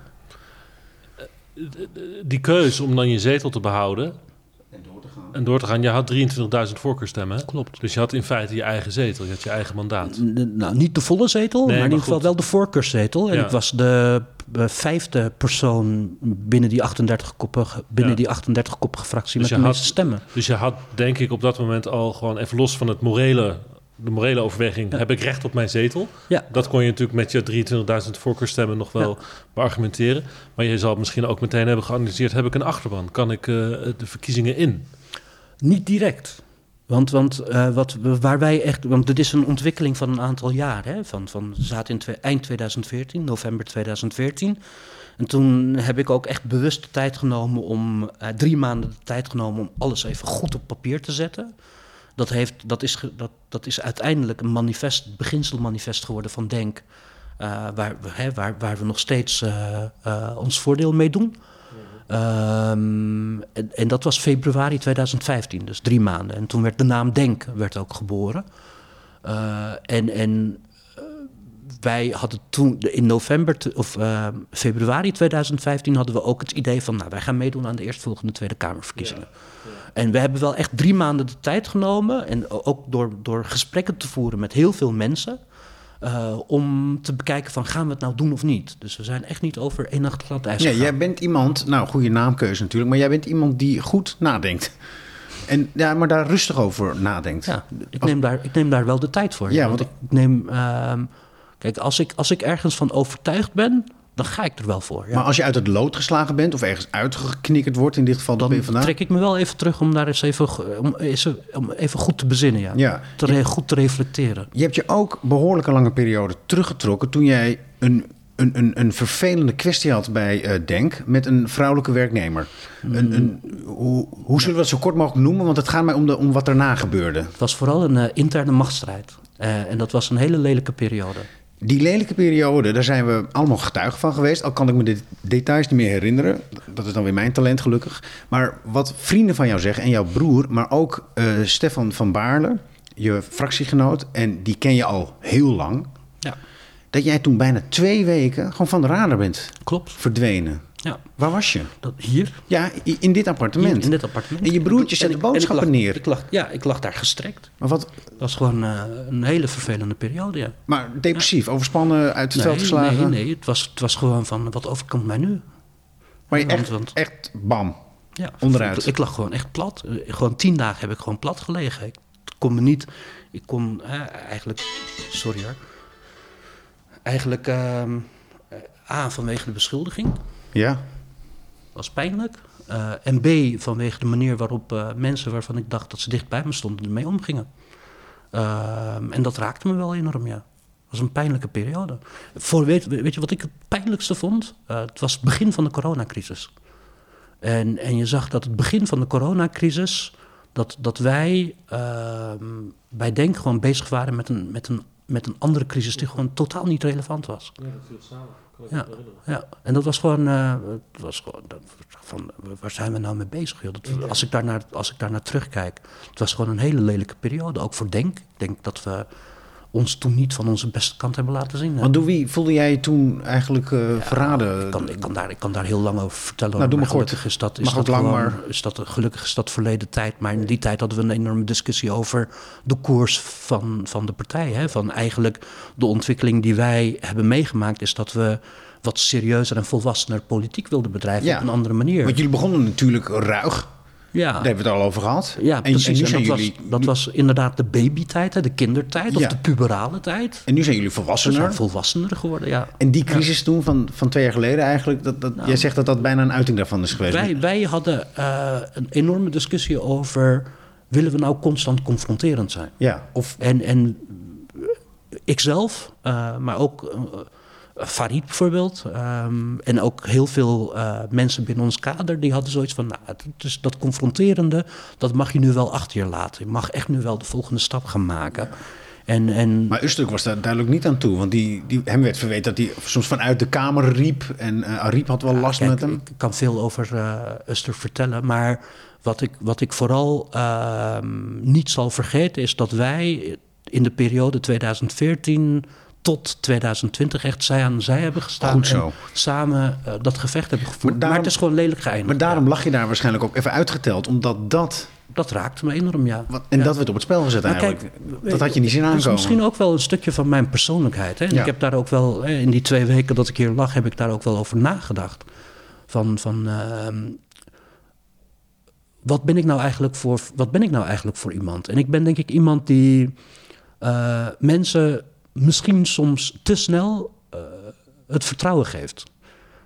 Die 2.24 2.40
keuze 2.40 2.82
om 2.82 2.96
dan 2.96 3.08
je 3.08 3.18
zetel 3.18 3.50
te 3.50 3.60
behouden 3.60 4.12
en 5.34 5.44
door 5.44 5.58
te 5.58 5.66
gaan. 5.66 5.82
Je 5.82 5.88
had 5.88 6.12
23.000 6.12 6.72
voorkeurstemmen. 6.72 7.36
hè? 7.36 7.44
Klopt. 7.44 7.80
Dus 7.80 7.94
je 7.94 8.00
had 8.00 8.12
in 8.12 8.22
feite 8.22 8.54
je 8.54 8.62
eigen 8.62 8.92
zetel, 8.92 9.24
je 9.24 9.30
had 9.30 9.42
je 9.42 9.50
eigen 9.50 9.76
mandaat. 9.76 10.18
N- 10.20 10.52
Nou, 10.56 10.76
niet 10.76 10.94
de 10.94 11.00
volle 11.00 11.28
zetel, 11.28 11.60
Nee, 11.66 11.68
maar 11.76 11.84
in 11.84 11.90
ieder 11.90 12.04
geval 12.04 12.22
wel 12.22 12.36
de 12.36 12.42
voorkeurszetel. 12.42 13.28
En 13.30 13.36
Ja. 13.36 13.44
ik 13.44 13.50
was 13.50 13.70
de 13.70 14.22
eh, 14.52 14.64
vijfde 14.68 15.32
persoon 15.38 16.16
binnen 16.20 16.70
die 16.70 16.82
38-koppige, 16.82 17.84
binnen 17.88 18.16
Ja. 18.16 18.34
die 18.34 18.54
38-koppige 18.54 19.04
fractie 19.04 19.40
Dus 19.40 19.48
met 19.50 19.50
je 19.50 19.54
de 19.54 19.60
had- 19.62 19.70
meeste 19.72 19.86
stemmen. 19.92 20.20
Dus 20.32 20.46
je 20.46 20.54
had 20.54 20.74
denk 20.94 21.18
ik 21.18 21.32
op 21.32 21.40
dat 21.40 21.58
moment 21.58 21.88
al 21.88 22.12
gewoon 22.12 22.38
even 22.38 22.56
los 22.56 22.76
van 22.76 22.88
het 22.88 23.00
morele, 23.00 23.56
de 23.96 24.10
morele 24.10 24.40
overweging, 24.40 24.92
heb 24.98 25.10
ik 25.10 25.20
recht 25.20 25.44
op 25.44 25.52
mijn 25.54 25.68
zetel? 25.70 26.08
Ja. 26.28 26.44
Dat 26.52 26.68
kon 26.68 26.80
je 26.82 26.88
natuurlijk 26.88 27.16
met 27.18 27.32
je 27.32 27.42
23.000 28.04 28.18
voorkeurstemmen 28.18 28.76
nog 28.76 28.92
wel 28.92 29.18
beargumenteren. 29.54 30.24
Maar 30.54 30.64
je 30.64 30.78
zal 30.78 30.94
misschien 30.96 31.26
ook 31.26 31.40
meteen 31.40 31.66
hebben 31.66 31.84
geanalyseerd, 31.84 32.32
heb 32.32 32.44
ik 32.44 32.54
een 32.54 32.62
achterban? 32.62 33.08
Kan 33.10 33.30
ik 33.30 33.40
eh, 33.46 33.54
de 33.54 33.94
verkiezingen 34.04 34.56
in? 34.56 34.84
Niet 35.58 35.86
direct. 35.86 36.42
Want, 36.86 37.10
want 37.10 37.38
eh, 37.38 37.74
wat, 37.74 37.96
waar 38.20 38.38
wij 38.38 38.62
echt. 38.62 38.84
Want 38.84 39.06
dit 39.06 39.18
is 39.18 39.32
een 39.32 39.46
ontwikkeling 39.46 39.96
van 39.96 40.10
een 40.10 40.20
aantal 40.20 40.50
jaar. 40.50 40.84
Hè? 40.84 41.04
Van, 41.04 41.28
van, 41.28 41.54
zaten 41.58 41.98
in 41.98 42.14
eind 42.20 42.42
2014, 42.42 43.24
november 43.24 43.64
2014. 43.64 44.58
En 45.16 45.26
toen 45.26 45.76
heb 45.76 45.98
ik 45.98 46.10
ook 46.10 46.26
echt 46.26 46.44
bewust 46.44 46.82
de 46.82 46.90
tijd 46.90 47.16
genomen 47.16 47.62
om. 47.62 48.10
eh, 48.18 48.28
drie 48.28 48.56
maanden 48.56 48.90
de 48.90 48.96
tijd 49.04 49.30
genomen 49.30 49.60
om 49.60 49.70
alles 49.78 50.04
even 50.04 50.26
goed 50.28 50.54
op 50.54 50.62
papier 50.66 51.00
te 51.00 51.12
zetten. 51.12 51.54
Dat, 52.14 52.28
heeft, 52.28 52.54
dat, 52.66 52.82
is, 52.82 52.98
dat, 53.16 53.30
dat 53.48 53.66
is 53.66 53.80
uiteindelijk 53.80 54.40
een 54.40 54.52
manifest, 54.52 55.16
beginselmanifest 55.16 56.04
geworden 56.04 56.30
van 56.30 56.46
Denk. 56.48 56.82
eh, 57.36 57.68
waar, 57.74 57.96
we, 58.00 58.08
hè, 58.12 58.32
waar, 58.32 58.54
waar 58.58 58.76
we 58.76 58.84
nog 58.84 58.98
steeds 58.98 59.44
ons 60.36 60.60
voordeel 60.60 60.92
mee 60.92 61.10
doen. 61.10 61.36
Ehm, 62.06 63.40
en, 63.52 63.70
en 63.74 63.88
dat 63.88 64.04
was 64.04 64.18
februari 64.18 64.78
2015, 64.78 65.64
dus 65.64 65.80
drie 65.80 66.00
maanden. 66.00 66.36
En 66.36 66.46
toen 66.46 66.62
werd 66.62 66.78
de 66.78 66.84
naam 66.84 67.12
Denk 67.12 67.46
werd 67.54 67.76
ook 67.76 67.94
geboren. 67.94 68.44
Eh, 69.22 69.72
en 69.82 70.10
en 70.10 70.58
eh, 70.96 71.02
wij 71.80 72.08
hadden 72.16 72.38
toen 72.50 72.78
in 72.78 73.06
november 73.06 73.56
te- 73.56 73.72
of 73.74 73.96
eh, 73.96 74.26
februari 74.50 75.12
2015 75.12 75.96
hadden 75.96 76.14
we 76.14 76.22
ook 76.22 76.40
het 76.40 76.50
idee 76.50 76.82
van, 76.82 76.96
nou, 76.96 77.08
wij 77.10 77.20
gaan 77.20 77.36
meedoen 77.36 77.66
aan 77.66 77.76
de 77.76 77.84
eerstvolgende 77.84 78.32
Tweede 78.32 78.54
Kamerverkiezingen. 78.54 79.28
En 79.92 80.10
we 80.10 80.18
hebben 80.18 80.40
wel 80.40 80.54
echt 80.54 80.70
drie 80.76 80.94
maanden 80.94 81.26
de 81.26 81.40
tijd 81.40 81.68
genomen, 81.68 82.26
en 82.28 82.50
ook 82.50 82.92
door, 82.92 83.12
door 83.22 83.44
gesprekken 83.44 83.96
te 83.96 84.08
voeren 84.08 84.38
met 84.38 84.52
heel 84.52 84.72
veel 84.72 84.92
mensen, 84.92 85.38
eh, 86.04 86.38
om 86.46 86.98
te 87.02 87.12
bekijken 87.14 87.52
van, 87.52 87.66
gaan 87.66 87.84
we 87.86 87.92
het 87.92 88.00
nou 88.00 88.14
doen 88.14 88.32
of 88.32 88.42
niet? 88.42 88.76
Dus 88.78 88.96
we 88.96 89.04
zijn 89.04 89.24
echt 89.24 89.40
niet 89.42 89.58
over 89.58 89.88
één 89.88 90.00
nacht 90.00 90.22
glad 90.22 90.46
ijs 90.46 90.62
Ja, 90.62 90.68
gegaan. 90.68 90.82
jij 90.84 90.96
bent 90.96 91.20
iemand, 91.20 91.66
nou, 91.66 91.86
goede 91.88 92.08
naamkeuze 92.08 92.62
natuurlijk, 92.62 92.90
maar 92.90 93.00
jij 93.00 93.08
bent 93.08 93.24
iemand 93.26 93.58
die 93.58 93.80
goed 93.80 94.16
nadenkt. 94.18 94.76
En 95.46 95.70
ja, 95.74 95.94
maar 95.94 96.08
daar 96.08 96.26
rustig 96.26 96.56
over 96.58 97.00
nadenkt. 97.00 97.44
Ja, 97.44 97.64
ik 97.90 98.04
neem, 98.04 98.20
daar, 98.20 98.38
ik 98.42 98.52
neem 98.54 98.70
daar 98.70 98.84
wel 98.84 98.98
de 98.98 99.10
tijd 99.10 99.34
voor. 99.34 99.52
Ja, 99.52 99.66
want 99.66 99.78
want- 99.78 99.90
ik 100.04 100.10
neem. 100.12 100.48
ehm, 100.48 101.04
kijk, 101.58 101.76
als 101.78 101.98
ik, 101.98 102.12
als 102.16 102.30
ik 102.30 102.42
ergens 102.42 102.76
van 102.76 102.92
overtuigd 102.92 103.52
ben, 103.52 103.84
dan 104.14 104.26
ga 104.26 104.44
ik 104.44 104.58
er 104.58 104.66
wel 104.66 104.80
voor. 104.80 105.04
Ja. 105.08 105.14
Maar 105.14 105.24
als 105.24 105.36
je 105.36 105.42
uit 105.42 105.54
het 105.54 105.66
lood 105.66 105.96
geslagen 105.96 106.36
bent 106.36 106.54
of 106.54 106.62
ergens 106.62 106.86
uitgeknikkerd 106.90 107.76
wordt, 107.76 107.96
in 107.96 108.04
dit 108.04 108.16
geval 108.16 108.36
dan 108.36 108.60
trek 108.80 109.00
ik 109.00 109.08
me 109.08 109.18
wel 109.18 109.38
even 109.38 109.56
terug 109.56 109.80
om 109.80 109.94
daar 109.94 110.06
eens 110.06 110.22
even, 110.22 110.78
om 110.80 110.96
om 111.52 111.70
even 111.70 111.98
goed 111.98 112.18
te 112.18 112.26
bezinnen. 112.26 112.60
Ja. 112.60 112.72
Ja. 112.76 113.00
Te 113.16 113.26
re- 113.26 113.44
goed 113.44 113.68
te 113.68 113.74
reflecteren. 113.74 114.46
Je 114.52 114.62
hebt 114.62 114.74
je 114.74 114.82
ook 114.86 115.18
behoorlijke 115.22 115.72
lange 115.72 115.92
periode 115.92 116.34
teruggetrokken 116.46 117.08
toen 117.08 117.24
jij 117.24 117.58
een, 117.78 118.04
een, 118.36 118.50
een, 118.54 118.80
een 118.80 118.92
vervelende 118.92 119.52
kwestie 119.52 119.92
had 119.92 120.12
bij 120.12 120.44
eh, 120.44 120.60
Denk 120.66 121.02
met 121.06 121.26
een 121.26 121.48
vrouwelijke 121.48 121.92
werknemer. 121.92 122.46
Een, 122.82 123.12
een, 123.12 123.40
hoe, 123.64 124.08
hoe 124.24 124.40
zullen 124.40 124.54
we 124.54 124.60
dat 124.60 124.70
zo 124.70 124.78
kort 124.78 124.94
mogelijk 124.94 125.26
noemen? 125.26 125.44
Want 125.44 125.56
het 125.56 125.68
gaat 125.68 125.84
mij 125.84 125.94
om, 125.94 126.06
de, 126.06 126.16
om 126.18 126.32
wat 126.32 126.44
daarna 126.44 126.74
gebeurde. 126.74 127.18
Het 127.18 127.38
was 127.38 127.56
vooral 127.56 127.84
een 127.84 127.96
eh, 127.96 128.10
interne 128.12 128.52
machtsstrijd. 128.52 129.14
Eh, 129.36 129.70
en 129.70 129.78
dat 129.78 129.92
was 129.92 130.10
een 130.10 130.16
hele 130.16 130.38
lelijke 130.38 130.72
periode. 130.72 131.18
Die 131.66 131.80
lelijke 131.80 132.14
periode, 132.14 132.72
daar 132.72 132.84
zijn 132.84 133.06
we 133.06 133.24
allemaal 133.32 133.56
getuigen 133.56 133.98
van 133.98 134.12
geweest. 134.12 134.42
Al 134.42 134.52
kan 134.52 134.68
ik 134.68 134.74
me 134.74 134.82
de 134.82 134.98
details 135.20 135.68
niet 135.68 135.80
meer 135.80 135.90
herinneren. 135.90 136.40
Dat 136.74 136.86
is 136.86 136.92
dan 136.92 137.02
weer 137.02 137.14
mijn 137.14 137.32
talent, 137.32 137.60
gelukkig. 137.60 138.02
Maar 138.28 138.58
wat 138.62 138.94
vrienden 138.96 139.34
van 139.34 139.46
jou 139.46 139.60
zeggen 139.60 139.82
en 139.82 139.88
jouw 139.90 140.04
broer, 140.04 140.46
maar 140.48 140.70
ook 140.70 141.08
eh, 141.14 141.24
Stefan 141.42 141.92
van 141.92 142.12
Baarle, 142.12 142.58
je 142.94 143.22
fractiegenoot, 143.30 144.06
en 144.12 144.42
die 144.42 144.56
ken 144.56 144.74
je 144.74 144.84
al 144.84 145.16
heel 145.20 145.48
lang. 145.54 145.86
Ja, 146.18 146.36
Dat 146.90 147.04
jij 147.04 147.18
toen 147.18 147.36
bijna 147.36 147.62
twee 147.68 148.04
weken 148.04 148.50
gewoon 148.50 148.68
van 148.68 148.80
de 148.80 148.86
radar 148.86 149.16
bent 149.18 149.50
klopt. 149.64 149.92
verdwenen. 149.92 150.60
Ja. 150.84 151.00
Waar 151.14 151.30
was 151.30 151.52
je? 151.52 151.62
Dat, 151.80 151.92
hier, 151.96 152.32
Ja, 152.46 152.70
in 152.84 153.12
dit 153.12 153.26
appartement. 153.28 153.74
hier 153.74 153.84
in 153.84 153.90
dit 153.90 154.04
appartement. 154.04 154.46
En 154.46 154.52
je 154.52 154.60
broertje 154.60 154.96
zette 154.96 155.14
ik- 155.14 155.22
en 155.22 155.26
ik 155.26 155.32
boodschappen 155.32 155.64
lag- 155.66 155.74
neer. 155.74 155.96
Ik 155.96 156.06
lag, 156.06 156.24
ja, 156.30 156.48
ik 156.48 156.64
lag 156.64 156.78
daar 156.78 156.92
gestrekt. 156.92 157.50
Maar, 157.58 157.68
wat, 157.68 157.80
Het 158.04 158.18
was 158.18 158.34
gewoon 158.36 158.64
eh, 158.64 158.82
een 159.08 159.24
hele 159.24 159.48
vervelende 159.48 159.94
periode, 159.94 160.38
ja. 160.38 160.52
maar 160.64 160.90
depressief, 161.00 161.48
overspannen, 161.48 162.14
uit 162.14 162.32
het 162.32 162.42
veld 162.42 162.58
geslagen. 162.58 163.10
Nee, 163.10 163.24
nee, 163.24 163.34
het 163.34 163.44
was, 163.44 163.68
het 163.70 163.80
was 163.80 163.94
gewoon 163.94 164.26
van, 164.26 164.50
wat 164.50 164.66
overkomt 164.68 165.06
mij 165.06 165.18
nu? 165.18 165.40
Maar 166.28 166.38
je 166.38 166.46
Want- 166.46 166.58
echt, 166.60 166.68
want- 166.68 166.90
echt 166.92 167.30
bam. 167.34 167.76
Ja, 168.12 168.30
Onderuit. 168.40 168.76
Ik, 168.76 168.84
ik 168.86 168.98
lag 168.98 169.14
gewoon 169.14 169.32
echt 169.32 169.52
plat. 169.52 169.82
Eh, 169.86 170.14
Gewoon 170.14 170.36
tien 170.36 170.56
dagen 170.56 170.80
heb 170.80 170.90
ik 170.90 170.98
gewoon 171.02 171.18
plat 171.18 171.40
gelegen. 171.40 171.86
Ik 171.86 171.96
kon 172.38 172.54
me 172.54 172.60
niet... 172.60 172.86
Ik 173.30 173.42
kon 173.46 173.82
eigenlijk... 174.28 174.60
Sorry 175.10 175.42
hoor. 175.42 175.54
Eigenlijk... 177.02 177.46
ehm, 177.46 177.98
eh, 178.48 178.58
A, 178.90 179.10
vanwege 179.10 179.44
de 179.44 179.50
beschuldiging. 179.50 180.12
Ja. 180.54 180.80
was 181.72 181.90
pijnlijk. 181.90 182.38
Eh, 182.66 182.92
en 183.02 183.20
B, 183.20 183.60
vanwege 183.62 183.98
de 183.98 184.06
manier 184.06 184.36
waarop 184.36 184.72
eh, 184.72 184.92
mensen 184.96 185.32
waarvan 185.32 185.56
ik 185.56 185.70
dacht 185.70 185.90
dat 185.90 186.00
ze 186.00 186.08
dicht 186.08 186.28
bij 186.28 186.42
me 186.44 186.52
stonden, 186.52 186.84
ermee 186.84 187.06
omgingen. 187.06 187.46
Ehm, 188.30 189.12
en 189.12 189.22
dat 189.22 189.36
raakte 189.36 189.68
me 189.68 189.74
wel 189.74 189.94
enorm, 189.94 190.26
ja. 190.26 190.34
Het 190.34 190.90
was 190.90 191.00
een 191.00 191.12
pijnlijke 191.12 191.48
periode. 191.48 191.98
Voor, 192.34 192.64
weet, 192.64 192.86
weet 192.86 193.14
je 193.14 193.20
wat 193.20 193.30
ik 193.30 193.40
het 193.40 193.50
pijnlijkste 193.68 194.14
vond? 194.14 194.54
Eh, 194.66 194.80
het 194.80 195.00
was 195.00 195.12
het 195.12 195.22
begin 195.22 195.52
van 195.52 195.64
de 195.64 195.70
coronacrisis. 195.70 196.52
En, 197.38 197.78
en 197.78 197.96
je 197.96 198.06
zag 198.06 198.28
dat 198.28 198.44
het 198.44 198.56
begin 198.56 198.86
van 198.86 199.00
de 199.00 199.06
coronacrisis... 199.06 200.14
dat, 200.52 200.76
dat 200.80 200.98
wij 200.98 201.54
ehm, 201.66 202.44
bij 202.88 203.12
Denk 203.12 203.36
gewoon 203.36 203.60
bezig 203.60 203.88
waren 203.88 204.14
met 204.14 204.28
een, 204.28 204.50
met, 204.50 204.68
een, 204.68 204.82
met 205.06 205.26
een 205.26 205.36
andere 205.38 205.66
crisis... 205.66 205.96
die 205.96 206.08
gewoon 206.08 206.34
totaal 206.34 206.64
niet 206.64 206.82
relevant 206.82 207.26
was. 207.26 207.52
Ja, 208.70 208.86
ja, 209.24 209.48
en 209.62 209.74
dat 209.74 209.84
was 209.84 209.98
gewoon, 209.98 210.28
eh, 210.28 210.56
het 210.92 211.00
was 211.00 211.20
gewoon 211.20 211.42
dat, 211.46 211.60
van, 211.88 212.30
waar 212.60 212.70
zijn 212.70 212.92
we 212.92 212.98
nou 212.98 213.16
mee 213.16 213.26
bezig? 213.26 213.62
Joh? 213.62 213.72
Dat, 213.72 214.08
als, 214.08 214.22
ik 214.22 214.30
daar 214.30 214.44
naar, 214.44 214.62
als 214.72 214.92
ik 214.92 214.98
daar 214.98 215.10
naar 215.10 215.22
terugkijk, 215.22 215.80
het 216.10 216.18
was 216.18 216.34
gewoon 216.34 216.50
een 216.50 216.58
hele 216.58 216.80
lelijke 216.80 217.14
periode, 217.20 217.60
ook 217.60 217.74
voor 217.74 217.90
Denk. 217.90 218.18
Ik 218.18 218.24
denk 218.36 218.64
dat 218.64 218.82
we 218.82 219.06
ons 219.74 219.94
toen 219.94 220.14
niet 220.14 220.34
van 220.34 220.48
onze 220.48 220.68
beste 220.68 220.96
kant 220.96 221.16
hebben 221.16 221.34
laten 221.34 221.58
zien. 221.58 221.92
Door 221.92 222.04
wie 222.04 222.30
voelde 222.30 222.52
jij 222.52 222.70
je 222.70 222.80
toen 222.80 223.22
eigenlijk 223.24 223.72
eh, 223.72 223.80
verraden? 224.00 224.64
Ik 224.64 224.70
kan, 224.70 224.88
ik, 224.88 225.00
kan 225.00 225.12
daar, 225.12 225.30
ik 225.30 225.38
kan 225.38 225.52
daar 225.52 225.64
heel 225.64 225.80
lang 225.80 226.00
over 226.00 226.16
vertellen. 226.18 226.56
Nou, 226.58 226.70
doe 226.70 226.78
maar 226.78 226.88
kort. 226.88 227.00
gelukkig 227.02 227.26
is 227.26 227.38
dat, 227.38 227.58
is 227.58 227.64
Mag 227.64 227.74
dat 227.74 227.88
lang, 227.88 228.04
gewoon- 228.04 228.20
maar- 228.20 228.38
Is 228.48 228.62
dat, 228.62 228.80
gelukkig 228.84 229.22
is 229.24 229.34
dat 229.34 229.50
verleden 229.50 229.88
tijd. 229.88 230.14
Maar 230.18 230.32
in 230.32 230.44
die 230.46 230.58
tijd 230.58 230.80
hadden 230.80 230.98
we 230.98 231.04
een 231.04 231.10
enorme 231.10 231.44
discussie 231.44 231.90
over 231.90 232.28
de 232.64 232.74
koers 232.74 233.20
van, 233.20 233.80
van 233.84 234.06
de 234.06 234.12
partij. 234.12 234.52
Hè? 234.52 234.68
Van 234.68 234.90
eigenlijk 234.92 235.38
de 235.74 235.86
ontwikkeling 235.86 236.42
die 236.42 236.54
wij 236.54 236.96
hebben 237.00 237.28
meegemaakt... 237.28 237.82
is 237.82 237.94
dat 237.94 238.12
we 238.12 238.38
wat 238.82 238.98
serieuzer 238.98 239.56
en 239.56 239.64
volwassener 239.64 240.20
politiek 240.20 240.68
wilden 240.68 240.90
bedrijven 240.90 241.26
Ja. 241.26 241.36
op 241.36 241.42
een 241.42 241.48
andere 241.48 241.74
manier. 241.74 242.04
Want 242.04 242.16
jullie 242.16 242.30
begonnen 242.32 242.62
natuurlijk 242.64 243.08
ruig. 243.08 243.68
Ja. 244.14 244.32
Daar 244.32 244.44
hebben 244.44 244.64
we 244.64 244.70
het 244.70 244.78
al 244.78 244.86
over 244.86 245.02
gehad. 245.02 245.36
Ja, 245.40 245.56
en, 245.56 245.62
precies. 245.62 245.86
En 245.86 245.92
nu 245.94 246.00
En 246.00 246.06
zijn 246.06 246.24
dat, 246.26 246.36
jullie, 246.36 246.54
was, 246.58 246.68
dat 246.70 246.84
was 246.84 247.08
inderdaad 247.12 247.56
de 247.56 247.64
babytijd, 247.64 248.34
hè, 248.34 248.40
de 248.40 248.50
kindertijd 248.50 249.16
of 249.16 249.22
Ja. 249.22 249.28
de 249.28 249.36
puberale 249.36 250.00
tijd. 250.00 250.42
en 250.44 250.54
nu 250.54 250.62
zijn 250.62 250.76
jullie 250.76 250.90
volwassener. 250.90 251.40
zijn 251.40 251.54
volwassener 251.54 252.16
geworden, 252.16 252.48
ja. 252.48 252.68
En 252.78 252.90
die 252.90 253.04
crisis 253.04 253.42
toen 253.42 253.62
van, 253.62 253.88
van 253.92 254.08
twee 254.08 254.22
jaar 254.22 254.32
geleden 254.32 254.64
eigenlijk, 254.64 255.04
dat, 255.04 255.20
dat, 255.20 255.32
jij 255.46 255.56
zegt 255.56 255.76
dat 255.76 255.86
dat 255.86 256.02
bijna 256.02 256.22
een 256.22 256.32
uiting 256.32 256.56
daarvan 256.56 256.82
is 256.82 256.92
geweest. 256.92 257.14
Wij, 257.14 257.40
wij 257.40 257.62
hadden 257.62 258.16
eh, 258.16 258.56
een 258.72 258.86
enorme 258.90 259.30
discussie 259.30 259.82
over... 259.82 260.42
willen 260.88 261.12
we 261.12 261.18
nou 261.18 261.36
constant 261.40 261.82
confronterend 261.82 262.52
zijn? 262.52 262.70
Ja, 262.76 263.08
of 263.12 263.36
En, 263.38 263.62
en 263.62 263.96
ikzelf, 265.24 265.92
eh, 266.02 266.36
maar 266.36 266.58
ook 266.58 266.84
eh, 266.84 267.20
Farid 267.76 268.24
bijvoorbeeld... 268.24 268.84
ehm, 268.92 269.58
en 269.58 269.80
ook 269.80 270.06
heel 270.06 270.26
veel 270.26 270.76
eh, 270.76 270.98
mensen 271.10 271.44
binnen 271.44 271.64
ons 271.64 271.78
kader... 271.78 272.20
die 272.20 272.32
hadden 272.32 272.50
zoiets 272.50 272.74
van, 272.74 272.86
nou, 272.86 273.16
is 273.38 273.60
dat 273.60 273.78
confronterende... 273.78 274.64
dat 274.98 275.14
mag 275.14 275.32
je 275.32 275.38
nu 275.38 275.52
wel 275.52 275.72
achter 275.72 275.98
je 275.98 276.06
laten. 276.06 276.44
Je 276.44 276.50
mag 276.50 276.70
echt 276.70 276.88
nu 276.88 277.00
wel 277.00 277.18
de 277.18 277.24
volgende 277.24 277.60
stap 277.60 277.84
gaan 277.84 278.06
maken. 278.06 278.48
En, 279.04 279.28
en 279.28 279.66
Maar 279.66 279.84
Usturk 279.84 280.10
was 280.10 280.22
daar 280.22 280.40
duidelijk 280.40 280.72
niet 280.72 280.86
aan 280.86 280.98
toe. 280.98 281.16
Want 281.16 281.30
die, 281.30 281.62
die, 281.66 281.80
hem 281.84 282.02
werd 282.02 282.18
verweten 282.18 282.54
dat 282.54 282.66
hij 282.66 282.74
soms 282.84 283.06
vanuit 283.06 283.38
de 283.38 283.46
kamer 283.46 283.92
riep. 283.92 284.24
En 284.36 284.62
eh 284.62 284.78
Ariep 284.78 285.06
had 285.06 285.22
wel 285.22 285.34
last 285.36 285.58
Kijk, 285.58 285.70
met 285.70 285.80
hem. 285.80 285.92
Ik 285.92 286.12
kan 286.16 286.34
veel 286.34 286.60
over 286.60 286.96
eh 286.96 287.20
Uster 287.48 287.74
vertellen, 287.74 288.26
maar 288.26 288.60
wat 289.02 289.20
ik, 289.20 289.30
wat 289.40 289.60
ik 289.60 289.72
vooral 289.72 290.26
ehm, 290.30 291.50
niet 291.50 291.70
zal 291.70 291.90
vergeten 291.90 292.42
is 292.42 292.56
dat 292.56 292.70
wij 292.70 293.36
in 293.64 293.82
de 293.82 293.90
periode 293.90 294.40
2014 294.40 295.64
tot 296.04 296.36
2020 296.42 297.24
echt 297.24 297.44
zij 297.44 297.64
aan 297.64 297.82
zij 297.82 298.00
hebben 298.00 298.22
gestaan. 298.22 298.52
Goed 298.52 298.66
zo. 298.66 298.86
En 298.86 298.92
samen 299.12 299.78
eh, 299.84 299.94
dat 300.02 300.18
gevecht 300.18 300.50
hebben 300.50 300.68
gevoerd. 300.68 300.92
Maar, 300.92 300.98
daarom- 300.98 301.18
het 301.18 301.26
is 301.26 301.36
gewoon 301.36 301.54
lelijk 301.54 301.80
geëindigd. 301.80 302.06
Maar 302.06 302.18
daarom 302.18 302.48
lag 302.48 302.64
je 302.64 302.70
daar 302.70 302.86
waarschijnlijk 302.86 303.24
ook 303.24 303.36
even 303.36 303.50
uitgeteld. 303.50 304.06
Omdat 304.08 304.50
dat... 304.50 304.88
Dat 305.06 305.30
raakte 305.30 305.64
me 305.64 305.72
enorm, 305.72 306.06
ja. 306.06 306.24
Wat, 306.28 306.42
en 306.48 306.58
Ja. 306.58 306.64
dat 306.64 306.76
werd 306.76 306.88
op 306.88 306.94
het 306.94 307.02
spel 307.02 307.22
gezet 307.22 307.42
Maar 307.42 307.50
eigenlijk. 307.52 307.80
kijk, 307.80 308.30
dat 308.30 308.40
had 308.40 308.54
je 308.54 308.60
niet 308.60 308.70
zien 308.70 308.80
Dat 308.80 308.88
is 308.90 308.94
aankomen. 308.96 309.12
misschien 309.14 309.42
ook 309.42 309.56
wel 309.56 309.72
een 309.72 309.78
stukje 309.78 310.12
van 310.12 310.28
mijn 310.28 310.48
persoonlijkheid. 310.48 311.18
Hè? 311.18 311.24
En 311.24 311.34
Ja. 311.34 311.40
ik 311.40 311.46
heb 311.46 311.60
daar 311.60 311.74
ook 311.74 311.88
wel, 311.88 312.22
hè, 312.22 312.32
in 312.32 312.50
die 312.50 312.62
twee 312.62 312.84
weken 312.84 313.14
dat 313.14 313.28
ik 313.28 313.36
hier 313.36 313.50
lag, 313.50 313.74
heb 313.74 313.86
ik 313.86 313.96
daar 313.96 314.10
ook 314.10 314.22
wel 314.22 314.36
over 314.36 314.56
nagedacht. 314.56 315.24
Van, 315.86 316.18
van 316.18 316.48
ehm, 316.48 316.96
wat, 319.02 319.22
ben 319.24 319.36
ik 319.36 319.44
nou 319.44 319.60
eigenlijk 319.60 319.94
voor, 319.94 320.20
wat 320.34 320.50
ben 320.50 320.62
ik 320.62 320.70
nou 320.70 320.84
eigenlijk 320.86 321.16
voor 321.16 321.32
iemand? 321.32 321.68
En 321.68 321.78
ik 321.78 321.90
ben 321.90 322.04
denk 322.04 322.18
ik 322.18 322.30
iemand 322.30 322.66
die 322.66 323.14
eh, 323.78 324.26
mensen 324.38 325.04
misschien 325.34 325.86
soms 325.86 326.38
te 326.42 326.54
snel 326.54 327.14
eh, 327.30 327.38
het 328.06 328.24
vertrouwen 328.24 328.66
geeft. 328.66 329.02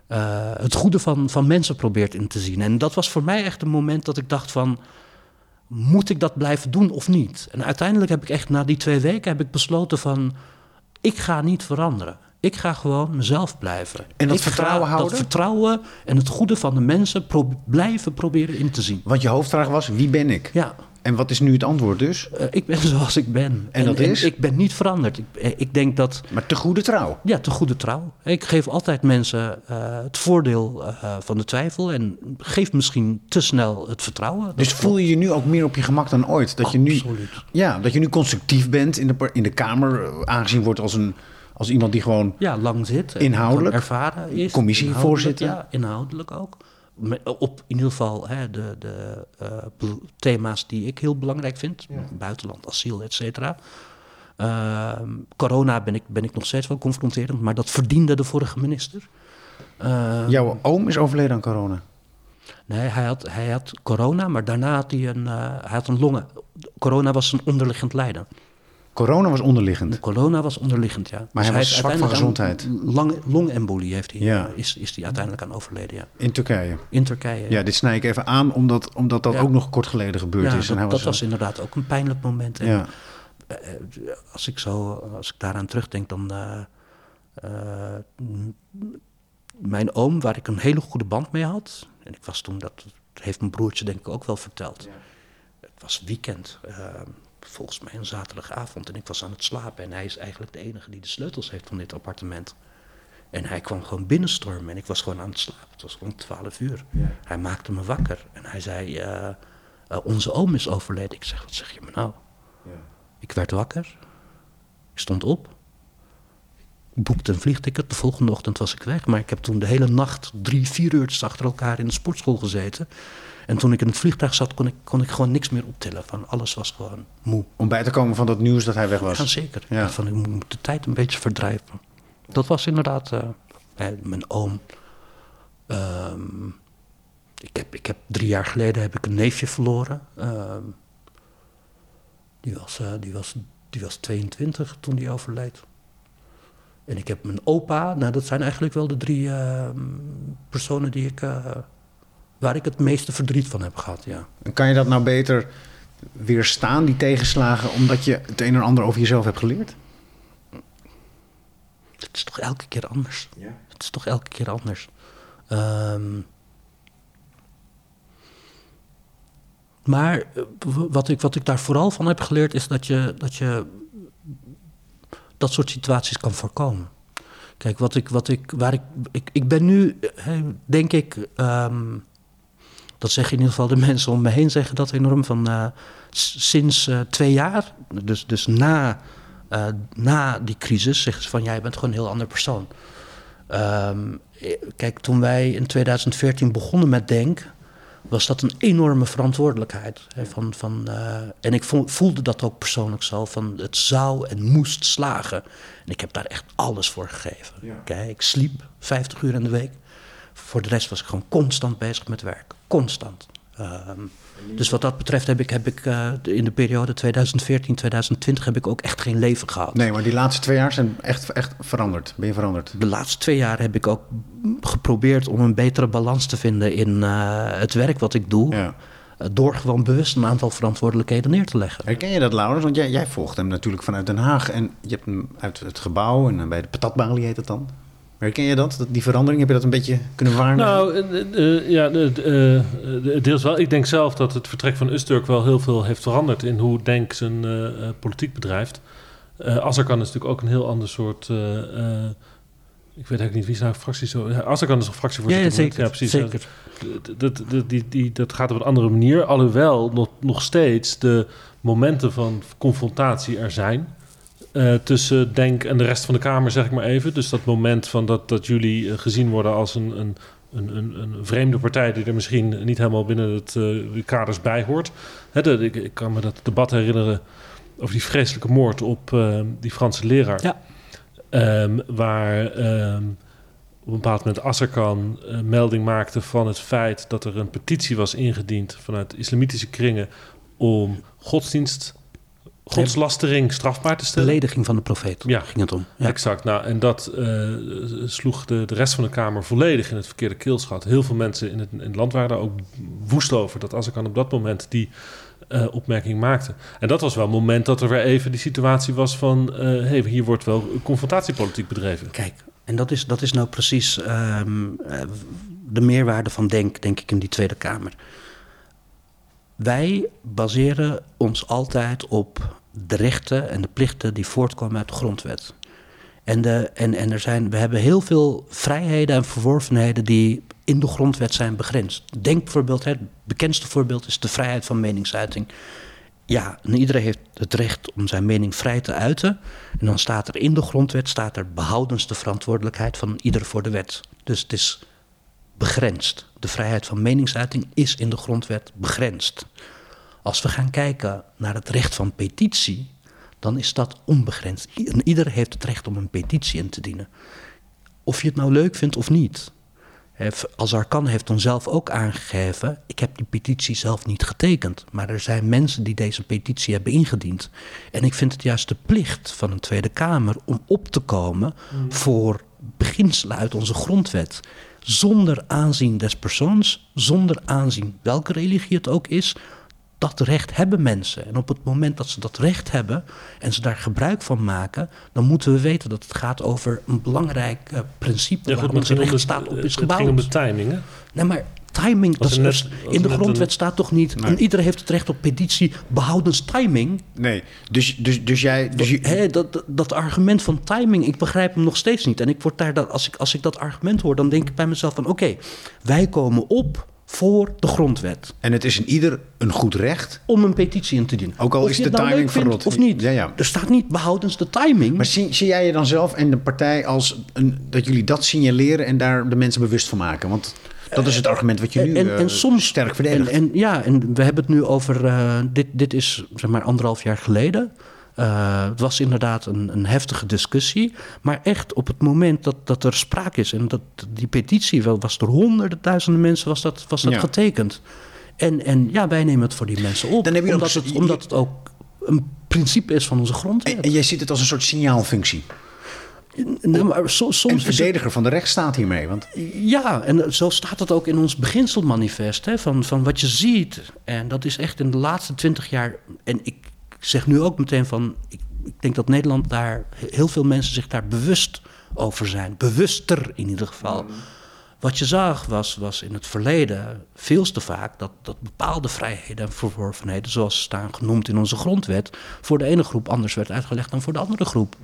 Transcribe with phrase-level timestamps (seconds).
[0.07, 2.61] Eh, het goede van, van mensen probeert in te zien.
[2.61, 4.79] En dat was voor mij echt een moment dat ik dacht van
[5.67, 7.49] moet ik dat blijven doen of niet?
[7.51, 10.35] En uiteindelijk heb ik echt na die twee weken heb ik besloten van,
[11.01, 12.19] ik ga niet veranderen.
[12.41, 14.05] Ik ga gewoon mezelf blijven.
[14.17, 15.11] En dat Ik vertrouwen ga houden?
[15.11, 19.01] Dat vertrouwen en het goede van de mensen pro- blijven proberen in te zien.
[19.05, 20.51] Want je hoofdvraag was, wie ben ik?
[20.53, 20.75] Ja,
[21.09, 22.31] En wat is nu het antwoord dus?
[22.31, 23.69] eh, ik ben zoals ik ben.
[23.71, 24.23] En dat is?
[24.23, 25.19] ik ben niet veranderd.
[25.19, 27.19] Ik, eh, ik denk dat, Maar te goede trouw.
[27.25, 28.13] ja, te goede trouw.
[28.25, 30.85] Ik geef altijd mensen eh, het voordeel
[31.21, 34.53] van de twijfel en geef misschien te snel het vertrouwen.
[34.57, 36.57] Dus voel je je nu ook meer op je gemak dan ooit?
[36.57, 37.31] Dat je nu, Absoluut.
[37.53, 40.11] ja, dat je nu constructief bent in de, in de Kamer.
[40.27, 41.15] Aangezien wordt als, een,
[41.53, 42.35] als iemand die gewoon...
[42.39, 43.15] ja, lang zit.
[43.15, 43.75] Inhoudelijk?
[43.75, 44.53] ervaren is.
[44.53, 45.47] Commissievoorzitter?
[45.47, 46.57] Ja, inhoudelijk ook.
[47.25, 51.87] Op in ieder geval hè, de, de eh, thema's die ik heel belangrijk vind.
[52.19, 53.57] Buitenland, asiel, et cetera.
[54.37, 58.59] Ehm, corona ben ik, ben ik nog steeds wel confronterend, maar dat verdiende de vorige
[58.59, 59.09] minister.
[59.77, 61.83] Ehm, Jouw oom is overleden aan corona.
[62.67, 65.99] Nee, hij had, hij had corona, maar daarna had hij een, eh, hij had een
[65.99, 66.27] longen.
[66.79, 68.27] Corona was een onderliggend lijden.
[68.99, 69.93] Corona was onderliggend.
[69.93, 71.27] De corona was onderliggend, ja.
[71.33, 72.69] Maar hij was zwak van gezondheid.
[72.85, 74.51] Lang, longembolie heeft hij, Ja.
[74.55, 76.09] is, is hij uiteindelijk aan overleden, ja.
[76.17, 76.77] In Turkije.
[76.91, 77.51] In Turkije.
[77.51, 79.41] Ja, dit snij ik even aan, omdat, omdat dat Ja.
[79.41, 80.67] ook nog kort geleden gebeurd Ja, is.
[80.67, 82.61] dat, en hij dat was inderdaad ook een pijnlijk moment.
[82.61, 82.87] En, ja.
[83.47, 83.57] eh,
[84.33, 86.31] als, ik zo, als ik daaraan terugdenk, dan...
[86.31, 86.61] eh,
[87.35, 88.01] eh,
[89.59, 91.89] mijn oom, waar ik een hele goede band mee had...
[92.05, 92.85] en ik was toen, dat
[93.21, 94.89] heeft mijn broertje denk ik ook wel verteld...
[95.61, 96.59] Het was weekend,
[97.49, 98.89] volgens mij een zaterdagavond...
[98.89, 101.51] en ik was aan het slapen en hij is eigenlijk de enige die de sleutels
[101.51, 102.55] heeft van dit appartement...
[103.31, 105.69] En hij kwam gewoon binnenstormen en ik was gewoon aan het slapen.
[105.71, 106.85] Het was gewoon 12 uur.
[107.25, 109.29] Hij maakte me wakker en hij zei: eh,
[109.89, 111.17] eh, Onze oom is overleden.
[111.17, 112.13] Ik zeg: Wat zeg je me nou?
[113.19, 113.97] Ik werd wakker.
[114.93, 115.49] Ik stond op.
[116.95, 117.91] Ik boekte een vliegticket.
[117.91, 119.07] De volgende ochtend was ik weg.
[119.07, 122.37] Maar ik heb toen de hele nacht drie, vier uurtjes achter elkaar in de sportschool
[122.37, 122.89] gezeten.
[123.49, 126.05] En toen ik in het vliegtuig zat, kon ik, kon ik gewoon niks meer optillen.
[126.05, 127.45] Van alles was gewoon moe.
[127.57, 129.33] Om bij te komen van dat nieuws dat hij weg Ja, was.
[129.33, 129.67] zeker.
[129.69, 129.89] Ja.
[129.91, 131.81] Van, ik moet de tijd een beetje verdrijven.
[132.27, 134.61] Dat was inderdaad eh, mijn oom.
[135.67, 136.47] Ehm,
[137.39, 140.01] ik, heb, ik heb drie jaar geleden heb ik een neefje verloren.
[140.17, 140.63] Ehm,
[142.41, 143.35] die, was, eh, die, was,
[143.71, 145.63] die was 22 toen die overleed.
[146.85, 147.95] En ik heb mijn opa.
[147.95, 149.81] Nou, dat zijn eigenlijk wel de drie ehm,
[150.49, 151.47] personen die ik, eh,
[152.39, 154.05] waar ik het meeste verdriet van heb gehad.
[154.05, 154.27] Ja.
[154.43, 155.47] En kan je dat nou beter
[156.13, 159.75] weerstaan, die tegenslagen, omdat je het een en ander over jezelf hebt geleerd?
[161.97, 163.29] Het is toch elke keer anders.
[163.37, 163.55] Ja.
[163.69, 164.89] Het is toch elke keer anders.
[165.49, 166.21] Ehm,
[169.85, 170.43] maar eh,
[170.91, 173.67] wat ik, wat ik daar vooral van heb geleerd is dat je dat, je
[175.37, 176.89] dat soort situaties kan voorkomen.
[177.57, 178.81] Kijk, wat ik, wat ik, waar ik,
[179.11, 181.99] ik, ik ben nu, eh, denk ik, ehm,
[182.99, 185.67] dat zeggen in ieder geval de mensen om me heen, zeggen dat enorm van eh,
[186.11, 187.73] sinds eh, twee jaar,
[188.05, 189.01] dus, dus na,
[189.49, 192.67] eh, na die crisis, zeggen ze van jij bent gewoon een heel ander persoon.
[193.47, 197.51] Ehm, eh, kijk, toen wij in 2014 begonnen met Denk,
[198.03, 200.01] was dat een enorme verantwoordelijkheid.
[200.15, 200.89] Hè, van, van,
[201.41, 205.43] en ik vo- voelde dat ook persoonlijk zo, van het zou en moest slagen.
[205.85, 207.55] En ik heb daar echt alles voor gegeven.
[207.85, 209.71] Kijk, ik sliep 50 uur in de week.
[210.33, 212.55] Voor de rest was ik gewoon constant bezig met werk.
[212.69, 213.27] Constant.
[213.57, 214.01] Ehm,
[214.57, 218.67] dus wat dat betreft heb ik, heb ik uh, in de periode 2014-2020 heb ik
[218.67, 219.75] ook echt geen leven gehad.
[219.75, 222.15] Nee, maar die laatste twee jaar zijn echt, echt veranderd.
[222.17, 222.75] Ben je veranderd?
[222.79, 224.03] De laatste twee jaar heb ik ook
[224.61, 228.55] geprobeerd om een betere balans te vinden in uh, het werk wat ik doe.
[228.55, 228.75] Ja.
[229.33, 231.85] Door gewoon bewust een aantal verantwoordelijkheden neer te leggen.
[231.85, 232.65] Herken je dat, Laurens?
[232.65, 234.51] Want jij, jij volgt hem natuurlijk vanuit Den Haag.
[234.51, 237.69] En je hebt hem uit het gebouw en bij de patatbalie heet het dan.
[238.19, 239.39] Herken je dat, die verandering?
[239.39, 240.65] Heb je dat een beetje kunnen waarnemen?
[240.65, 241.05] Nou,
[241.35, 243.59] uh, ja, uh, deels wel.
[243.59, 246.83] Ik denk zelf dat het vertrek van Usturk wel heel veel heeft veranderd in hoe
[246.83, 247.47] Denk zijn
[247.99, 248.81] politiek bedrijft.
[249.41, 251.29] Uh, Azarkan is natuurlijk ook een heel ander soort.
[252.95, 254.29] ik weet eigenlijk niet wie zijn fractie zo.
[254.29, 255.51] Azarkan is een fractievoorzitter.
[255.51, 255.81] Ja, zeker.
[255.81, 256.11] Ja, precies.
[256.11, 256.47] Zeker.
[257.17, 259.25] Dat, dat, die, die, dat gaat op een andere manier.
[259.25, 261.27] Alhoewel nog, nog steeds de
[261.61, 263.89] momenten van confrontatie er zijn.
[264.59, 267.15] Uh, tussen Denk en de rest van de Kamer, zeg ik maar even.
[267.15, 270.17] Dus dat moment van dat, dat jullie uh, gezien worden als een, een,
[270.53, 271.93] een, een, vreemde partij...
[271.93, 274.91] die er misschien niet helemaal binnen het, uh, de kaders bij hoort.
[275.31, 277.21] Hè, de, ik, ik, kan me dat debat herinneren
[277.79, 279.17] over die vreselijke moord op
[279.61, 280.41] die Franse leraar.
[280.43, 280.57] Ja.
[281.63, 282.59] Um, waar
[282.95, 283.17] um,
[283.81, 287.05] op een bepaald moment Asserkan melding maakte van het feit...
[287.09, 290.09] dat er een petitie was ingediend vanuit islamitische kringen...
[290.57, 291.98] om godsdienst
[292.71, 294.29] godslastering strafbaar te stellen.
[294.29, 295.41] Belediging van de profeet, ja.
[295.41, 295.85] ging het om.
[295.97, 296.07] Ja.
[296.07, 296.45] Exact.
[296.45, 297.55] Nou, en dat uh,
[298.05, 300.85] sloeg de, de rest van de Kamer volledig in het verkeerde keelschat.
[300.85, 302.59] Heel veel mensen in het, in het land waren daar ook
[303.07, 303.61] woest over...
[303.61, 304.89] dat als ik aan op dat moment die
[305.49, 306.55] uh, opmerking maakte.
[306.81, 309.51] En dat was wel een moment dat er weer even die situatie was van...
[309.53, 312.11] Uh, hey, hier wordt wel confrontatiepolitiek bedreven.
[312.11, 314.77] Kijk, en dat is, dat is nou precies um,
[315.69, 317.93] de meerwaarde van Denk, denk ik, in die Tweede Kamer.
[319.59, 322.57] Wij baseren ons altijd op
[322.87, 325.55] de rechten en de plichten die voortkomen uit de grondwet.
[326.25, 330.87] En, de, en, er zijn, we hebben heel veel vrijheden en verworvenheden die in de
[330.87, 332.23] grondwet zijn begrensd.
[332.23, 335.49] Denk bijvoorbeeld, het bekendste voorbeeld is de vrijheid van meningsuiting.
[336.27, 339.39] Ja, en iedereen heeft het recht om zijn mening vrij te uiten.
[339.79, 343.63] En dan staat er in de grondwet, staat er behoudens de verantwoordelijkheid van ieder voor
[343.63, 344.01] de wet.
[344.25, 344.83] Dus het is
[345.57, 346.28] begrensd.
[346.39, 349.47] De vrijheid van meningsuiting is in de grondwet begrensd.
[350.23, 352.91] Als we gaan kijken naar het recht van petitie,
[353.39, 354.69] dan is dat onbegrensd.
[355.05, 357.09] Ieder heeft het recht om een petitie in te dienen.
[358.05, 359.51] Of je het nou leuk vindt of niet.
[360.57, 364.85] Azarkan heeft dan zelf ook aangegeven: ik heb die petitie zelf niet getekend.
[364.91, 367.51] Maar er zijn mensen die deze petitie hebben ingediend.
[367.93, 371.55] En ik vind het juist de plicht van een Tweede Kamer om op te komen
[371.73, 371.93] mm.
[371.93, 372.41] voor
[372.77, 374.41] beginselen uit onze grondwet.
[374.89, 379.37] Zonder aanzien des persoons, zonder aanzien welke religie het ook is,
[379.99, 381.27] dat recht hebben mensen.
[381.27, 383.05] En op het moment dat ze dat recht hebben
[383.39, 387.03] en ze daar gebruik van maken, dan moeten we weten dat het gaat over een
[387.03, 390.01] belangrijk uh, principe ja, waar onze rechtsstaat op is gebouwd.
[390.01, 390.79] Het ging om de timing, hè?
[391.13, 391.45] Nee, maar
[391.83, 393.53] timing, dat net, is, in de grondwet een...
[393.53, 394.21] staat toch niet...
[394.21, 394.31] Nee.
[394.31, 397.03] En iedereen heeft het recht op petitie behoudens timing.
[397.15, 398.69] Nee, dus, dus, dus jij...
[398.69, 398.99] Dus je...
[399.03, 402.21] He, dat, dat, argument van timing, ik begrijp hem nog steeds niet.
[402.21, 404.55] En ik word daar, dat, als, ik, als ik dat argument hoor, dan denk ik
[404.55, 405.07] bij mezelf van...
[405.07, 405.39] oké, okay,
[405.83, 408.35] wij komen op voor de grondwet.
[408.41, 411.39] En het is in ieder een goed recht om een petitie in te dienen.
[411.39, 413.01] Ook al of is de nou timing verrot of niet.
[413.01, 413.33] Ja, ja.
[413.37, 414.97] Er staat niet behoudens de timing.
[414.97, 418.25] Maar zie, zie jij je dan zelf en de partij als een, dat jullie dat
[418.25, 420.29] signaleren en daar de mensen bewust van maken?
[420.29, 420.55] Want
[420.91, 423.31] dat is het argument wat je nu en, en uh, soms, sterk verdedigt.
[423.31, 425.05] En, en, ja, en we hebben het nu over.
[425.05, 427.73] Uh, dit, dit is zeg maar anderhalf jaar geleden.
[428.19, 430.95] Uh, het was inderdaad een, een, heftige discussie.
[431.23, 433.53] Maar echt op het moment dat, dat er sprake is...
[433.53, 437.19] en dat die petitie, wel, was door honderden duizenden mensen was dat, was dat ja.
[437.19, 437.81] getekend.
[438.37, 440.25] En, en ja, wij nemen het voor die mensen op.
[440.25, 441.71] Dan heb je omdat, het, omdat het ook
[442.01, 443.77] een principe is van onze grondwet.
[443.77, 445.43] En, en jij ziet het als een soort signaalfunctie?
[446.63, 449.09] Nee, maar so, soms en verdediger het, van de rechtsstaat hiermee.
[449.09, 449.29] Want...
[449.53, 452.45] Ja, en zo staat het ook in ons beginselmanifest.
[452.45, 453.83] Hè, van, van wat je ziet.
[454.05, 455.97] En dat is echt in de laatste twintig jaar.
[456.25, 456.57] En ik
[457.01, 458.15] zeg nu ook meteen van.
[458.29, 459.85] Ik, ik denk dat Nederland daar.
[460.11, 461.61] heel veel mensen zich daar bewust
[461.95, 462.55] over zijn.
[462.59, 464.03] Bewuster in ieder geval.
[464.03, 464.09] Mm.
[464.81, 469.47] Wat je zag was, was in het verleden veel te vaak dat, dat bepaalde vrijheden
[469.47, 473.51] en verworvenheden, zoals ze staan genoemd in onze grondwet, voor de ene groep anders werd
[473.51, 474.77] uitgelegd dan voor de andere groep.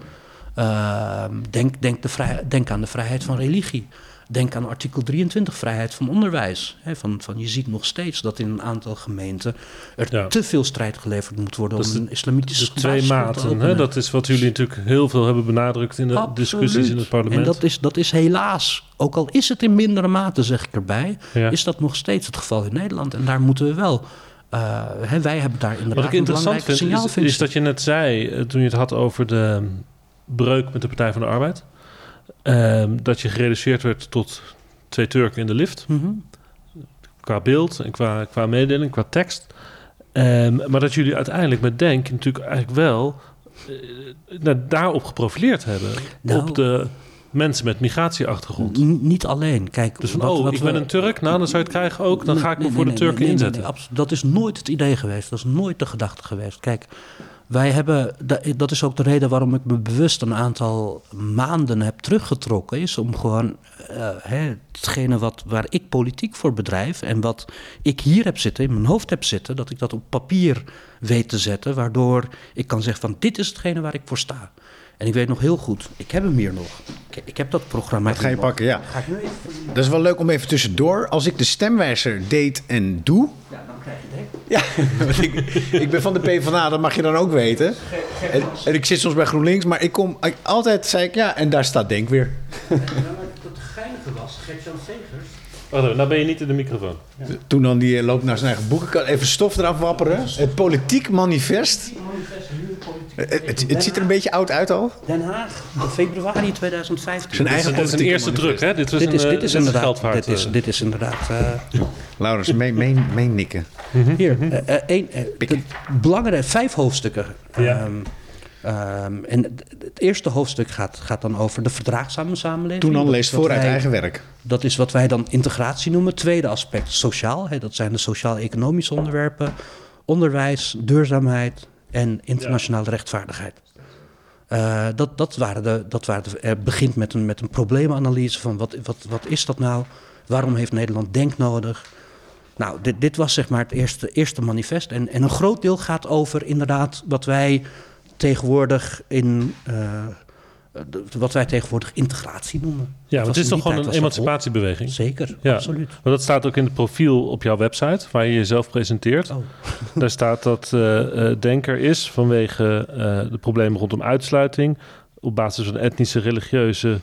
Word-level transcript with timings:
Uh, 0.58 1.24
denk, 1.50 1.82
denk, 1.82 2.02
de 2.02 2.08
vrij, 2.08 2.42
denk 2.48 2.70
aan 2.70 2.80
de 2.80 2.86
vrijheid 2.86 3.24
van 3.24 3.36
religie. 3.36 3.86
Denk 4.28 4.54
aan 4.54 4.68
artikel 4.68 5.02
23, 5.02 5.54
vrijheid 5.54 5.94
van 5.94 6.08
onderwijs. 6.08 6.76
van, 6.94 7.18
van, 7.22 7.38
je 7.38 7.48
ziet 7.48 7.66
nog 7.66 7.84
steeds 7.84 8.20
dat 8.20 8.38
in 8.38 8.50
een 8.50 8.62
aantal 8.62 8.94
gemeenten 8.94 9.56
er 9.96 10.06
ja. 10.10 10.26
te 10.26 10.42
veel 10.42 10.64
strijd 10.64 10.98
geleverd 10.98 11.38
moet 11.38 11.56
worden 11.56 11.78
om 11.78 11.84
een 11.94 12.10
islamitische 12.10 12.72
dus 12.72 12.82
twee 12.82 13.02
maten. 13.02 13.60
Hè? 13.60 13.74
Dat 13.74 13.96
is 13.96 14.10
wat 14.10 14.26
jullie 14.26 14.44
natuurlijk 14.44 14.80
heel 14.84 15.08
veel 15.08 15.24
hebben 15.24 15.44
benadrukt 15.44 15.98
in 15.98 16.08
de 16.08 16.14
Absoluut. 16.14 16.36
discussies 16.36 16.88
in 16.88 16.96
het 16.96 17.08
parlement. 17.08 17.40
En 17.40 17.52
dat 17.52 17.62
is, 17.62 17.80
dat 17.80 17.96
is 17.96 18.10
helaas, 18.10 18.88
ook 18.96 19.14
al 19.14 19.28
is 19.30 19.48
het 19.48 19.62
in 19.62 19.74
mindere 19.74 20.08
mate, 20.08 20.42
zeg 20.42 20.64
ik 20.64 20.72
erbij, 20.72 21.18
ja. 21.34 21.50
is 21.50 21.64
dat 21.64 21.80
nog 21.80 21.96
steeds 21.96 22.26
het 22.26 22.36
geval 22.36 22.64
in 22.64 22.72
Nederland. 22.72 23.14
En 23.14 23.24
daar 23.24 23.40
moeten 23.40 23.66
we 23.66 23.74
wel. 23.74 24.04
Uh, 24.54 24.82
hè, 25.00 25.20
wij 25.20 25.38
hebben 25.38 25.58
daar 25.58 25.72
inderdaad 25.78 26.04
Wat 26.04 26.04
ik 26.04 26.18
interessant 26.18 26.62
vind, 26.62 26.80
is, 26.80 27.16
is, 27.16 27.38
dat 27.38 27.52
je 27.52 27.60
net 27.60 27.80
zei, 27.80 28.46
toen 28.46 28.60
je 28.60 28.66
het 28.66 28.76
had 28.76 28.92
over 28.92 29.26
de 29.26 29.68
breuk 30.24 30.72
met 30.72 30.82
de 30.82 30.88
Partij 30.88 31.12
van 31.12 31.20
de 31.22 31.28
Arbeid. 31.28 31.64
Um, 32.42 33.02
dat 33.02 33.20
je 33.20 33.28
gereduceerd 33.28 33.82
werd 33.82 34.10
tot 34.10 34.42
twee 34.88 35.06
Turken 35.06 35.40
in 35.40 35.46
de 35.46 35.54
lift. 35.54 35.84
Mm 35.88 36.00
-hmm. 36.00 36.24
qua 37.20 37.40
beeld 37.40 37.80
en 37.80 37.90
qua, 37.90 38.24
qua 38.24 38.46
mededeling, 38.46 38.90
qua 38.90 39.04
tekst. 39.10 39.46
Ehm, 40.12 40.56
maar 40.70 40.80
dat 40.80 40.94
jullie 40.94 41.14
uiteindelijk 41.14 41.60
met 41.60 41.78
Denk 41.78 42.10
natuurlijk 42.10 42.44
eigenlijk 42.44 42.76
wel 42.76 43.14
eh, 43.68 44.38
nou, 44.40 44.56
daarop 44.68 45.04
geprofileerd 45.04 45.64
hebben. 45.64 45.90
Nou. 46.20 46.40
op 46.48 46.54
de 46.54 46.86
mensen 47.30 47.64
met 47.64 47.80
migratieachtergrond. 47.80 48.78
Niet 49.02 49.26
alleen. 49.26 49.70
Kijk, 49.70 50.00
Dus 50.00 50.10
van, 50.10 50.20
wat- 50.20 50.30
oh, 50.30 50.42
wat 50.42 50.52
ik 50.52 50.58
we- 50.58 50.64
ben 50.64 50.74
een 50.74 50.86
Turk, 50.86 51.20
nou 51.20 51.38
dan 51.38 51.46
zou 51.48 51.58
je 51.58 51.68
het 51.68 51.76
krijgen 51.78 52.04
ook. 52.04 52.24
Dan 52.24 52.36
ga 52.38 52.50
ik 52.50 52.58
me 52.58 52.64
Nee, 52.64 52.72
voor 52.72 52.84
nee, 52.84 52.94
de 52.94 53.00
Turken 53.00 53.26
inzetten. 53.26 53.64
dat 53.90 54.10
is 54.10 54.22
nooit 54.22 54.58
het 54.58 54.68
idee 54.68 54.96
geweest. 54.96 55.30
Dat 55.30 55.38
is 55.38 55.44
nooit 55.44 55.78
de 55.78 55.86
gedachte 55.86 56.22
geweest. 56.24 56.60
Kijk, 56.60 56.86
wij 57.46 57.70
hebben, 57.70 58.16
da- 58.24 58.40
dat 58.56 58.70
is 58.70 58.82
ook 58.82 58.96
de 58.96 59.02
reden 59.02 59.28
waarom 59.28 59.54
ik 59.54 59.64
me 59.64 59.78
bewust 59.78 60.22
een 60.22 60.34
aantal 60.34 61.02
maanden 61.10 61.80
heb 61.80 61.98
teruggetrokken. 61.98 62.80
Is 62.80 62.98
om 62.98 63.16
gewoon 63.16 63.56
eh, 63.88 64.08
hè, 64.22 64.54
hetgene 64.72 65.18
wat, 65.18 65.42
waar 65.46 65.66
ik 65.68 65.88
politiek 65.88 66.34
voor 66.34 66.52
bedrijf 66.52 67.02
en 67.02 67.20
wat 67.20 67.44
ik 67.82 68.00
hier 68.00 68.24
heb 68.24 68.38
zitten, 68.38 68.64
in 68.64 68.72
mijn 68.72 68.86
hoofd 68.86 69.10
heb 69.10 69.24
zitten, 69.24 69.56
dat 69.56 69.70
ik 69.70 69.78
dat 69.78 69.92
op 69.92 70.02
papier 70.08 70.64
weet 71.00 71.28
te 71.28 71.38
zetten. 71.38 71.74
Waardoor 71.74 72.28
ik 72.54 72.66
kan 72.66 72.82
zeggen 72.82 73.00
van 73.00 73.16
dit 73.18 73.38
is 73.38 73.48
hetgene 73.48 73.80
waar 73.80 73.94
ik 73.94 74.02
voor 74.04 74.18
sta. 74.18 74.50
En 74.96 75.06
ik 75.06 75.14
weet 75.14 75.28
nog 75.28 75.40
heel 75.40 75.56
goed, 75.56 75.88
ik 75.96 76.10
heb 76.10 76.22
hem 76.22 76.36
hier 76.36 76.52
nog. 76.52 76.80
Ik, 77.10 77.22
ik 77.24 77.36
heb 77.36 77.50
dat 77.50 77.68
programma. 77.68 78.10
Dat 78.10 78.18
ga 78.18 78.28
je 78.28 78.34
nog. 78.34 78.44
pakken, 78.44 78.64
ja. 78.64 78.80
Ga 78.90 78.98
ik 78.98 79.08
nu 79.08 79.16
even... 79.16 79.30
Dat 79.66 79.84
is 79.84 79.88
wel 79.90 80.00
leuk 80.00 80.18
om 80.18 80.30
even 80.30 80.48
tussendoor. 80.48 81.08
Als 81.08 81.26
ik 81.26 81.38
de 81.38 81.44
stemwijzer 81.44 82.22
deed 82.28 82.62
en 82.66 83.00
doe... 83.02 83.28
Ja, 83.50 83.63
krijg 83.84 83.98
je 84.10 84.16
het. 84.16 84.26
Ja, 84.48 85.04
want 85.04 85.22
ik, 85.26 85.80
ik 85.82 85.90
ben 85.90 86.02
van 86.02 86.12
de 86.12 86.20
PvdA, 86.20 86.68
dat 86.68 86.80
mag 86.80 86.94
je 86.94 87.02
dan 87.02 87.16
ook 87.16 87.32
weten. 87.32 87.74
En, 88.32 88.42
en 88.64 88.74
ik 88.74 88.84
zit 88.84 89.00
soms 89.00 89.14
bij 89.14 89.24
GroenLinks, 89.24 89.64
maar 89.64 89.82
ik 89.82 89.92
kom 89.92 90.16
ik, 90.20 90.34
altijd, 90.42 90.86
zei 90.86 91.04
ik, 91.04 91.14
ja, 91.14 91.36
en 91.36 91.50
daar 91.50 91.64
staat 91.64 91.88
Denk 91.88 92.08
weer. 92.08 92.30
Het 92.68 92.80
geinige 93.74 94.12
was, 94.20 94.38
Gert-Jan 94.44 94.78
Segers... 94.86 95.28
Wacht 95.68 95.84
even, 95.84 95.96
nou 95.96 96.08
ben 96.08 96.18
je 96.18 96.24
niet 96.24 96.40
in 96.40 96.46
de 96.46 96.52
microfoon. 96.52 96.96
Toen 97.46 97.62
dan 97.62 97.78
die 97.78 97.98
eh, 97.98 98.04
loopt 98.04 98.24
naar 98.24 98.38
zijn 98.38 98.50
eigen 98.50 98.68
boekenkast, 98.68 99.06
even 99.06 99.26
stof 99.26 99.56
eraf 99.56 99.78
wapperen. 99.78 100.24
Het 100.26 100.54
politiek 100.54 101.10
manifest. 101.10 101.90
Het, 103.14 103.30
het, 103.46 103.64
het 103.68 103.82
ziet 103.82 103.96
er 103.96 104.02
een 104.02 104.08
beetje 104.08 104.30
oud 104.30 104.50
uit 104.50 104.70
al. 104.70 104.92
Den 105.06 105.22
Haag, 105.22 105.62
februari 105.92 106.52
2015. 106.52 107.34
Zijn 107.34 107.48
Dit 107.48 107.56
is, 107.56 107.64
eigen 107.64 107.74
dit 107.74 107.92
is 107.92 108.00
een 108.00 108.06
eerste 108.06 108.30
manifest. 108.30 108.58
druk, 108.58 108.60
hè? 108.68 108.74
Dit, 108.74 108.90
was 108.90 109.00
dit, 109.00 109.08
een, 109.08 109.14
is, 109.14 109.24
eh, 109.24 109.30
dit 109.30 109.42
is 109.42 109.52
een 109.52 109.58
inderdaad, 109.64 110.12
dit 110.12 110.26
is, 110.26 110.46
eh. 110.46 110.52
dit 110.52 110.66
is 110.66 110.80
inderdaad 110.80 111.30
eh, 111.30 111.80
Laurens, 112.16 112.52
meen, 112.52 112.74
meen, 112.74 113.04
meen 113.14 113.34
nikken. 113.34 113.66
hier, 114.16 114.52
eh, 114.52 114.74
eh, 114.76 114.82
één, 114.86 115.10
eh, 115.10 115.22
de 115.38 115.58
belangrijke 116.00 116.46
vijf 116.48 116.72
hoofdstukken. 116.72 117.26
Ja. 117.56 117.78
Ehm, 117.78 117.92
ehm, 118.62 119.24
en 119.24 119.42
het 119.78 120.00
eerste 120.00 120.28
hoofdstuk 120.28 120.68
gaat, 120.70 120.98
gaat 121.02 121.20
dan 121.22 121.36
over 121.38 121.62
de 121.62 121.70
verdraagzame 121.70 122.34
samenleving. 122.36 122.80
Toen 122.80 122.92
dan 122.92 123.04
Dat 123.04 123.14
leest 123.14 123.30
voor 123.30 123.50
uit 123.50 123.60
wij- 123.60 123.70
eigen 123.70 123.90
werk. 123.90 124.22
Dat 124.42 124.64
is 124.64 124.76
wat 124.76 124.92
wij 124.92 125.08
dan 125.08 125.26
integratie 125.30 125.92
noemen. 125.92 126.14
Tweede 126.14 126.48
aspect, 126.48 126.92
sociaal. 126.92 127.48
Hè, 127.48 127.58
dat 127.58 127.74
zijn 127.74 127.92
de 127.92 127.98
sociaal-economische 127.98 128.94
onderwerpen. 128.94 129.52
Onderwijs, 130.04 130.76
duurzaamheid 130.78 131.68
en 131.90 132.20
internationale 132.24 132.90
rechtvaardigheid. 132.90 133.54
Eh, 134.48 134.86
dat, 134.94 135.18
dat 135.18 135.36
waren 135.36 135.62
de, 135.62 135.84
dat 135.88 136.06
waren 136.06 136.22
de, 136.22 136.38
er 136.38 136.58
begint 136.58 136.96
met 136.96 137.14
een, 137.14 137.24
met 137.26 137.40
een 137.40 137.48
probleemanalyse 137.48 138.40
van 138.40 138.56
wat, 138.56 138.76
wat, 138.82 138.96
wat 139.08 139.26
is 139.28 139.44
dat 139.44 139.58
nou? 139.58 139.84
Waarom 140.26 140.54
heeft 140.56 140.72
Nederland 140.72 141.14
denk 141.14 141.36
nodig? 141.38 141.84
Nou, 142.56 142.78
dit, 142.82 142.94
dit 143.00 143.16
was 143.16 143.32
zeg 143.34 143.48
maar 143.48 143.62
het 143.62 143.72
eerste, 143.72 144.08
eerste 144.08 144.42
manifest. 144.42 144.90
En, 144.90 145.08
en 145.08 145.22
een 145.22 145.30
groot 145.30 145.62
deel 145.62 145.76
gaat 145.76 146.06
over 146.06 146.44
inderdaad 146.46 147.02
wat 147.08 147.24
wij 147.24 147.62
tegenwoordig 148.16 149.02
in... 149.08 149.54
eh, 149.64 150.06
de- 150.90 151.04
wat 151.18 151.32
wij 151.32 151.44
tegenwoordig 151.44 151.90
integratie 151.94 152.60
noemen. 152.62 152.94
Ja, 153.06 153.22
want 153.22 153.34
het 153.36 153.44
is 153.44 153.50
toch 153.50 153.62
gewoon 153.62 153.78
een 153.78 153.90
emancipatiebeweging? 153.90 154.90
Zeker, 154.90 155.36
Ja. 155.40 155.54
absoluut. 155.54 155.88
Maar 155.88 156.12
dat 156.12 156.22
staat 156.22 156.46
ook 156.46 156.56
in 156.56 156.64
het 156.64 156.74
profiel 156.74 157.28
op 157.28 157.42
jouw 157.42 157.56
website, 157.56 158.06
waar 158.10 158.26
je 158.26 158.32
jezelf 158.34 158.70
presenteert. 158.70 159.30
Oh. 159.30 159.36
Daar 159.94 160.10
staat 160.10 160.42
dat 160.42 160.70
eh 160.72 161.30
eh, 161.30 161.36
Denker 161.40 161.78
is 161.78 162.10
vanwege 162.10 162.86
de 163.30 163.38
problemen 163.40 163.78
rondom 163.78 164.02
uitsluiting... 164.02 164.78
op 165.20 165.34
basis 165.36 165.66
van 165.66 165.76
etnische, 165.76 166.18
religieuze 166.20 167.00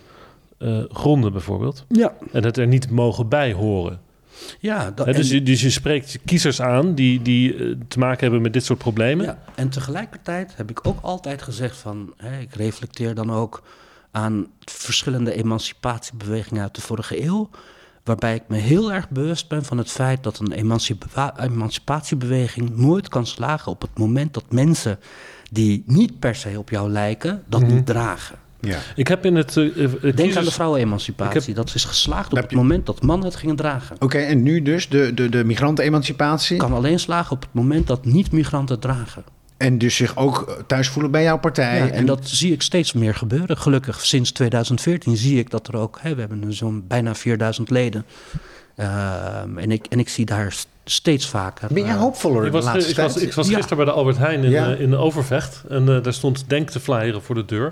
gronden 0.91 1.31
bijvoorbeeld. 1.31 1.85
Ja, 1.87 2.13
En 2.31 2.43
het 2.43 2.57
er 2.57 2.67
niet 2.67 2.89
mogen 2.89 3.27
bij 3.27 3.53
horen. 3.53 3.99
Ja, 4.59 4.91
dat, 4.91 5.05
dus, 5.13 5.29
je, 5.29 5.43
dus 5.43 5.61
je 5.61 5.69
spreekt 5.69 6.19
kiezers 6.25 6.61
aan 6.61 6.95
die, 6.95 7.21
die 7.21 7.55
eh, 7.55 7.75
te 7.87 7.99
maken 7.99 8.19
hebben 8.21 8.41
met 8.41 8.53
dit 8.53 8.65
soort 8.65 8.79
problemen. 8.79 9.25
ja, 9.25 9.37
en 9.55 9.69
tegelijkertijd 9.69 10.53
heb 10.55 10.69
ik 10.69 10.87
ook 10.87 11.01
altijd 11.01 11.41
gezegd 11.41 11.77
van... 11.77 12.13
Hè, 12.17 12.39
ik 12.39 12.53
reflecteer 12.55 13.15
dan 13.15 13.31
ook 13.31 13.63
aan 14.11 14.47
verschillende 14.59 15.33
emancipatiebewegingen 15.33 16.61
uit 16.61 16.75
de 16.75 16.81
vorige 16.81 17.23
eeuw... 17.23 17.49
waarbij 18.03 18.35
ik 18.35 18.43
me 18.47 18.57
heel 18.57 18.91
erg 18.93 19.09
bewust 19.09 19.47
ben 19.47 19.63
van 19.65 19.77
het 19.77 19.91
feit 19.91 20.23
dat 20.23 20.39
een 20.39 20.51
emancipa- 20.51 21.33
emancipatiebeweging 21.39 22.75
nooit 22.77 23.07
kan 23.07 23.25
slagen... 23.25 23.71
op 23.71 23.81
het 23.81 23.97
moment 23.97 24.33
dat 24.33 24.51
mensen 24.51 24.99
die 25.51 25.83
niet 25.85 26.19
per 26.19 26.35
se 26.35 26.57
op 26.59 26.69
jou 26.69 26.89
lijken, 26.89 27.43
dat 27.47 27.61
Mhm. 27.61 27.73
niet 27.73 27.85
dragen. 27.85 28.39
Ja. 28.61 28.77
Ik 28.95 29.07
heb 29.07 29.25
in 29.25 29.35
het... 29.35 29.57
eh, 29.57 29.65
Denk 30.15 30.35
aan 30.35 30.43
de 30.43 30.51
vrouwenemancipatie. 30.51 31.41
Heb- 31.45 31.55
Dat 31.55 31.75
is 31.75 31.83
geslaagd 31.85 32.31
op 32.31 32.37
het 32.37 32.51
moment 32.51 32.85
dat 32.85 33.01
mannen 33.03 33.27
het 33.27 33.35
gingen 33.35 33.55
dragen. 33.55 33.95
Oké, 33.99 34.17
en 34.17 34.43
nu 34.43 34.61
dus 34.61 34.89
de, 34.89 35.13
de, 35.13 35.29
de 35.29 35.43
migrantenemancipatie. 35.43 36.57
kan 36.57 36.73
alleen 36.73 36.99
slagen 36.99 37.31
op 37.31 37.41
het 37.41 37.53
moment 37.53 37.87
dat 37.87 38.05
niet-migranten 38.05 38.75
het 38.75 38.83
dragen. 38.83 39.23
En 39.57 39.77
dus 39.77 39.95
zich 39.95 40.17
ook 40.17 40.63
thuis 40.67 40.87
voelen 40.89 41.11
bij 41.11 41.23
jouw 41.23 41.39
partij. 41.39 41.77
Ja, 41.77 41.89
en 41.89 42.05
dat 42.05 42.27
zie 42.29 42.51
ik 42.51 42.61
steeds 42.61 42.93
meer 42.93 43.15
gebeuren. 43.15 43.57
Gelukkig 43.57 44.05
sinds 44.05 44.31
2014 44.31 45.17
zie 45.17 45.39
ik 45.39 45.49
dat 45.49 45.67
er 45.67 45.75
ook... 45.77 45.97
Hè, 46.01 46.13
we 46.15 46.19
hebben 46.19 46.53
zo'n 46.53 46.83
bijna 46.87 47.15
4000 47.15 47.69
leden. 47.69 48.05
Ehm, 48.75 49.57
en, 49.57 49.71
ik, 49.71 49.85
en 49.89 49.99
ik 49.99 50.09
zie 50.09 50.25
daar 50.25 50.55
steeds 50.85 51.27
vaker... 51.27 51.67
Ben 51.73 51.83
jij 51.83 51.91
eh, 51.93 51.99
hoopvoller 51.99 52.39
Ik 52.45 52.51
de 52.51 52.57
was, 52.57 52.63
laatste 52.65 52.89
ik 52.91 52.95
was, 52.95 53.13
tijd? 53.13 53.25
ik 53.25 53.33
was 53.33 53.47
Ja. 53.47 53.55
gisteren 53.55 53.77
bij 53.77 53.85
de 53.85 53.91
Albert 53.99 54.17
Heijn 54.17 54.43
in, 54.43 54.49
Ja. 54.51 54.71
eh, 54.73 54.79
in 54.79 54.95
Overvecht. 54.95 55.63
En 55.69 55.89
eh, 55.95 56.03
daar 56.03 56.13
stond 56.13 56.43
Denk 56.47 56.69
te 56.69 56.79
flyeren 56.79 57.21
voor 57.21 57.35
de 57.35 57.45
deur. 57.45 57.71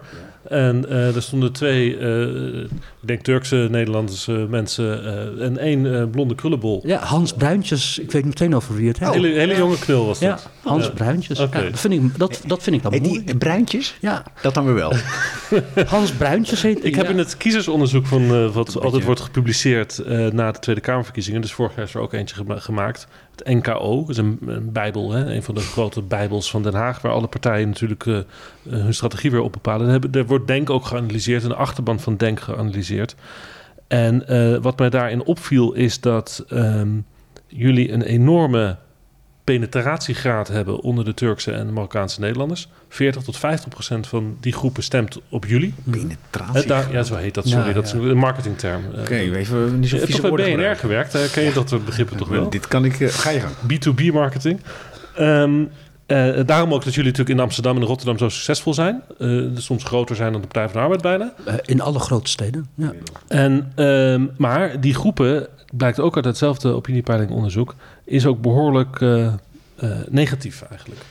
En 0.50 0.90
eh 0.90 1.16
er 1.16 1.22
stonden 1.22 1.52
twee, 1.52 1.98
eh, 1.98 2.22
ik 3.02 3.08
denk 3.08 3.22
Turkse, 3.22 3.68
Nederlandse 3.72 4.32
mensen 4.32 5.04
eh, 5.40 5.46
en 5.46 5.58
één 5.58 5.96
eh, 6.00 6.04
blonde 6.12 6.36
krullenbol. 6.36 6.82
Ja, 6.86 7.00
Hans 7.00 7.34
Bruintjes. 7.34 8.00
Ik 8.00 8.12
weet 8.12 8.26
meteen 8.26 8.56
over 8.56 8.76
wie 8.76 8.88
het 8.88 9.00
Een 9.00 9.04
heeft. 9.08 9.16
hele, 9.24 9.40
hele 9.40 9.56
jonge 9.56 9.80
knul 9.80 10.06
was 10.06 10.20
ja, 10.20 10.30
dat. 10.30 10.50
Hans 10.64 10.86
Ja. 10.86 10.92
Bruintjes. 10.92 11.40
Oké. 11.40 11.58
Ja, 11.60 11.70
dat, 11.70 11.80
vind 11.80 11.94
ik, 11.94 12.18
dat, 12.18 12.42
dat 12.46 12.64
vind 12.64 12.76
ik 12.76 12.82
dan 12.84 12.92
mooi. 13.02 13.24
die 13.24 13.38
bruintjes? 13.38 13.98
Ja, 14.02 14.24
Dat 14.42 14.54
dan 14.54 14.66
weer 14.66 14.74
wel. 14.74 14.94
Hans 15.88 16.12
Bruintjes 16.12 16.62
heet 16.62 16.86
Ik 16.86 16.96
heb 16.96 17.10
in 17.10 17.18
het 17.18 17.38
kiezersonderzoek 17.38 18.06
van 18.08 18.22
eh, 18.22 18.30
wat 18.30 18.68
altijd 18.68 18.92
beetje- 18.92 19.06
wordt 19.06 19.22
gepubliceerd 19.22 19.98
eh, 20.00 20.28
na 20.28 20.52
de 20.52 20.60
Tweede 20.60 20.82
Kamerverkiezingen, 20.82 21.42
dus 21.42 21.54
vorig 21.54 21.76
jaar 21.76 21.86
is 21.86 21.94
er 21.94 22.02
ook 22.02 22.14
eentje 22.14 22.36
gema- 22.36 22.60
Het 23.36 23.48
NKO, 23.48 24.06
is 24.08 24.18
een, 24.18 24.40
bijbel, 24.72 25.12
hè, 25.12 25.34
een 25.34 25.44
van 25.44 25.56
de 25.56 25.62
grote 25.62 26.02
bijbels 26.02 26.50
van 26.50 26.64
Den 26.64 26.74
Haag, 26.74 27.02
waar 27.02 27.12
alle 27.12 27.28
partijen 27.28 27.68
natuurlijk 27.68 28.06
eh, 28.06 28.18
eh, 28.18 28.24
hun 28.64 28.94
strategie 28.94 29.32
weer 29.32 29.42
op 29.42 29.52
bepalen. 29.52 30.12
Daar 30.12 30.26
wordt 30.26 30.48
Denk 30.48 30.70
ook 30.70 30.86
geanalyseerd 30.86 31.44
en 31.44 31.50
de 31.50 31.56
achterban 31.56 32.00
van 32.00 32.18
Denk 32.18 32.40
geanalyseerd. 32.40 33.16
En 33.88 34.28
eh, 34.28 34.58
wat 34.62 34.80
mij 34.80 34.90
daarin 34.90 35.24
opviel 35.24 35.74
is 35.74 36.00
dat 36.00 36.46
ehm, 36.48 37.00
jullie 37.48 37.92
een 37.92 38.02
enorme 38.02 38.78
penetratiegraad 39.54 40.48
hebben 40.48 40.80
onder 40.80 41.06
de 41.06 41.14
Turkse 41.14 41.52
en 41.52 41.66
de 41.66 41.72
Marokkaanse 41.74 42.20
Nederlanders. 42.20 42.68
40 42.90 43.24
tot 43.24 43.38
50 43.38 43.70
procent 43.70 44.08
van 44.08 44.38
die 44.40 44.54
groepen 44.54 44.84
stemt 44.84 45.20
op 45.30 45.46
jullie. 45.46 45.74
Penetratie. 45.84 46.62
Eh, 46.62 46.68
daar, 46.68 46.92
ja, 46.92 47.04
zo 47.04 47.16
heet 47.16 47.34
dat, 47.34 47.48
sorry. 47.48 47.68
Ja, 47.68 47.74
dat 47.74 47.86
is 47.86 47.92
ja. 47.92 47.98
een 47.98 48.18
marketingterm. 48.18 48.82
Eh, 48.94 49.02
Oké, 49.02 49.16
even 49.16 49.80
niet 49.80 49.90
zo 49.90 49.96
je 49.96 50.02
hebt 50.02 50.12
toch 50.12 50.22
bij 50.22 50.30
woorden 50.30 50.46
BNR 50.46 50.52
gebruiken. 50.52 50.80
gewerkt? 50.80 51.14
hè? 51.14 51.30
ken 51.32 51.44
je 51.44 51.54
dat 51.54 51.72
eh, 51.72 51.80
begrip 51.86 52.10
toch 52.10 52.28
wel? 52.28 52.50
Dit 52.50 52.68
kan 52.68 52.86
ik... 52.86 53.00
eh, 53.00 53.08
ga 53.10 53.30
je 53.30 53.40
gang. 53.40 53.54
B2B 53.54 54.14
marketing. 54.14 54.60
Ehm, 55.16 55.64
eh, 56.10 56.40
daarom 56.46 56.74
ook 56.74 56.84
dat 56.84 56.94
jullie 56.94 57.10
natuurlijk 57.10 57.38
in 57.38 57.44
Amsterdam 57.44 57.78
en 57.78 57.84
Rotterdam 57.84 58.18
zo 58.18 58.30
succesvol 58.30 58.74
zijn. 58.74 59.02
Eh, 59.20 59.42
soms 59.56 59.84
groter 59.84 60.16
zijn 60.16 60.32
dan 60.32 60.42
de 60.42 60.48
Partij 60.48 60.64
van 60.70 60.74
de 60.74 60.80
Arbeid 60.80 61.02
bijna. 61.02 61.34
Eh, 61.46 61.54
in 61.66 61.82
alle 61.82 62.00
grote 62.00 62.30
steden. 62.30 62.68
Ja. 62.76 62.94
En, 63.28 63.72
ehm, 63.76 64.26
maar 64.38 64.82
die 64.82 64.94
groepen, 64.94 65.48
blijkt 65.72 66.00
ook 66.00 66.16
uit 66.16 66.26
hetzelfde 66.26 66.74
opiniepeilingonderzoek, 66.74 67.76
is 68.04 68.26
ook 68.26 68.42
behoorlijk 68.42 69.02
eh, 69.02 69.26
eh, 69.26 69.34
negatief 70.10 70.62
eigenlijk. 70.62 71.02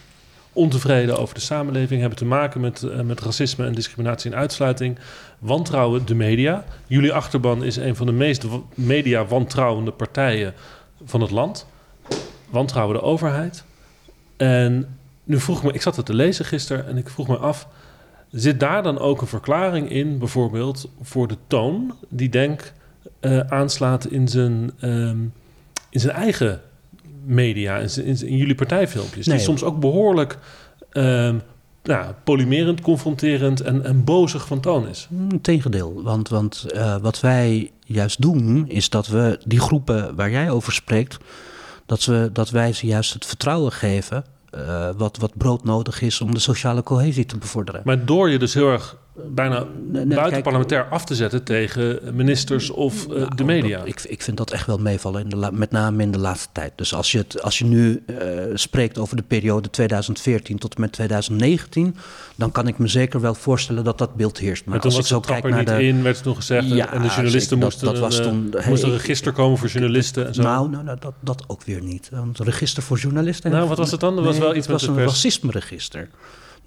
Ontevreden 0.52 1.18
over 1.18 1.34
de 1.34 1.40
samenleving, 1.40 2.00
hebben 2.00 2.18
te 2.18 2.24
maken 2.24 2.60
met, 2.60 2.82
eh, 2.82 3.00
met 3.00 3.20
racisme 3.20 3.66
en 3.66 3.74
discriminatie 3.74 4.30
en 4.30 4.38
uitsluiting. 4.38 4.98
Wantrouwen 5.38 6.06
de 6.06 6.14
media. 6.14 6.64
Jullie 6.86 7.12
achterban 7.12 7.64
is 7.64 7.76
een 7.76 7.96
van 7.96 8.06
de 8.06 8.12
meest 8.12 8.42
wa- 8.42 8.60
media-wantrouwende 8.74 9.90
partijen 9.90 10.54
van 11.04 11.20
het 11.20 11.30
land. 11.30 11.66
Wantrouwen 12.50 12.96
de 12.96 13.02
overheid. 13.02 13.64
En 14.36 14.98
nu 15.24 15.40
vroeg 15.40 15.62
me, 15.62 15.72
ik 15.72 15.82
zat 15.82 15.96
het 15.96 16.06
te 16.06 16.14
lezen 16.14 16.44
gisteren 16.44 16.86
en 16.86 16.96
ik 16.96 17.08
vroeg 17.08 17.28
me 17.28 17.36
af, 17.36 17.68
zit 18.30 18.60
daar 18.60 18.82
dan 18.82 18.98
ook 18.98 19.20
een 19.20 19.26
verklaring 19.26 19.90
in, 19.90 20.18
bijvoorbeeld 20.18 20.90
voor 21.02 21.28
de 21.28 21.36
toon 21.46 21.94
die 22.08 22.28
Denk 22.28 22.72
eh, 23.20 23.38
aanslaat 23.40 24.06
in 24.06 24.28
zijn, 24.28 24.70
ehm, 24.80 25.16
in 25.90 26.00
zijn 26.00 26.14
eigen 26.16 26.60
media, 27.24 27.76
in, 27.78 27.90
zijn- 27.90 28.06
in, 28.06 28.36
jullie 28.36 28.54
partijfilmpjes, 28.54 29.26
Nee. 29.26 29.36
die 29.36 29.44
soms 29.44 29.62
ook 29.62 29.80
behoorlijk 29.80 30.38
ehm, 30.92 31.36
nou, 31.82 32.12
polymerend, 32.24 32.80
confronterend 32.80 33.60
en, 33.60 33.84
en 33.84 34.04
bozig 34.04 34.46
van 34.46 34.60
toon 34.60 34.88
is. 34.88 35.06
Mm, 35.10 35.40
Tegendeel, 35.40 36.02
want, 36.02 36.28
want 36.28 36.66
uh, 36.74 36.96
wat 36.96 37.20
wij 37.20 37.70
juist 37.84 38.20
doen, 38.22 38.64
is 38.68 38.90
dat 38.90 39.06
we 39.06 39.40
die 39.46 39.60
groepen 39.60 40.16
waar 40.16 40.30
jij 40.30 40.50
over 40.50 40.72
spreekt, 40.72 41.16
dat, 41.86 42.04
we, 42.04 42.30
dat 42.32 42.50
wij 42.50 42.72
ze 42.72 42.86
juist 42.86 43.12
het 43.12 43.26
vertrouwen 43.26 43.72
geven. 43.72 44.24
Uh, 44.54 44.88
wat, 44.96 45.16
wat 45.16 45.36
broodnodig 45.36 46.02
is 46.02 46.20
om 46.20 46.34
de 46.34 46.40
sociale 46.40 46.82
cohesie 46.82 47.26
te 47.26 47.38
bevorderen. 47.38 47.80
Maar 47.84 48.04
door 48.04 48.30
je 48.30 48.38
dus 48.38 48.54
heel 48.54 48.70
erg 48.70 48.96
bijna 49.26 49.66
nee, 49.92 50.06
buitenparlementair 50.06 50.84
af 50.84 51.04
te 51.04 51.14
zetten 51.14 51.44
tegen 51.44 52.00
ministers 52.12 52.70
of 52.70 53.06
uh, 53.06 53.14
nou, 53.14 53.34
de 53.34 53.44
media. 53.44 53.78
Dat, 53.78 53.88
ik, 53.88 54.02
ik 54.02 54.22
vind 54.22 54.36
dat 54.36 54.50
echt 54.50 54.66
wel 54.66 54.78
meevallen, 54.78 55.22
in 55.22 55.28
de, 55.28 55.48
met 55.52 55.70
name 55.70 56.02
in 56.02 56.10
de 56.10 56.18
laatste 56.18 56.48
tijd. 56.52 56.72
Dus 56.76 56.94
als 56.94 57.12
je, 57.12 57.18
het, 57.18 57.42
als 57.42 57.58
je 57.58 57.64
nu 57.64 58.02
uh, 58.06 58.16
spreekt 58.54 58.98
over 58.98 59.16
de 59.16 59.22
periode 59.22 59.70
2014 59.70 60.58
tot 60.58 60.74
en 60.74 60.80
met 60.80 60.92
2019, 60.92 61.96
dan 62.36 62.52
kan 62.52 62.68
ik 62.68 62.78
me 62.78 62.86
zeker 62.86 63.20
wel 63.20 63.34
voorstellen 63.34 63.84
dat 63.84 63.98
dat 63.98 64.14
beeld 64.14 64.38
heerst. 64.38 64.64
Maar, 64.64 64.76
maar 64.76 64.84
als 64.84 64.98
ik 64.98 65.06
zo 65.06 65.20
kijk 65.20 65.48
naar 65.48 65.58
niet 65.58 65.68
de... 65.68 65.82
in, 65.82 66.02
werd 66.02 66.22
toen 66.22 66.36
gezegd, 66.36 66.68
ja, 66.68 66.92
en 66.92 67.02
de 67.02 67.08
journalisten 67.08 67.58
moesten 67.58 67.84
dat, 67.84 67.94
dat 67.94 68.02
was 68.02 68.20
toen, 68.20 68.52
uh, 68.56 68.66
moest 68.66 68.82
een 68.82 68.92
register 68.92 69.32
komen 69.32 69.58
voor 69.58 69.68
journalisten 69.68 70.26
en 70.26 70.34
zo. 70.34 70.42
Nou, 70.42 70.70
nou, 70.70 70.84
nou 70.84 70.98
dat, 71.00 71.14
dat 71.20 71.44
ook 71.46 71.64
weer 71.64 71.82
niet. 71.82 72.10
Een 72.12 72.34
register 72.36 72.82
voor 72.82 72.98
journalisten. 72.98 73.50
Nou, 73.50 73.68
wat 73.68 73.78
was 73.78 73.90
het 73.90 74.00
dan? 74.00 74.14
Nee, 74.14 74.24
was 74.24 74.38
wel 74.38 74.54
iets 74.54 74.66
het 74.66 74.80
met 74.80 74.86
was 74.86 74.96
een 74.96 75.04
racisme-register. 75.04 76.08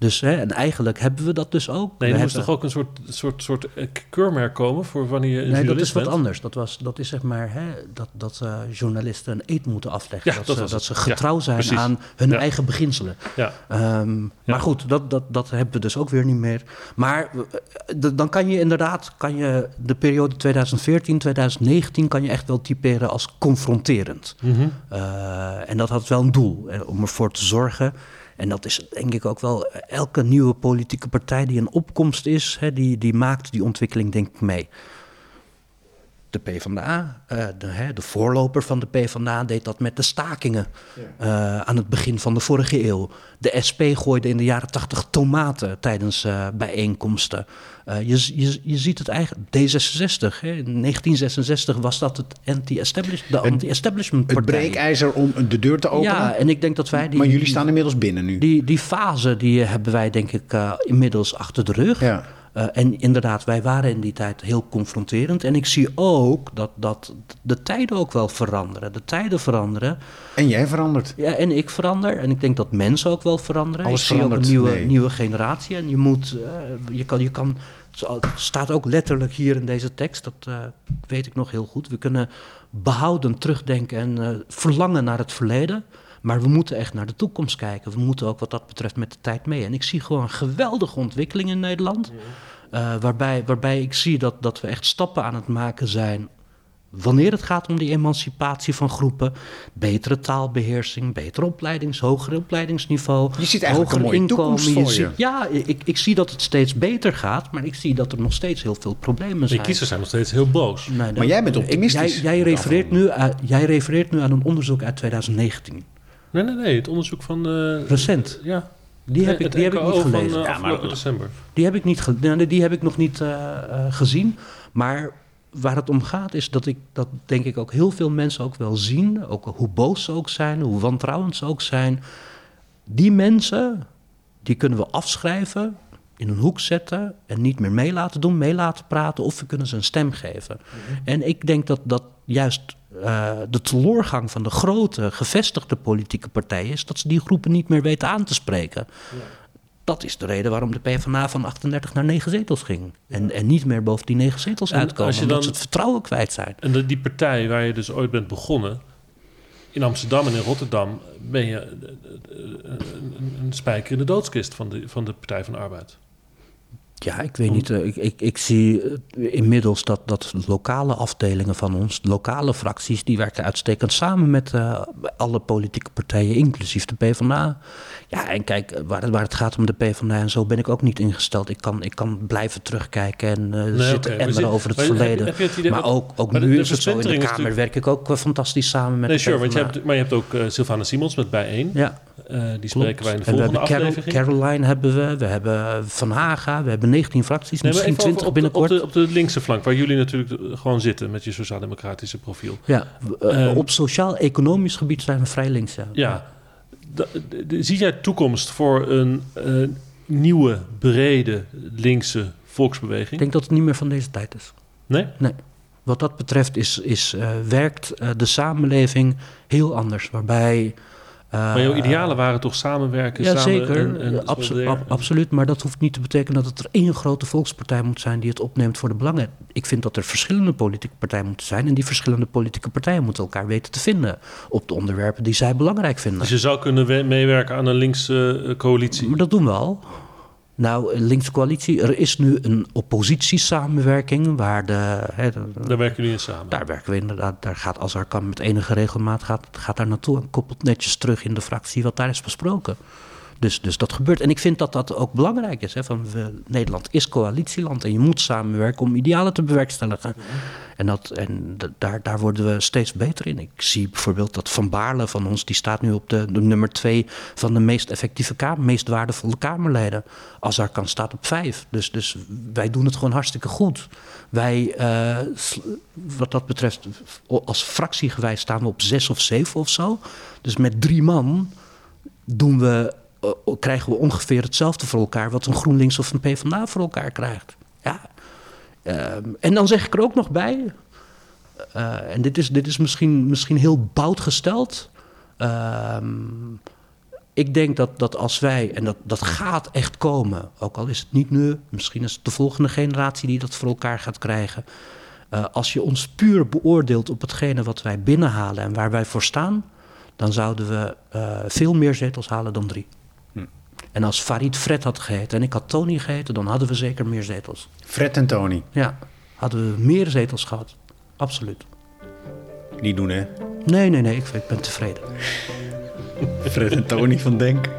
Dus, 0.02 0.20
hè, 0.20 0.36
en 0.36 0.50
eigenlijk 0.50 1.00
hebben 1.00 1.24
we 1.24 1.32
dat 1.32 1.50
dus 1.52 1.68
ook. 1.68 1.98
Nee, 1.98 2.12
er 2.12 2.18
moest 2.18 2.34
toch 2.34 2.48
ook 2.48 2.62
een 2.62 2.70
soort, 2.70 2.98
soort, 3.08 3.42
soort 3.42 3.66
keurmerk 4.10 4.54
komen 4.54 4.84
voor 4.84 5.08
wanneer 5.08 5.30
je 5.30 5.42
een 5.42 5.50
Nee, 5.50 5.64
dat 5.64 5.80
is 5.80 5.92
wat 5.92 6.02
bent? 6.02 6.14
anders. 6.14 6.40
Dat, 6.40 6.54
was, 6.54 6.78
dat 6.78 6.98
is 6.98 7.08
zeg 7.08 7.22
maar 7.22 7.52
hè, 7.52 7.62
dat, 7.94 8.08
dat 8.12 8.40
uh, 8.42 8.58
journalisten 8.70 9.32
een 9.32 9.42
eet 9.46 9.66
moeten 9.66 9.90
afleggen. 9.90 10.30
Ja, 10.32 10.36
dat, 10.36 10.46
dat 10.46 10.68
ze, 10.68 10.74
dat 10.74 10.82
ze 10.84 10.94
getrouw 10.94 11.34
Ja, 11.34 11.40
zijn 11.40 11.56
precies. 11.56 11.78
aan 11.78 11.98
hun 12.16 12.28
Ja. 12.30 12.38
eigen 12.38 12.64
beginselen. 12.64 13.16
Ja. 13.36 13.52
Ehm, 13.68 14.22
Maar 14.44 14.60
goed, 14.60 14.88
dat, 14.88 15.10
dat, 15.10 15.22
dat 15.28 15.50
hebben 15.50 15.72
we 15.74 15.78
dus 15.80 15.96
ook 15.96 16.08
weer 16.10 16.24
niet 16.24 16.36
meer. 16.36 16.62
Maar 16.96 17.30
eh, 17.30 18.10
dan 18.14 18.28
kan 18.28 18.48
je 18.48 18.60
inderdaad 18.60 19.12
kan 19.16 19.36
je 19.36 19.68
de 19.76 19.94
periode 19.94 20.36
2014, 20.36 21.18
2019 21.18 22.08
kan 22.08 22.22
je 22.22 22.28
echt 22.30 22.46
wel 22.48 22.60
typeren 22.60 23.10
als 23.10 23.28
confronterend. 23.38 24.36
Mhm. 24.40 24.68
Uh, 24.92 25.70
en 25.70 25.76
dat 25.76 25.88
had 25.88 26.08
wel 26.08 26.20
een 26.20 26.32
doel, 26.32 26.68
eh, 26.68 26.88
om 26.88 27.00
ervoor 27.02 27.30
te 27.30 27.44
zorgen. 27.44 27.92
En 28.42 28.48
dat 28.48 28.64
is 28.64 28.86
denk 28.90 29.14
ik 29.14 29.24
ook 29.24 29.40
wel 29.40 29.66
elke 29.72 30.22
nieuwe 30.22 30.54
politieke 30.54 31.08
partij 31.08 31.44
die 31.44 31.58
een 31.58 31.70
opkomst 31.70 32.26
is, 32.26 32.56
hè, 32.60 32.72
die, 32.72 32.98
die 32.98 33.14
maakt 33.14 33.52
die 33.52 33.64
ontwikkeling 33.64 34.12
denk 34.12 34.26
ik 34.26 34.40
mee. 34.40 34.68
De 36.32 36.38
PvdA, 36.38 37.22
de, 37.58 37.66
hè, 37.66 37.92
de 37.92 38.02
voorloper 38.02 38.62
van 38.62 38.78
de 38.78 38.86
PvdA, 38.86 39.44
deed 39.44 39.64
dat 39.64 39.80
met 39.80 39.96
de 39.96 40.02
stakingen 40.02 40.66
uh, 41.20 41.60
aan 41.60 41.76
het 41.76 41.88
begin 41.88 42.18
van 42.18 42.34
de 42.34 42.40
vorige 42.40 42.86
eeuw. 42.86 43.10
De 43.38 43.56
SP 43.68 43.80
gooide 43.94 44.28
in 44.28 44.36
de 44.36 44.44
jaren 44.44 44.70
tachtig 44.70 45.06
tomaten 45.10 45.80
tijdens 45.80 46.24
uh, 46.24 46.46
bijeenkomsten. 46.54 47.46
Uh, 47.88 48.00
je, 48.00 48.40
je, 48.40 48.60
je 48.62 48.76
ziet 48.76 48.98
het 48.98 49.08
eigenlijk, 49.08 49.46
D66, 49.46 50.40
hè, 50.40 50.48
in 50.48 50.80
1966 50.80 51.76
was 51.76 51.98
dat 51.98 52.16
het 52.16 52.26
anti-establish, 52.44 53.22
de 53.28 53.38
anti-establishment 53.38 54.30
Het 54.30 54.34
partij. 54.34 54.60
breekijzer 54.60 55.12
om 55.12 55.32
de 55.48 55.58
deur 55.58 55.78
te 55.78 55.88
openen. 55.88 56.14
Ja, 56.14 56.34
en 56.34 56.48
ik 56.48 56.60
denk 56.60 56.76
dat 56.76 56.90
wij 56.90 57.08
die... 57.08 57.18
maar 57.18 57.28
jullie 57.28 57.46
staan 57.46 57.66
inmiddels 57.66 57.98
binnen 57.98 58.24
nu. 58.24 58.38
Die, 58.38 58.64
die 58.64 58.78
fase 58.78 59.36
die 59.36 59.64
hebben 59.64 59.92
wij 59.92 60.10
denk 60.10 60.32
ik 60.32 60.56
inmiddels 60.84 61.34
achter 61.34 61.64
de 61.64 61.72
rug. 61.72 62.00
Ja. 62.00 62.24
Uh, 62.54 62.64
en 62.72 62.98
inderdaad, 62.98 63.44
wij 63.44 63.62
waren 63.62 63.90
in 63.90 64.00
die 64.00 64.12
tijd 64.12 64.40
heel 64.40 64.66
confronterend. 64.68 65.44
En 65.44 65.54
ik 65.54 65.66
zie 65.66 65.88
ook 65.94 66.50
dat, 66.54 66.70
dat 66.74 67.14
de 67.42 67.62
tijden 67.62 67.96
ook 67.96 68.12
wel 68.12 68.28
veranderen. 68.28 68.92
De 68.92 69.04
tijden 69.04 69.40
veranderen. 69.40 69.98
En 70.34 70.48
jij 70.48 70.66
verandert. 70.66 71.14
Ja, 71.16 71.34
en 71.34 71.50
ik 71.50 71.70
verander. 71.70 72.18
En 72.18 72.30
ik 72.30 72.40
denk 72.40 72.56
dat 72.56 72.72
mensen 72.72 73.10
ook 73.10 73.22
wel 73.22 73.38
veranderen. 73.38 73.86
Alles 73.86 74.00
ik 74.00 74.06
zie 74.06 74.16
ook 74.16 74.22
verandert, 74.22 74.46
een 74.46 74.52
nieuwe, 74.52 74.70
nee. 74.70 74.86
nieuwe 74.86 75.10
generatie. 75.10 75.76
En 75.76 75.88
je 75.88 75.96
moet, 75.96 76.36
uh, 76.36 76.96
je 76.96 77.04
kan, 77.04 77.20
je 77.20 77.30
kan, 77.30 77.56
het 77.90 78.26
staat 78.34 78.70
ook 78.70 78.84
letterlijk 78.84 79.32
hier 79.32 79.56
in 79.56 79.66
deze 79.66 79.94
tekst, 79.94 80.24
dat 80.24 80.46
uh, 80.48 80.56
weet 81.06 81.26
ik 81.26 81.34
nog 81.34 81.50
heel 81.50 81.66
goed. 81.66 81.88
We 81.88 81.96
kunnen 81.96 82.28
behouden, 82.70 83.38
terugdenken 83.38 83.98
en 83.98 84.44
verlangen 84.48 85.04
naar 85.04 85.18
het 85.18 85.32
verleden. 85.32 85.84
Maar 86.22 86.42
we 86.42 86.48
moeten 86.48 86.76
echt 86.76 86.94
naar 86.94 87.06
de 87.06 87.16
toekomst 87.16 87.56
kijken. 87.56 87.92
We 87.92 88.00
moeten 88.00 88.26
ook 88.26 88.38
wat 88.38 88.50
dat 88.50 88.66
betreft 88.66 88.96
met 88.96 89.10
de 89.10 89.18
tijd 89.20 89.46
mee. 89.46 89.64
En 89.64 89.74
ik 89.74 89.82
zie 89.82 90.00
gewoon 90.00 90.30
geweldige 90.30 90.98
ontwikkeling 90.98 91.50
in 91.50 91.60
Nederland. 91.60 92.12
Uh, 92.70 92.94
waarbij, 93.00 93.42
waarbij 93.46 93.80
ik 93.80 93.92
zie 93.92 94.18
dat, 94.18 94.42
dat 94.42 94.60
we 94.60 94.68
echt 94.68 94.86
stappen 94.86 95.24
aan 95.24 95.34
het 95.34 95.46
maken 95.46 95.88
zijn. 95.88 96.28
Wanneer 96.90 97.32
het 97.32 97.42
gaat 97.42 97.68
om 97.68 97.78
die 97.78 97.90
emancipatie 97.90 98.74
van 98.74 98.88
groepen, 98.88 99.32
betere 99.72 100.18
taalbeheersing, 100.18 101.14
beter 101.14 101.42
opleidings, 101.42 101.98
hoger 101.98 102.36
opleidingsniveau. 102.36 103.32
Je 103.38 103.44
ziet 103.44 103.62
eigenlijk 103.62 103.92
hoger 103.92 104.06
een 104.06 104.10
mooie 104.12 104.28
inkomen. 104.28 104.56
toekomst 104.56 104.72
voor 104.72 104.82
je. 104.82 105.08
ziet, 105.08 105.16
ja, 105.16 105.46
ik, 105.46 105.82
ik 105.84 105.96
zie 105.96 106.14
dat 106.14 106.30
het 106.30 106.42
steeds 106.42 106.74
beter 106.74 107.12
gaat, 107.12 107.52
maar 107.52 107.64
ik 107.64 107.74
zie 107.74 107.94
dat 107.94 108.12
er 108.12 108.20
nog 108.20 108.32
steeds 108.32 108.62
heel 108.62 108.76
veel 108.80 108.94
problemen 108.94 109.48
zijn. 109.48 109.60
De 109.60 109.66
kiezers 109.66 109.88
zijn 109.88 110.00
nog 110.00 110.08
steeds 110.08 110.30
heel 110.30 110.50
boos. 110.50 110.88
Nee, 110.88 111.12
Maar 111.12 111.26
jij 111.26 111.42
bent 111.42 111.56
optimistisch. 111.56 112.16
Ik, 112.16 112.22
jij, 112.22 112.36
jij, 112.36 112.44
refereert 112.44 112.90
nu 112.90 113.10
aan, 113.10 113.32
jij 113.42 113.64
refereert 113.64 114.10
nu 114.10 114.20
aan 114.20 114.30
een 114.30 114.44
onderzoek 114.44 114.82
uit 114.82 114.96
2019. 114.96 115.91
Nee, 116.32 116.42
nee, 116.42 116.54
nee. 116.54 116.76
Het 116.76 116.88
onderzoek 116.88 117.22
van... 117.22 117.48
Uh, 117.48 117.86
Recent. 117.88 118.40
Ja. 118.42 118.70
Die 119.04 119.26
heb, 119.26 119.38
Nee, 119.38 119.48
ik, 119.48 119.54
die 119.54 119.64
heb 119.64 119.74
ik 119.74 119.82
niet 119.82 120.00
gelezen. 120.02 120.30
Van, 120.30 120.40
uh, 120.40 120.44
Ja, 120.46 120.58
maar- 120.58 120.80
december. 120.88 121.28
Die 121.52 121.64
heb 121.64 121.74
ik, 121.74 121.84
niet 121.84 122.00
ge- 122.00 122.14
nee, 122.20 122.46
die 122.46 122.62
heb 122.62 122.72
ik 122.72 122.82
nog 122.82 122.96
niet 122.96 123.20
uh, 123.20 123.28
uh, 123.28 123.86
gezien. 123.90 124.36
Maar 124.72 125.10
waar 125.50 125.76
het 125.76 125.90
om 125.90 126.02
gaat 126.02 126.34
is 126.34 126.50
dat 126.50 126.66
ik 126.66 126.76
dat 126.92 127.08
denk 127.26 127.44
ik 127.44 127.58
ook 127.58 127.72
heel 127.72 127.90
veel 127.90 128.10
mensen 128.10 128.44
ook 128.44 128.56
wel 128.56 128.76
zien. 128.76 129.26
Ook 129.26 129.52
hoe 129.56 129.68
boos 129.68 130.04
ze 130.04 130.12
ook 130.12 130.28
zijn, 130.28 130.60
hoe 130.60 130.80
wantrouwend 130.80 131.36
ze 131.36 131.44
ook 131.44 131.60
zijn. 131.60 132.02
Die 132.84 133.12
mensen, 133.12 133.86
die 134.42 134.54
kunnen 134.54 134.78
we 134.78 134.86
afschrijven, 134.86 135.76
in 136.22 136.28
een 136.28 136.38
hoek 136.38 136.60
zetten 136.60 137.14
en 137.26 137.40
niet 137.40 137.60
meer 137.60 137.72
mee 137.72 137.92
laten 137.92 138.20
doen, 138.20 138.38
mee 138.38 138.54
laten 138.54 138.84
praten. 138.86 139.24
Of 139.24 139.40
we 139.40 139.46
kunnen 139.46 139.66
ze 139.66 139.76
een 139.76 139.84
stem 139.84 140.12
geven. 140.12 140.60
Mm-hmm. 140.60 141.02
En 141.04 141.28
ik 141.28 141.46
denk 141.46 141.66
dat 141.66 141.80
dat 141.84 142.02
juist 142.24 142.60
uh, 142.94 143.30
de 143.50 143.60
teleurgang 143.60 144.30
van 144.30 144.42
de 144.42 144.50
grote, 144.50 145.10
gevestigde 145.10 145.76
politieke 145.76 146.28
partijen 146.28 146.72
is... 146.72 146.84
dat 146.84 146.98
ze 146.98 147.08
die 147.08 147.20
groepen 147.20 147.50
niet 147.50 147.68
meer 147.68 147.82
weten 147.82 148.08
aan 148.08 148.24
te 148.24 148.34
spreken. 148.34 148.86
Ja. 149.10 149.18
Dat 149.84 150.04
is 150.04 150.16
de 150.16 150.26
reden 150.26 150.50
waarom 150.50 150.72
de 150.72 150.78
PvdA 150.78 151.28
van 151.28 151.44
38 151.44 151.94
naar 151.94 152.04
9 152.04 152.30
zetels 152.30 152.62
ging. 152.62 152.92
En, 153.08 153.30
en 153.30 153.46
niet 153.46 153.64
meer 153.64 153.82
boven 153.82 154.06
die 154.06 154.16
9 154.16 154.40
zetels 154.40 154.70
En 154.70 154.78
uitkomen, 154.78 155.12
als 155.12 155.22
omdat 155.22 155.42
ze 155.42 155.48
het 155.48 155.58
vertrouwen 155.58 156.02
kwijt 156.02 156.32
zijn. 156.32 156.54
En 156.58 156.72
de- 156.72 156.86
die 156.86 156.98
partij 156.98 157.48
waar 157.48 157.62
je 157.62 157.72
dus 157.72 157.90
ooit 157.90 158.10
bent 158.10 158.26
begonnen... 158.26 158.80
In 159.72 159.82
Amsterdam 159.82 160.26
en 160.26 160.32
in 160.32 160.42
Rotterdam 160.42 161.00
ben 161.20 161.46
je 161.46 161.58
eh, 161.58 161.66
eh, 161.66 162.78
een, 163.18 163.38
een 163.42 163.52
spijker 163.52 163.92
in 163.92 163.98
de 163.98 164.04
doodskist 164.04 164.54
van 164.54 164.68
de, 164.68 164.88
van 164.88 165.04
de 165.04 165.12
Partij 165.12 165.44
van 165.44 165.52
de 165.52 165.58
Arbeid. 165.58 165.98
Ja, 167.04 167.20
ik 167.20 167.36
weet 167.36 167.50
niet. 167.50 167.68
uh, 167.70 167.84
ik, 167.86 167.96
ik, 167.96 168.20
ik 168.20 168.38
zie 168.38 168.82
uh, 169.16 169.34
inmiddels 169.34 169.84
dat, 169.84 170.00
dat 170.04 170.32
lokale 170.46 170.94
afdelingen 170.94 171.54
van 171.54 171.74
ons, 171.74 172.00
lokale 172.02 172.54
fracties, 172.54 173.04
die 173.04 173.16
werken 173.16 173.44
uitstekend 173.44 173.92
samen 173.92 174.30
met 174.30 174.52
uh, 174.54 174.82
alle 175.16 175.38
politieke 175.38 175.90
partijen, 175.94 176.34
inclusief 176.34 176.84
de 176.84 176.94
PvdA. 176.94 177.58
Ja, 178.08 178.28
en 178.30 178.44
kijk, 178.44 178.82
waar, 178.86 179.10
waar 179.10 179.22
het 179.22 179.34
gaat 179.34 179.56
om 179.58 179.66
de 179.66 179.72
PvdA 179.72 180.14
en 180.18 180.30
zo 180.30 180.44
ben 180.46 180.58
ik 180.58 180.68
ook 180.68 180.82
niet 180.82 180.98
ingesteld. 180.98 181.48
Ik 181.48 181.60
kan, 181.60 181.82
ik 181.82 181.94
kan 181.94 182.18
blijven 182.26 182.62
terugkijken 182.62 183.28
en 183.28 183.40
uh, 183.54 183.64
Nee, 183.64 183.88
zitten 183.88 184.18
emmeren 184.18 184.48
over 184.48 184.68
het 184.68 184.76
maar 184.76 184.86
heb 184.86 184.94
je- 184.96 185.00
verleden. 185.02 185.26
heb 185.26 185.38
je 185.38 185.42
het 185.44 185.56
idee 185.56 185.70
maar 185.70 185.84
ook, 185.84 186.10
ook 186.16 186.32
maar 186.32 186.40
nu 186.40 186.54
de 186.54 186.60
is 186.60 186.70
het 186.70 186.82
zo 186.82 186.98
in 186.98 187.08
de 187.08 187.16
Kamer 187.18 187.54
werk 187.54 187.74
ik 187.76 187.86
ook 187.86 188.18
fantastisch 188.18 188.68
samen 188.68 189.00
met 189.00 189.08
Nee, 189.08 189.16
de 189.18 189.22
sure, 189.22 189.38
want 189.38 189.52
je 189.52 189.58
hebt, 189.58 189.84
maar 189.84 189.94
je 189.94 190.00
hebt 190.00 190.12
ook 190.12 190.32
uh, 190.32 190.42
Sylvana 190.48 190.84
Simons 190.84 191.16
met 191.16 191.30
Bijeen. 191.30 191.70
Ja, 191.74 192.00
die 192.60 192.70
spreken 192.70 193.04
wij 193.04 193.14
in 193.14 193.20
de 193.20 193.24
en 193.26 193.32
we 193.36 193.38
volgende 193.42 193.42
hebben 193.42 193.68
Carol, 193.68 193.86
aflevering. 193.88 194.26
Caroline 194.26 194.66
hebben 194.66 194.94
we, 194.94 195.16
we 195.16 195.24
hebben 195.24 195.88
Van 195.88 196.10
Haga, 196.10 196.62
we 196.64 196.70
hebben 196.70 196.90
19 196.92 197.24
fracties, 197.24 197.60
Nee, 197.60 197.72
misschien 197.72 197.92
even 197.92 198.04
over 198.04 198.16
20 198.22 198.28
op 198.28 198.34
de, 198.34 198.40
binnenkort. 198.40 198.70
op, 198.70 198.92
de, 198.92 199.00
op 199.00 199.06
de 199.06 199.12
linkse 199.14 199.40
flank, 199.40 199.64
waar 199.64 199.74
jullie 199.74 199.96
natuurlijk 199.96 200.58
gewoon 200.60 200.80
zitten 200.80 201.10
met 201.10 201.24
je 201.24 201.32
sociaal-democratische 201.32 202.18
profiel. 202.18 202.58
Ja, 202.64 202.86
uh, 203.22 203.46
Ehm, 203.46 203.56
op 203.56 203.70
sociaal-economisch 203.70 204.76
gebied 204.76 205.02
zijn 205.02 205.18
we 205.18 205.26
vrij 205.26 205.50
links. 205.50 205.74
Ja. 205.74 205.86
Ja, 205.92 206.26
de- 206.94 207.62
zie 207.62 207.78
jij 207.78 207.92
toekomst 207.92 208.50
voor 208.50 208.88
een 208.90 209.22
uh, 209.46 209.68
nieuwe, 210.06 210.58
brede 210.78 211.44
linkse 211.76 212.30
volksbeweging? 212.44 213.10
Ik 213.12 213.18
denk 213.18 213.32
dat 213.32 213.42
het 213.42 213.50
niet 213.50 213.62
meer 213.62 213.74
van 213.74 213.88
deze 213.88 214.10
tijd 214.10 214.34
is. 214.34 214.52
Nee? 214.86 215.06
Nee. 215.18 215.32
Wat 215.82 215.98
dat 215.98 216.16
betreft 216.16 216.56
is, 216.56 216.78
is, 216.78 217.14
uh, 217.16 217.30
werkt 217.48 217.92
de 218.16 218.26
samenleving 218.26 219.16
heel 219.46 219.76
anders. 219.76 220.10
Waarbij. 220.10 220.74
Maar 221.32 221.60
jouw 221.60 221.74
idealen 221.74 222.16
waren 222.16 222.40
toch 222.40 222.54
samenwerken? 222.54 223.24
Ja, 223.24 223.36
samen 223.36 223.42
zeker. 223.42 223.76
En, 223.76 224.00
en 224.00 224.26
Abso 224.26 224.64
ab 224.64 224.84
absoluut. 224.88 225.30
Maar 225.30 225.46
dat 225.46 225.62
hoeft 225.62 225.80
niet 225.80 225.92
te 225.92 226.00
betekenen 226.00 226.42
dat 226.42 226.50
het 226.50 226.58
er 226.58 226.70
één 226.70 226.94
grote 226.94 227.26
volkspartij 227.26 227.82
moet 227.82 228.00
zijn 228.00 228.20
die 228.20 228.30
het 228.30 228.40
opneemt 228.40 228.78
voor 228.78 228.88
de 228.88 228.94
belangen. 228.94 229.30
Ik 229.52 229.66
vind 229.66 229.82
dat 229.82 229.96
er 229.96 230.02
verschillende 230.02 230.52
politieke 230.52 230.96
partijen 230.98 231.26
moeten 231.26 231.46
zijn. 231.46 231.68
En 231.68 231.74
die 231.74 231.84
verschillende 231.84 232.26
politieke 232.26 232.70
partijen 232.70 233.02
moeten 233.02 233.22
elkaar 233.22 233.46
weten 233.46 233.72
te 233.72 233.80
vinden 233.80 234.18
op 234.48 234.68
de 234.68 234.74
onderwerpen 234.74 235.22
die 235.22 235.34
zij 235.34 235.56
belangrijk 235.56 235.98
vinden. 235.98 236.20
Dus 236.20 236.28
je 236.28 236.38
zou 236.38 236.58
kunnen 236.58 237.08
meewerken 237.08 237.56
aan 237.56 237.66
een 237.66 237.74
linkse 237.74 238.42
uh, 238.46 238.56
coalitie? 238.56 239.08
Maar 239.08 239.18
dat 239.18 239.30
doen 239.30 239.44
we 239.44 239.50
al. 239.50 239.80
Nou, 240.54 240.98
linkse 240.98 241.32
coalitie, 241.32 241.82
er 241.82 241.98
is 241.98 242.18
nu 242.18 242.38
een 242.42 242.66
oppositiesamenwerking 242.72 244.36
waar 244.36 244.66
de, 244.66 245.00
Daar 245.66 245.78
werken 245.78 245.96
jullie 245.96 246.12
in 246.12 246.20
samen? 246.20 246.48
Daar 246.48 246.66
werken 246.66 246.90
we 246.90 246.96
inderdaad. 246.96 247.42
Daar 247.42 247.56
gaat 247.56 247.78
als 247.78 247.94
er 247.94 248.04
kan 248.04 248.28
met 248.28 248.38
enige 248.38 248.74
regelmaat 248.74 249.22
gaat, 249.22 249.46
gaat 249.50 249.76
daar 249.76 249.86
naartoe 249.86 250.20
en 250.20 250.30
koppelt 250.30 250.62
netjes 250.62 250.96
terug 250.96 251.24
in 251.24 251.34
de 251.34 251.40
fractie 251.40 251.82
wat 251.82 251.96
daar 251.96 252.08
is 252.08 252.20
besproken. 252.20 252.76
Dus, 253.38 253.60
dus 253.60 253.76
dat 253.76 253.92
gebeurt. 253.92 254.20
En 254.20 254.30
ik 254.30 254.38
vind 254.38 254.58
dat 254.58 254.72
dat 254.72 254.94
ook 254.94 255.12
belangrijk 255.12 255.62
is. 255.62 255.74
Hè? 255.74 255.84
Van, 255.84 256.10
we, 256.10 256.34
Nederland 256.46 256.88
is 256.90 257.08
coalitieland 257.08 257.84
en 257.84 257.92
je 257.92 257.98
moet 257.98 258.20
samenwerken 258.20 258.86
om 258.86 258.94
idealen 258.94 259.32
te 259.32 259.42
bewerkstelligen. 259.42 260.14
En, 260.76 260.86
dat, 260.86 261.10
en 261.10 261.56
daar, 261.78 262.02
daar 262.02 262.18
worden 262.18 262.54
we 262.54 262.60
steeds 262.60 262.92
beter 262.92 263.26
in. 263.26 263.38
Ik 263.38 263.50
zie 263.56 263.88
bijvoorbeeld 263.88 264.34
dat 264.34 264.48
Van 264.48 264.68
Baarle 264.68 265.08
van 265.08 265.26
ons, 265.26 265.44
die 265.44 265.56
staat 265.56 265.80
nu 265.80 265.92
op 265.92 266.08
de, 266.08 266.26
nummer 266.30 266.68
twee 266.68 267.06
van 267.34 267.54
de 267.54 267.60
meest 267.60 267.90
effectieve 267.90 268.34
kamer, 268.34 268.64
meest 268.64 268.88
waardevolle 268.88 269.38
Kamerleden. 269.38 270.04
kan 270.72 270.88
staat 270.88 271.12
op 271.12 271.26
vijf. 271.26 271.66
Dus, 271.70 271.90
dus 271.90 272.16
wij 272.52 272.70
doen 272.70 272.84
het 272.84 272.94
gewoon 272.94 273.12
hartstikke 273.12 273.48
goed. 273.48 273.88
Wij, 274.28 274.74
uh, 274.78 275.18
wat 275.92 276.30
dat 276.30 276.46
betreft, 276.46 276.86
als 277.44 277.62
fractiegewijs 277.62 278.40
staan 278.40 278.60
we 278.60 278.66
op 278.66 278.82
zes 278.82 279.10
of 279.10 279.20
zeven 279.20 279.60
of 279.60 279.68
zo. 279.68 279.98
Dus 280.40 280.56
met 280.56 280.80
drie 280.80 281.02
man 281.02 281.52
doen 282.24 282.58
we, 282.58 282.94
uh, 283.24 283.30
krijgen 283.60 283.92
we 283.92 283.98
ongeveer 283.98 284.42
hetzelfde 284.42 284.86
voor 284.86 285.00
elkaar 285.00 285.30
wat 285.30 285.46
een 285.46 285.54
GroenLinks 285.54 285.98
of 285.98 286.12
een 286.12 286.20
PvdA 286.20 286.66
voor 286.66 286.80
elkaar 286.80 287.10
krijgt. 287.10 287.56
Ja. 287.82 288.00
Uh, 288.82 289.14
en 289.40 289.54
dan 289.54 289.66
zeg 289.68 289.86
ik 289.86 289.94
er 289.94 290.00
ook 290.00 290.14
nog 290.14 290.30
bij, 290.30 290.72
uh, 291.76 292.14
en 292.14 292.22
dit 292.22 292.38
is, 292.38 292.48
dit 292.48 292.66
is 292.66 292.76
misschien, 292.76 293.26
misschien 293.26 293.56
heel 293.56 293.88
bout 293.92 294.20
gesteld. 294.20 294.90
Ehm, 295.36 296.14
ik 297.34 297.54
denk 297.54 297.76
dat, 297.76 297.98
dat 297.98 298.16
als 298.16 298.38
wij, 298.38 298.72
en 298.74 298.84
dat, 298.84 298.96
dat 299.02 299.22
gaat 299.22 299.70
echt 299.70 299.96
komen, 299.96 300.50
ook 300.58 300.76
al 300.76 300.86
is 300.86 300.98
het 300.98 301.12
niet 301.12 301.30
nu, 301.30 301.58
misschien 301.68 302.02
is 302.02 302.12
het 302.12 302.24
de 302.24 302.30
volgende 302.30 302.68
generatie 302.68 303.28
die 303.28 303.38
dat 303.38 303.54
voor 303.54 303.68
elkaar 303.68 303.98
gaat 303.98 304.18
krijgen. 304.18 304.64
Uh, 305.30 305.44
als 305.52 305.72
je 305.72 305.82
ons 305.82 306.08
puur 306.08 306.48
beoordeelt 306.48 307.10
op 307.10 307.20
hetgene 307.20 307.62
wat 307.62 307.82
wij 307.82 308.02
binnenhalen 308.02 308.64
en 308.64 308.72
waar 308.72 308.90
wij 308.90 309.04
voor 309.04 309.22
staan, 309.22 309.64
dan 310.16 310.32
zouden 310.32 310.68
we 310.68 310.96
uh, 311.16 311.38
veel 311.46 311.74
meer 311.74 311.94
zetels 311.94 312.28
halen 312.28 312.52
dan 312.52 312.66
drie. 312.66 312.86
En 313.92 314.04
als 314.04 314.20
Farid 314.20 314.56
Fred 314.56 314.84
had 314.84 314.98
geheten 314.98 315.38
en 315.38 315.44
ik 315.44 315.52
had 315.52 315.62
Tony 315.66 315.98
geheten, 315.98 316.34
dan 316.34 316.46
hadden 316.46 316.68
we 316.68 316.74
zeker 316.74 317.06
meer 317.06 317.22
zetels. 317.22 317.68
Fred 317.84 318.16
en 318.16 318.26
Tony? 318.26 318.62
Ja, 318.70 318.98
hadden 319.34 319.74
we 319.74 319.82
meer 319.82 320.06
zetels 320.06 320.44
gehad. 320.44 320.74
Absoluut. 321.16 321.64
Niet 322.80 322.96
doen, 322.96 323.08
hè? 323.08 323.26
Nee, 323.64 323.90
nee, 323.90 324.02
nee, 324.02 324.16
ik, 324.16 324.28
ik 324.28 324.46
ben 324.48 324.60
tevreden. 324.60 325.02
Fred 326.50 326.72
en 326.72 326.86
Tony 326.86 327.18
van 327.18 327.36
Denk. 327.36 327.68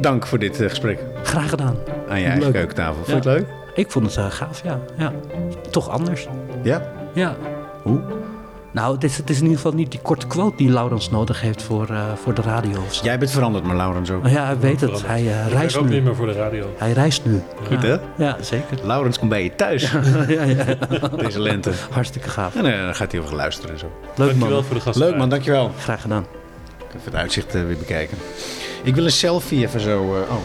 Dank 0.00 0.26
voor 0.26 0.38
dit 0.38 0.60
uh, 0.60 0.68
gesprek. 0.68 1.00
Graag 1.22 1.48
gedaan. 1.48 1.76
Aan 2.08 2.20
je 2.20 2.26
eigen 2.26 2.52
keukentafel. 2.52 2.94
Vond 2.94 3.06
je 3.06 3.14
het 3.14 3.24
leuk? 3.24 3.46
Ik 3.74 3.90
vond 3.90 4.06
het 4.06 4.16
uh, 4.16 4.30
gaaf, 4.30 4.62
ja. 4.62 4.80
ja. 4.96 5.12
Toch 5.70 5.88
anders. 5.88 6.26
Ja? 6.62 6.92
Ja. 7.14 7.36
Hoe? 7.82 8.00
Nou, 8.72 8.94
het 8.94 9.04
is, 9.04 9.16
het 9.16 9.30
is 9.30 9.36
in 9.36 9.42
ieder 9.42 9.56
geval 9.56 9.72
niet 9.72 9.90
die 9.90 10.00
korte 10.00 10.26
quote 10.26 10.56
die 10.56 10.70
Laurens 10.70 11.10
nodig 11.10 11.40
heeft 11.40 11.62
voor, 11.62 11.88
uh, 11.90 12.12
voor 12.14 12.34
de 12.34 12.42
radio. 12.42 12.82
Of 12.86 12.94
zo. 12.94 13.04
Jij 13.04 13.18
bent 13.18 13.30
veranderd, 13.30 13.64
maar 13.64 13.76
Laurens 13.76 14.10
ook. 14.10 14.26
Ja, 14.26 14.44
hij 14.44 14.58
weet 14.58 14.80
het. 14.80 15.06
Hij 15.06 15.22
uh, 15.22 15.48
reist 15.48 15.76
ook 15.76 15.84
nu. 15.88 15.94
niet 15.94 16.04
meer 16.04 16.14
voor 16.14 16.26
de 16.26 16.32
radio. 16.32 16.66
Hij 16.76 16.92
reist 16.92 17.24
nu. 17.24 17.42
Goed, 17.66 17.82
ja. 17.82 17.88
hè? 17.88 18.24
Ja, 18.24 18.36
zeker. 18.40 18.78
Laurens 18.82 19.18
komt 19.18 19.30
bij 19.30 19.42
je 19.42 19.54
thuis. 19.54 19.90
ja, 20.28 20.42
ja. 20.44 20.64
Deze 21.16 21.40
lente. 21.40 21.72
Hartstikke 21.90 22.28
gaaf. 22.28 22.54
En 22.56 22.64
uh, 22.64 22.84
dan 22.84 22.94
gaat 22.94 23.12
hij 23.12 23.20
over 23.20 23.34
luisteren 23.34 23.70
en 23.70 23.78
zo. 23.78 23.86
Leuk 24.16 24.28
dankjewel 24.28 24.50
man. 24.50 24.64
voor 24.64 24.74
de 24.74 24.80
gast. 24.80 24.98
Leuk 24.98 25.16
man, 25.16 25.28
dankjewel. 25.28 25.70
Graag 25.78 26.00
gedaan. 26.00 26.26
Even 26.88 27.00
het 27.04 27.14
uitzicht 27.14 27.52
weer 27.52 27.76
bekijken. 27.78 28.18
Ik 28.82 28.94
wil 28.94 29.04
een 29.04 29.10
selfie 29.10 29.66
even 29.66 29.80
zo... 29.80 30.00
oh. 30.00 30.36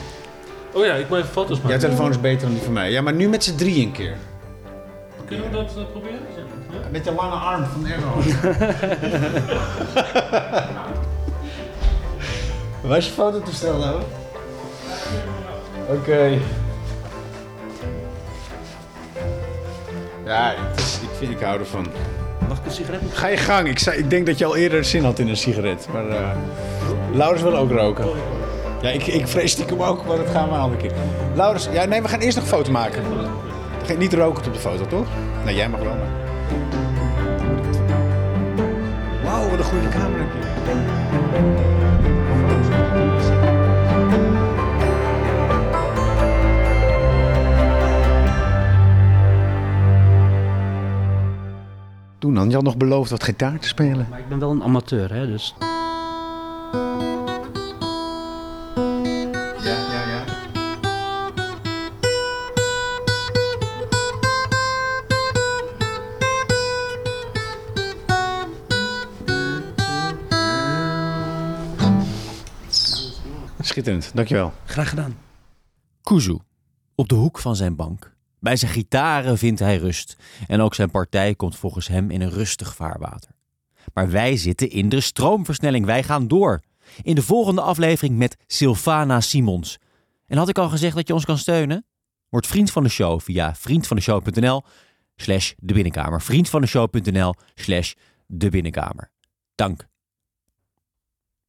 Oh 0.73 0.85
ja, 0.85 0.93
ik 0.93 1.10
moet 1.10 1.18
even 1.18 1.30
foto's 1.30 1.56
maken. 1.56 1.69
Jouw 1.69 1.80
telefoon 1.80 2.10
is 2.10 2.22
beter 2.22 2.41
dan 2.41 2.53
die 2.53 2.64
van 2.64 2.73
mij. 2.73 2.91
Ja, 2.91 3.02
maar 3.02 3.14
nu 3.14 3.27
met 3.27 3.43
z'n 3.43 3.56
drieën 3.56 3.85
een 3.85 3.91
keer. 3.91 4.15
Kunnen 5.26 5.52
we 5.52 5.56
dat 5.56 5.91
proberen? 5.91 6.19
Met 6.91 7.03
de 7.03 7.11
lange 7.11 7.35
arm 7.35 7.65
van 7.65 7.88
Erdogan. 7.88 8.23
Waar 12.88 12.97
is 12.97 13.06
je 13.06 13.11
fototoestel 13.11 13.77
nou? 13.77 14.02
Oké. 15.88 15.97
Okay. 15.97 16.41
Ja, 20.26 20.53
het 20.57 20.80
is, 20.80 20.99
ik, 21.02 21.10
vind, 21.18 21.31
ik 21.31 21.39
hou 21.39 21.60
ervan. 21.60 21.88
Mag 22.47 22.57
ik 22.57 22.65
een 22.65 22.72
sigaret? 22.72 23.02
Ga 23.14 23.27
je 23.27 23.38
gang. 23.38 23.68
Ik, 23.68 23.80
zei, 23.80 23.97
ik 23.97 24.10
denk 24.10 24.26
dat 24.26 24.38
je 24.38 24.45
al 24.45 24.56
eerder 24.56 24.85
zin 24.85 25.03
had 25.03 25.19
in 25.19 25.27
een 25.27 25.38
sigaret. 25.38 25.88
Maar 25.93 26.07
uh, 26.07 26.30
Laurens 27.14 27.41
wil 27.41 27.57
ook 27.57 27.72
roken. 27.72 28.07
Ja, 28.81 28.89
ik, 28.89 29.07
ik 29.07 29.27
vrees 29.27 29.52
stiekem 29.52 29.81
ook, 29.81 30.06
maar 30.06 30.18
dat 30.18 30.30
gaan 30.30 30.47
we 30.47 30.53
een 30.53 30.60
andere 30.60 30.81
keer. 30.81 30.91
Laurens, 31.35 31.68
ja, 31.72 31.85
nee, 31.85 32.02
we 32.02 32.07
gaan 32.07 32.19
eerst 32.19 32.35
nog 32.35 32.45
een 32.45 32.52
foto 32.52 32.72
maken. 32.72 33.03
Niet 33.97 34.14
roken 34.14 34.45
op 34.45 34.53
de 34.53 34.60
foto, 34.60 34.85
toch? 34.85 35.07
Nee, 35.45 35.56
jij 35.56 35.69
mag 35.69 35.80
wel, 35.80 35.95
maar... 35.95 36.24
Wauw, 39.36 39.49
wat 39.49 39.60
een 39.60 39.66
goede 39.66 39.90
camera 39.90 40.24
heb 40.24 40.34
je. 40.34 40.53
Toen 52.20 52.34
dan, 52.34 52.49
je 52.49 52.56
had 52.56 52.64
nog 52.64 52.78
beloofd 52.78 53.10
wat 53.10 53.24
gitaar 53.24 53.60
te 53.60 53.68
spelen. 53.68 54.07
Maar 54.10 54.20
ik 54.20 54.30
ben 54.30 54.40
wel 54.40 54.52
een 54.52 54.64
amateur, 54.64 55.14
hè, 55.14 55.28
dus... 55.28 55.56
Schitterend, 73.76 74.11
dankjewel. 74.14 74.53
Graag 74.65 74.89
gedaan. 74.89 75.18
Kuzu, 76.02 76.38
op 76.95 77.10
de 77.10 77.15
hoek 77.15 77.39
van 77.39 77.56
zijn 77.56 77.76
bank. 77.76 78.15
Bij 78.39 78.56
zijn 78.56 78.72
gitaren 78.72 79.38
vindt 79.38 79.60
hij 79.60 79.77
rust. 79.77 80.18
En 80.47 80.61
ook 80.61 80.76
zijn 80.76 80.91
partij 80.91 81.35
komt 81.35 81.56
volgens 81.56 81.88
hem 81.88 82.11
in 82.11 82.22
een 82.22 82.30
rustig 82.30 82.76
vaarwater. 82.76 83.30
Maar 83.93 84.10
wij 84.10 84.38
zitten 84.38 84.69
in 84.69 84.89
de 84.89 84.99
stroomversnelling. 84.99 85.85
Wij 85.85 86.03
gaan 86.03 86.27
door. 86.27 86.61
In 87.02 87.15
de 87.15 87.22
volgende 87.22 87.61
aflevering 87.61 88.18
met 88.18 88.38
Sylvana 88.47 89.22
Simons. 89.22 89.77
En 90.27 90.38
had 90.38 90.49
ik 90.49 90.57
al 90.57 90.69
gezegd 90.69 90.95
dat 90.95 91.07
je 91.07 91.14
ons 91.14 91.26
kan 91.26 91.38
steunen? 91.38 91.85
Word 92.30 92.47
vriend 92.47 92.72
van 92.72 92.84
de 92.84 92.89
show 92.89 93.19
via 93.19 93.56
vriendvandeshow.nl 93.56 94.64
slash 95.15 95.53
de 95.57 95.73
binnenkamer. 95.73 96.22
Vriendvandeshow.nl 96.22 97.34
slash 97.56 97.93
de 98.26 98.49
binnenkamer. 98.49 99.11
Dank. 99.56 99.88